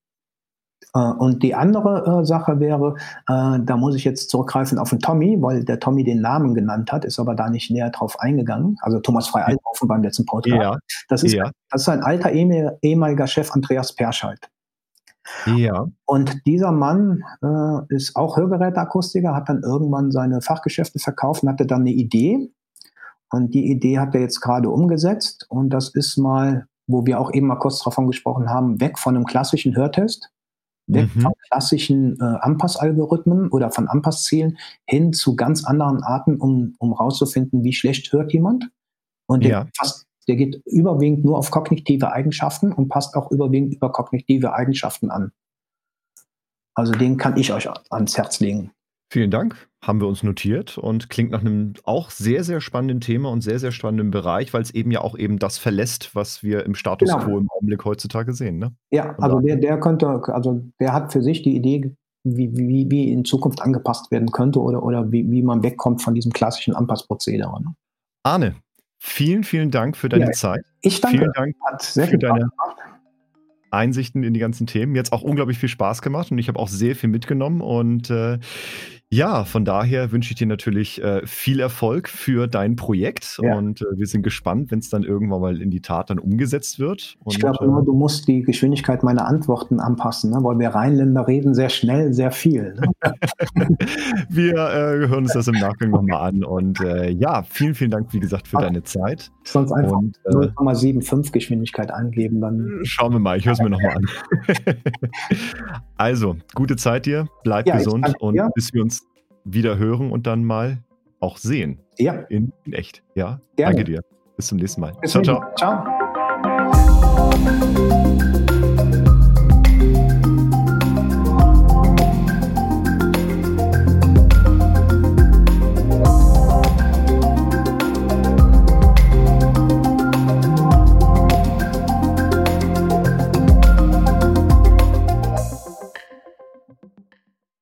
und 0.98 1.42
die 1.42 1.54
andere 1.54 2.20
äh, 2.20 2.24
Sache 2.24 2.60
wäre, 2.60 2.96
äh, 3.28 3.58
da 3.60 3.76
muss 3.76 3.94
ich 3.94 4.04
jetzt 4.04 4.28
zurückgreifen 4.28 4.78
auf 4.78 4.90
den 4.90 4.98
Tommy, 4.98 5.40
weil 5.40 5.64
der 5.64 5.80
Tommy 5.80 6.04
den 6.04 6.20
Namen 6.20 6.54
genannt 6.54 6.92
hat, 6.92 7.04
ist 7.04 7.18
aber 7.18 7.34
da 7.34 7.48
nicht 7.48 7.70
näher 7.70 7.90
drauf 7.90 8.20
eingegangen. 8.20 8.76
Also 8.82 9.00
Thomas 9.00 9.28
Frei 9.28 9.42
Althaufen 9.44 9.88
beim 9.88 10.02
letzten 10.02 10.26
Podcast. 10.26 10.60
Ja. 10.60 10.78
Das, 11.08 11.22
ist, 11.22 11.32
ja. 11.32 11.50
das 11.70 11.82
ist 11.82 11.88
ein 11.88 12.02
alter 12.02 12.30
ehemaliger 12.30 13.26
Chef 13.26 13.50
Andreas 13.52 13.94
Perscheid. 13.94 14.38
Ja. 15.46 15.88
Und 16.04 16.46
dieser 16.46 16.72
Mann 16.72 17.22
äh, 17.42 17.94
ist 17.94 18.16
auch 18.16 18.36
Hörgeräteakustiker, 18.36 19.34
hat 19.34 19.48
dann 19.48 19.62
irgendwann 19.62 20.10
seine 20.10 20.42
Fachgeschäfte 20.42 20.98
verkauft 20.98 21.42
und 21.42 21.48
hatte 21.48 21.66
dann 21.66 21.82
eine 21.82 21.92
Idee. 21.92 22.50
Und 23.30 23.54
die 23.54 23.70
Idee 23.70 23.98
hat 23.98 24.14
er 24.14 24.20
jetzt 24.20 24.40
gerade 24.40 24.68
umgesetzt. 24.68 25.46
Und 25.48 25.70
das 25.70 25.88
ist 25.94 26.18
mal, 26.18 26.66
wo 26.86 27.06
wir 27.06 27.18
auch 27.18 27.32
eben 27.32 27.46
mal 27.46 27.56
kurz 27.56 27.82
davon 27.82 28.08
gesprochen 28.08 28.50
haben, 28.50 28.80
weg 28.80 28.98
von 28.98 29.16
einem 29.16 29.24
klassischen 29.24 29.74
Hörtest 29.74 30.30
weg 30.86 31.14
mhm. 31.14 31.20
von 31.20 31.32
klassischen 31.48 32.20
äh, 32.20 32.24
Anpassalgorithmen 32.24 33.48
oder 33.50 33.70
von 33.70 33.88
Anpasszielen 33.88 34.58
hin 34.86 35.12
zu 35.12 35.36
ganz 35.36 35.64
anderen 35.64 36.02
Arten, 36.02 36.36
um, 36.36 36.74
um 36.78 36.92
rauszufinden, 36.92 37.64
wie 37.64 37.72
schlecht 37.72 38.12
hört 38.12 38.32
jemand. 38.32 38.70
Und 39.26 39.44
der, 39.44 39.50
ja. 39.50 39.66
fast, 39.76 40.06
der 40.28 40.36
geht 40.36 40.62
überwiegend 40.66 41.24
nur 41.24 41.38
auf 41.38 41.50
kognitive 41.50 42.12
Eigenschaften 42.12 42.72
und 42.72 42.88
passt 42.88 43.14
auch 43.14 43.30
überwiegend 43.30 43.74
über 43.74 43.90
kognitive 43.90 44.54
Eigenschaften 44.54 45.10
an. 45.10 45.32
Also 46.74 46.92
den 46.92 47.16
kann 47.16 47.36
ich 47.36 47.52
euch 47.52 47.68
ans 47.90 48.16
Herz 48.16 48.40
legen. 48.40 48.72
Vielen 49.12 49.30
Dank, 49.30 49.68
haben 49.82 50.00
wir 50.00 50.08
uns 50.08 50.22
notiert 50.22 50.78
und 50.78 51.10
klingt 51.10 51.32
nach 51.32 51.42
einem 51.42 51.74
auch 51.84 52.08
sehr, 52.08 52.44
sehr 52.44 52.62
spannenden 52.62 53.02
Thema 53.02 53.28
und 53.28 53.42
sehr, 53.42 53.58
sehr 53.58 53.70
spannenden 53.70 54.10
Bereich, 54.10 54.54
weil 54.54 54.62
es 54.62 54.70
eben 54.70 54.90
ja 54.90 55.02
auch 55.02 55.18
eben 55.18 55.38
das 55.38 55.58
verlässt, 55.58 56.16
was 56.16 56.42
wir 56.42 56.64
im 56.64 56.74
Status 56.74 57.10
genau. 57.10 57.22
quo 57.22 57.36
im 57.36 57.50
Augenblick 57.50 57.84
heutzutage 57.84 58.32
sehen. 58.32 58.58
Ne? 58.58 58.74
Ja, 58.90 59.14
also 59.18 59.40
der, 59.40 59.56
der 59.56 59.78
könnte, 59.80 60.08
also 60.08 60.62
der 60.80 60.94
hat 60.94 61.12
für 61.12 61.20
sich 61.20 61.42
die 61.42 61.54
Idee, 61.54 61.94
wie, 62.24 62.56
wie, 62.56 62.90
wie 62.90 63.12
in 63.12 63.26
Zukunft 63.26 63.60
angepasst 63.60 64.10
werden 64.10 64.30
könnte 64.32 64.62
oder, 64.62 64.82
oder 64.82 65.12
wie, 65.12 65.30
wie 65.30 65.42
man 65.42 65.62
wegkommt 65.62 66.00
von 66.00 66.14
diesem 66.14 66.32
klassischen 66.32 66.74
Anpassprozedere. 66.74 67.62
Ne? 67.62 67.74
Arne, 68.22 68.54
vielen, 68.98 69.44
vielen 69.44 69.70
Dank 69.70 69.98
für 69.98 70.08
deine 70.08 70.24
ja, 70.24 70.30
Zeit. 70.30 70.64
Ich 70.80 71.02
danke. 71.02 71.18
Vielen 71.18 71.32
Dank 71.34 71.82
für 72.08 72.16
deine 72.16 72.48
Einsichten 73.72 74.22
in 74.22 74.34
die 74.34 74.40
ganzen 74.40 74.66
Themen. 74.66 74.92
Mir 74.92 75.00
hat 75.00 75.06
es 75.06 75.12
auch 75.12 75.22
unglaublich 75.22 75.58
viel 75.58 75.68
Spaß 75.68 76.02
gemacht 76.02 76.30
und 76.30 76.38
ich 76.38 76.48
habe 76.48 76.58
auch 76.58 76.68
sehr 76.68 76.94
viel 76.94 77.08
mitgenommen 77.08 77.60
und 77.60 78.10
äh, 78.10 78.38
ja, 79.12 79.44
von 79.44 79.66
daher 79.66 80.10
wünsche 80.10 80.30
ich 80.30 80.38
dir 80.38 80.46
natürlich 80.46 81.02
äh, 81.02 81.20
viel 81.26 81.60
Erfolg 81.60 82.08
für 82.08 82.46
dein 82.46 82.76
Projekt 82.76 83.38
ja. 83.42 83.58
und 83.58 83.82
äh, 83.82 83.84
wir 83.94 84.06
sind 84.06 84.22
gespannt, 84.22 84.70
wenn 84.70 84.78
es 84.78 84.88
dann 84.88 85.02
irgendwann 85.02 85.42
mal 85.42 85.60
in 85.60 85.70
die 85.70 85.82
Tat 85.82 86.08
dann 86.08 86.18
umgesetzt 86.18 86.78
wird. 86.78 87.16
Und, 87.22 87.34
ich 87.34 87.38
glaube 87.38 87.62
nur, 87.66 87.82
äh, 87.82 87.84
du 87.84 87.92
musst 87.92 88.26
die 88.26 88.40
Geschwindigkeit 88.40 89.02
meiner 89.02 89.26
Antworten 89.26 89.80
anpassen, 89.80 90.30
ne? 90.30 90.38
weil 90.40 90.58
wir 90.58 90.70
Rheinländer 90.70 91.28
reden 91.28 91.54
sehr 91.54 91.68
schnell, 91.68 92.14
sehr 92.14 92.30
viel. 92.30 92.72
Ne? 92.72 93.12
wir 94.30 94.54
äh, 94.54 95.06
hören 95.06 95.24
uns 95.24 95.34
das 95.34 95.46
im 95.46 95.56
Nachgang 95.56 95.90
nochmal 95.90 96.30
an 96.30 96.42
und 96.42 96.80
äh, 96.80 97.10
ja, 97.10 97.42
vielen, 97.42 97.74
vielen 97.74 97.90
Dank, 97.90 98.14
wie 98.14 98.20
gesagt, 98.20 98.48
für 98.48 98.56
Ach, 98.56 98.62
deine 98.62 98.82
Zeit. 98.82 99.30
Sonst 99.44 99.72
einfach 99.72 100.00
0,75 100.24 101.26
äh, 101.26 101.30
Geschwindigkeit 101.32 101.90
angeben, 101.90 102.40
dann. 102.40 102.80
Schauen 102.84 103.12
wir 103.12 103.18
mal, 103.18 103.36
ich 103.36 103.44
höre 103.44 103.52
es 103.52 103.60
mir 103.60 103.68
nochmal 103.68 103.96
an. 103.96 104.06
also, 106.02 106.36
gute 106.54 106.74
Zeit 106.74 107.06
dir, 107.06 107.28
bleib 107.44 107.68
ja, 107.68 107.76
gesund 107.76 108.12
und 108.18 108.36
bis 108.54 108.74
wir 108.74 108.82
uns 108.82 109.06
wieder 109.44 109.78
hören 109.78 110.10
und 110.10 110.26
dann 110.26 110.42
mal 110.44 110.78
auch 111.20 111.36
sehen. 111.36 111.78
Ja. 111.96 112.14
In, 112.28 112.52
in 112.64 112.72
echt. 112.72 113.04
Ja. 113.14 113.40
Gerne. 113.54 113.76
Danke 113.76 113.84
dir. 113.84 114.00
Bis 114.36 114.48
zum 114.48 114.58
nächsten 114.58 114.80
Mal. 114.80 114.94
Bis 115.00 115.12
ciao, 115.12 115.22
ciao. 115.22 115.44
Ciao. 115.56 115.84